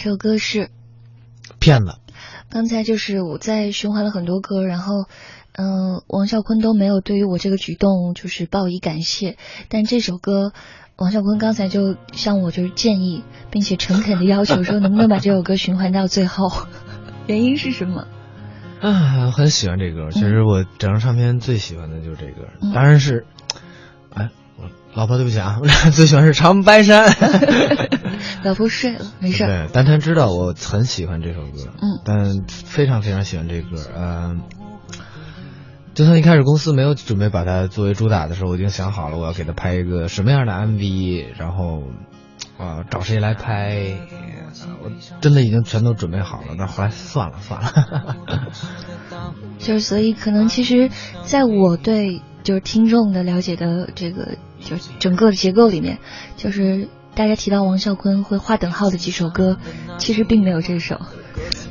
[0.07, 0.69] 首歌是
[1.59, 1.95] 骗子。
[2.49, 5.05] 刚才就是我在循环了很多歌，然后，
[5.53, 9.37] 嗯、王啸坤都没有对于我这个举动就是报以感谢，
[9.69, 10.53] 但这首歌。
[10.99, 16.49] 王啸坤刚才就向我就是建议，并且诚恳的要求说，能不能把这首歌循环到最后？
[17.27, 18.07] 原因是什么？
[18.81, 20.09] 啊，我很喜欢这歌。
[20.09, 23.27] 其实我整张唱片最喜欢的就是这歌，嗯当然是，
[24.11, 24.63] 哎，我
[24.95, 27.07] 老婆对不起啊，我最喜欢是长白山。
[28.43, 29.47] 老婆睡了，没事儿。
[29.47, 34.41] 对，但他知道我很喜欢这首歌，嗯但非常非常喜欢这歌，嗯、
[35.93, 41.83] 就算一开始公司没有准备把它作为主打的时候，我已经想好了我要给他拍一个什么样的 MV，然后
[42.57, 43.97] 啊、找谁来拍，
[44.81, 44.91] 我
[45.21, 48.15] 真的已经全都准备好了，但后来算了算了。
[49.59, 50.89] 就是所以可能其实，
[51.23, 55.99] 在我对就是听众的了解的这个就整个的结构里面，
[56.35, 56.87] 就是
[57.17, 59.57] 大家提到王啸坤会划等号的几首歌，
[59.97, 61.01] 其实并没有这首。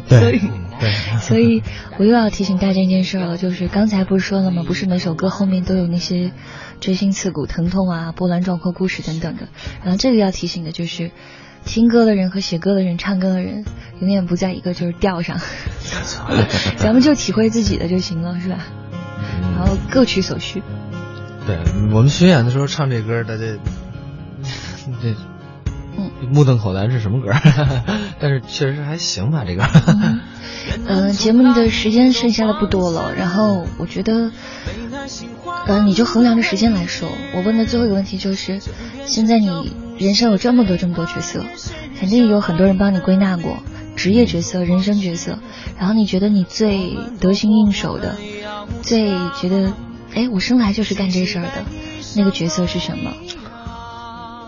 [0.09, 0.41] 对所以
[1.21, 1.63] 所以
[1.99, 4.65] 我又要提醒大家一件事了，就是刚才不是说了吗？
[4.67, 6.33] 不是每首歌后面都有那些
[6.81, 9.49] 锥心刺骨、疼痛啊、波澜壮阔故事等等的。
[9.83, 11.13] 然后这个要提醒的就是，
[11.65, 13.65] 听歌的人和写歌的人、唱歌的人，
[14.01, 15.41] 永远不在一个就是调上，
[16.77, 18.59] 咱们就体会自己的就行了，是吧？
[19.57, 20.63] 然后各取所需。
[21.47, 21.57] 对
[21.93, 23.45] 我们巡演的时候唱这歌，大家
[25.03, 25.15] 这
[25.99, 27.33] 嗯目瞪口呆是什么歌？
[28.21, 29.65] 但是确实还行吧，这个。
[30.87, 34.33] 嗯、节目的时间剩下的不多了，然后我觉得，
[35.69, 38.61] 嗯、你就衡量着时间来说，我问的最后一个问题就是，
[39.07, 41.45] 现在你人生有这么多这么多角色，
[42.01, 43.59] 肯定有很多人帮你归纳过
[43.95, 45.39] 职业角色、人生角色，
[45.79, 48.17] 然后你觉得你最得心应手的，
[48.83, 49.11] 最
[49.41, 49.73] 觉得，
[50.15, 51.65] 哎，我生来就是干这事儿的
[52.17, 53.13] 那个角色是什么？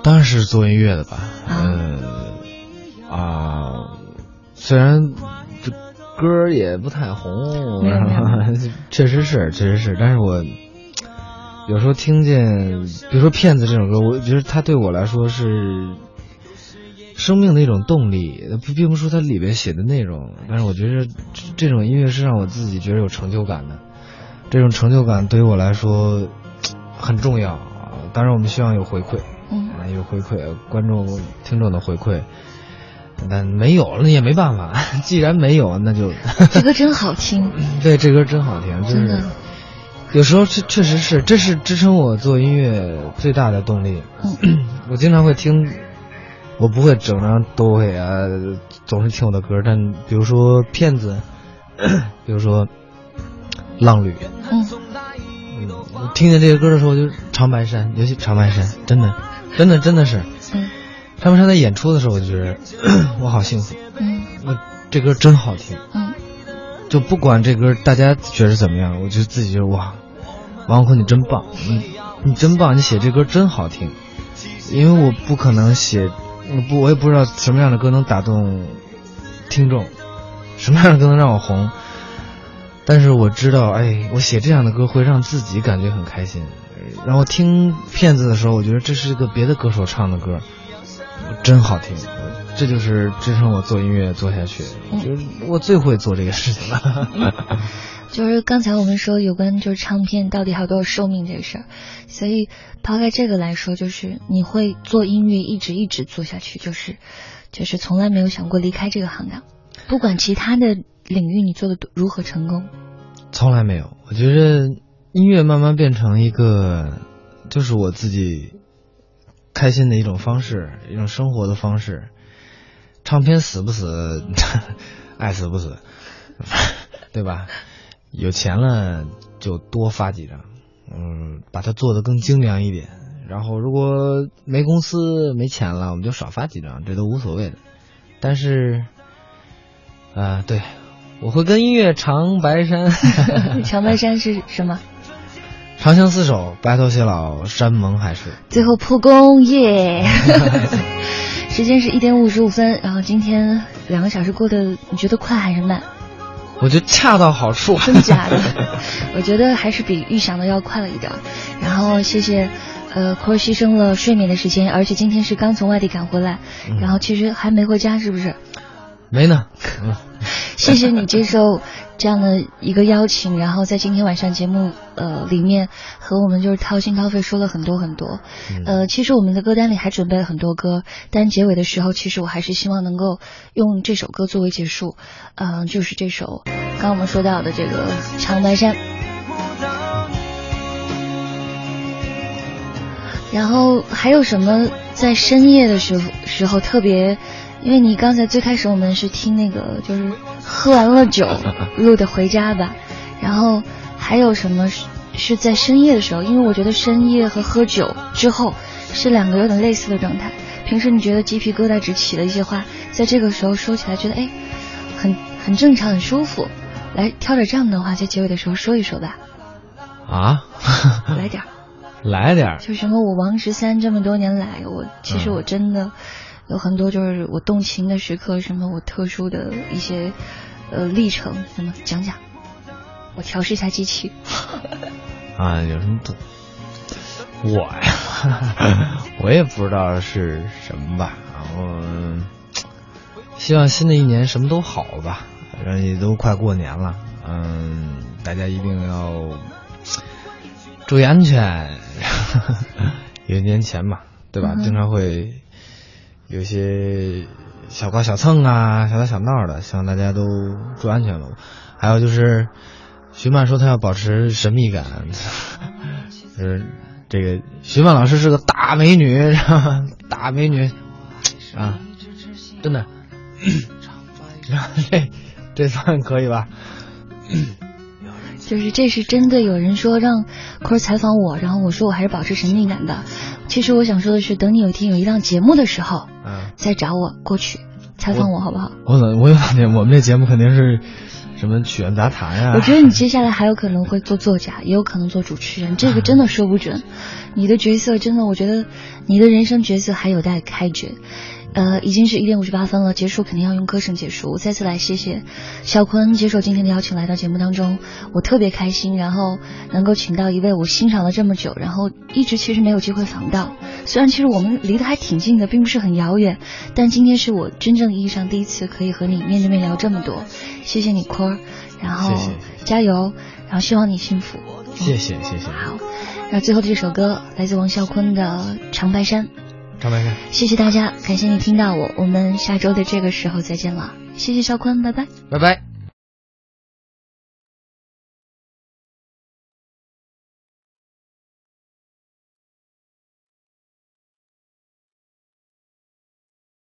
[0.02, 1.98] 当然是做音乐的吧，啊嗯
[3.10, 3.72] 啊，
[4.54, 5.12] 虽然
[5.62, 7.82] 这歌儿也不太红，
[8.90, 10.44] 确实是，确实是，但是我
[11.68, 15.94] 有时候听见，比如说《骗子》这首歌，我觉得它对我来说是
[17.16, 23.78] 生命的一种动力，并并不是说它里边写的内容，但是我觉得这这种音乐是让我自己觉得有成就感的，
[24.50, 26.28] 这种成就感对于我来说
[26.96, 27.58] 很重要。
[28.12, 29.18] 当然，我们希望有回馈。
[29.50, 32.20] 嗯啊，有回馈，观众、听众的回馈，
[33.30, 34.72] 但没有了，那也没办法。
[35.04, 36.12] 既然没有，那就
[36.52, 37.50] 这歌真好听，
[37.82, 39.22] 对这歌真好听，就是真的。
[40.12, 44.02] 有时候确确实是，这是支撑我做音乐最大的动力。
[44.42, 45.70] 嗯 我经常会听，
[46.58, 48.22] 我不会整张都会啊，
[48.86, 51.20] 总是听我的歌，但比如说骗子，
[52.24, 52.66] 比如说
[53.78, 54.14] 浪旅，
[54.50, 54.64] 嗯，
[56.14, 59.14] 听见这些歌的时候，就长白山，尤其长白山，真的，
[59.58, 60.22] 真的，真的是，
[60.54, 60.70] 嗯。
[61.20, 62.56] 长白山在演出的时候，我就觉得
[63.20, 64.22] 我好幸福，嗯。
[64.46, 64.56] 我
[64.92, 66.14] 这歌真好听，嗯。
[66.88, 69.94] 就不管这歌大家觉得怎么样，我就自己觉得哇，
[70.68, 71.90] 王坤你真棒，你
[72.22, 73.90] 你真棒，你写这歌真好听，
[74.70, 78.64] 因为我不可能写，我不我也不知道什么样的歌能打动
[79.50, 79.86] 听众，
[80.56, 81.68] 什么样的歌能让我红，
[82.86, 86.44] 但是我知道，哎，我写这样的歌会让自己感觉很开心。
[87.06, 90.40] 然后听片子的时候，我觉得这是个别的歌手唱的歌，
[91.42, 91.96] 真好听。
[92.56, 97.08] 这就是支撑我做音乐做下去，我觉得我最会做这个事情了。
[98.10, 101.64] 就是刚才我们说有关就是唱片到底还有多少寿命这个事儿，
[102.08, 102.48] 所以
[102.82, 106.96] 抛开这个来说，就是你会做音乐一直一直做下去，就是
[107.52, 109.42] 就是从来没有想过离开这个行当，
[109.88, 110.74] 不管其他的
[111.06, 112.64] 领域你做的如何成功，
[113.30, 114.70] 从来没有，我觉得
[115.12, 116.98] 音乐慢慢变成一个，
[117.50, 118.52] 就是我自己
[119.54, 122.08] 开心的一种方式，一种生活的方式。
[123.04, 124.22] 唱片死不死，
[125.18, 125.78] 爱死不死，
[127.12, 127.46] 对吧？
[128.10, 129.06] 有钱了
[129.40, 130.40] 就多发几张，
[130.92, 132.88] 嗯，把它做得更精良一点。
[133.28, 137.56] 然后如果没公司没钱了，我们就少发几张，这都无所谓的。
[138.20, 138.84] 但是，
[140.14, 140.60] 啊、对，
[141.20, 142.90] 我会跟音乐长白山，
[143.64, 144.78] 长白山是什么？
[145.80, 148.24] 长相厮守，白头偕老，山盟海誓。
[148.50, 150.04] 最后破功耶！
[151.50, 155.82] 时间是一点五十五分，然后今天两个小时过得你觉得快还是慢？
[156.60, 157.78] 我觉得恰到好处。
[157.78, 158.38] 真假的？
[159.14, 161.10] 我觉得还是比预想的要快了一点。
[161.62, 162.50] 然后谢谢，
[162.92, 166.38] 呃，库尔牺牲了睡眠的时间，而且今天是刚从外地赶回来，
[166.68, 168.34] 嗯然后其实还没回家，是不是？
[169.10, 169.46] 没呢。
[169.82, 169.94] 嗯
[170.56, 171.60] 谢谢你接受
[171.98, 175.68] 这样的一个邀请，然后在今天晚上节目呃里面
[176.00, 178.18] 和我们就是掏心掏肺说了很多很多。
[178.50, 180.82] 嗯呃，其实我们的歌单里还准备了很多歌，
[181.12, 183.20] 但结尾的时候，其实我还是希望能够
[183.54, 184.96] 用这首歌作为结束。
[185.36, 187.86] 嗯、就是这首刚刚我们说到的这个
[188.18, 188.74] 《长白山》。
[193.32, 197.16] 然后还有什么在深夜的时候时候特别？
[197.62, 200.12] 因为你刚才最开始我们是听那个就是
[200.42, 201.26] 喝完了酒
[201.76, 202.74] 录的《回家吧》，
[203.22, 203.62] 然后
[203.96, 206.22] 还有什么是是在深夜的时候？
[206.22, 208.54] 因为我觉得深夜和喝酒之后
[208.92, 210.32] 是两个有点类似的状态。
[210.66, 214.28] 平时你觉得鸡皮疙瘩直起的一些话，在这个时候说起来觉得哎，
[214.96, 216.46] 很很正常，很舒服。
[216.94, 219.16] 来挑点这样的话，在结尾的时候说一说吧，
[220.08, 220.44] 啊，
[221.16, 221.48] 来点儿。
[222.04, 225.90] 来点儿就什么我王十三这么多年来，我其实我真的
[226.48, 230.12] 有很多就是我动情的时刻，什么我特殊的一些
[230.70, 232.16] 呃历程，什么讲讲，
[233.16, 234.10] 我调试一下机器。
[235.36, 236.00] 啊，有什么
[237.44, 241.12] 我呀， 我也不知道是什么吧。
[241.32, 241.80] 然后
[243.36, 246.96] 希望新的一年什么都好吧，反正也都快过年了，
[247.26, 249.38] 嗯，大家一定要
[250.86, 251.70] 注意安全。
[253.28, 253.98] 因为年前嘛，
[254.32, 254.54] 对吧？
[254.56, 255.34] 嗯经常会
[256.28, 257.26] 有些
[257.68, 260.24] 小刮小蹭啊，小打小闹的，希望大家都
[260.78, 261.30] 注意安全了。
[261.78, 262.48] 还有就是，
[263.12, 264.84] 徐曼说她要保持神秘感，
[266.36, 266.66] 就是
[267.08, 269.32] 这个徐曼老师是个大美女，
[270.10, 270.70] 大美女
[271.56, 271.78] 啊，
[272.62, 272.84] 真的。
[274.90, 275.10] 这
[275.54, 276.48] 这算可以吧？
[278.48, 280.24] 就是这是真的，有人说让
[280.62, 283.04] 坤儿采访我，然后我说我还是保持神秘感的。
[283.46, 287.60] 其实我想说的是，等你有一天有一档节目的时候，嗯，再找我过去
[287.98, 288.72] 采访我，好不好？
[288.86, 290.80] 我怎我有感觉我们这节目肯定是
[291.36, 296.82] 什么曲苑杂谈呀、我觉得你接下来还有可能会做作家，也有可能做主持人，这个真的说不准。
[297.34, 298.64] 你的角色真的，我觉得
[299.06, 300.94] 你的人生角色还有待开掘。
[301.58, 304.30] 呃，已经是一点五十八分了，结束肯定要用歌声结束。
[304.30, 305.24] 我再次来谢谢
[305.62, 307.80] 小坤接受今天的邀请来到节目当中，
[308.14, 309.38] 我特别开心，然后
[309.72, 313.56] 能够请到一位我欣赏了这么久，然后一直其实没有机会访到。
[313.86, 316.38] 虽然其实我们离得还挺近的，并不是很遥远，
[316.76, 320.22] 但今天是我真正意义上第一次可以和你面对面聊这么多。
[320.62, 321.38] 谢谢你坤儿，
[321.82, 322.14] 然后
[322.64, 323.12] 加油，
[323.46, 324.38] 然后希望你幸福。
[324.76, 325.46] 谢谢谢谢。
[325.46, 325.76] 好，
[326.30, 329.26] 那最后这首歌来自王啸坤的《长白山》。
[329.80, 330.14] 张白山。
[330.30, 333.94] 谢谢大家，感谢你听到我，我们下周的这个时候再见了。
[334.16, 335.06] 谢谢肖坤，拜拜。
[335.30, 335.77] 拜拜。